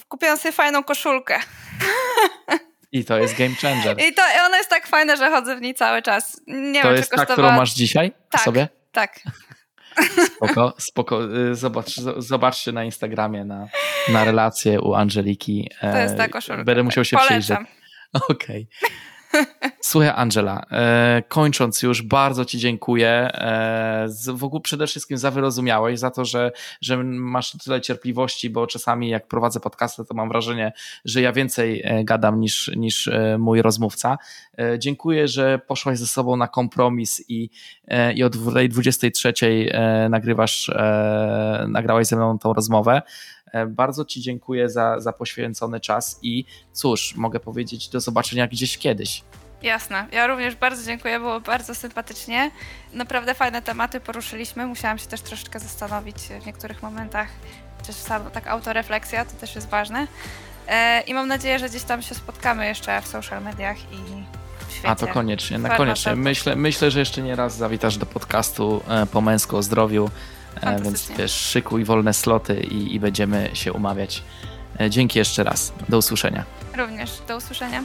[0.07, 1.39] kupiłam sobie fajną koszulkę.
[2.91, 3.99] I to jest game changer.
[3.99, 6.41] I to ona jest tak fajna, że chodzę w niej cały czas.
[6.47, 8.67] Nie to wiem, jest ta, którą masz dzisiaj tak, sobie?
[8.91, 9.19] Tak.
[10.35, 11.35] Spoko, spoko.
[11.37, 13.67] Y, zobacz, zobaczcie na Instagramie na,
[14.09, 15.71] na relację u Angeliki.
[15.81, 16.63] To jest ta koszulka.
[16.63, 17.39] Będę musiał się Polecam.
[17.39, 17.57] przyjrzeć.
[18.29, 18.67] Okej.
[18.83, 18.89] Okay.
[19.81, 23.09] Słuchaj, Angela, e, kończąc już, bardzo Ci dziękuję.
[23.09, 26.51] E, w ogóle przede wszystkim za wyrozumiałeś, za to, że,
[26.81, 30.71] że masz tyle cierpliwości, bo czasami jak prowadzę podcasty, to mam wrażenie,
[31.05, 33.09] że ja więcej e, gadam niż, niż
[33.39, 34.17] mój rozmówca.
[34.77, 37.49] Dziękuję, że poszłaś ze sobą na kompromis i,
[38.15, 39.33] i od tej 23
[40.09, 40.71] nagrywasz,
[41.67, 43.01] nagrałaś ze mną tą rozmowę.
[43.67, 49.23] Bardzo Ci dziękuję za, za poświęcony czas i cóż, mogę powiedzieć do zobaczenia gdzieś kiedyś.
[49.61, 50.07] Jasne.
[50.11, 52.51] Ja również bardzo dziękuję, było bardzo sympatycznie.
[52.93, 54.67] Naprawdę fajne tematy poruszyliśmy.
[54.67, 57.27] Musiałam się też troszeczkę zastanowić w niektórych momentach.
[57.87, 60.07] Też sam, tak autorefleksja to też jest ważne.
[60.67, 63.97] E, I mam nadzieję, że gdzieś tam się spotkamy jeszcze w social mediach i
[64.67, 64.89] w świecie.
[64.89, 66.15] A to koniecznie, na koniecznie.
[66.15, 70.09] Myślę, myślę, że jeszcze nie raz zawitasz do podcastu e, po męsku o zdrowiu, e,
[70.83, 74.23] więc wiesz, szykuj wolne sloty i, i będziemy się umawiać.
[74.79, 75.73] E, Dzięki jeszcze raz.
[75.89, 76.43] Do usłyszenia.
[76.77, 77.21] Również.
[77.27, 77.83] Do usłyszenia.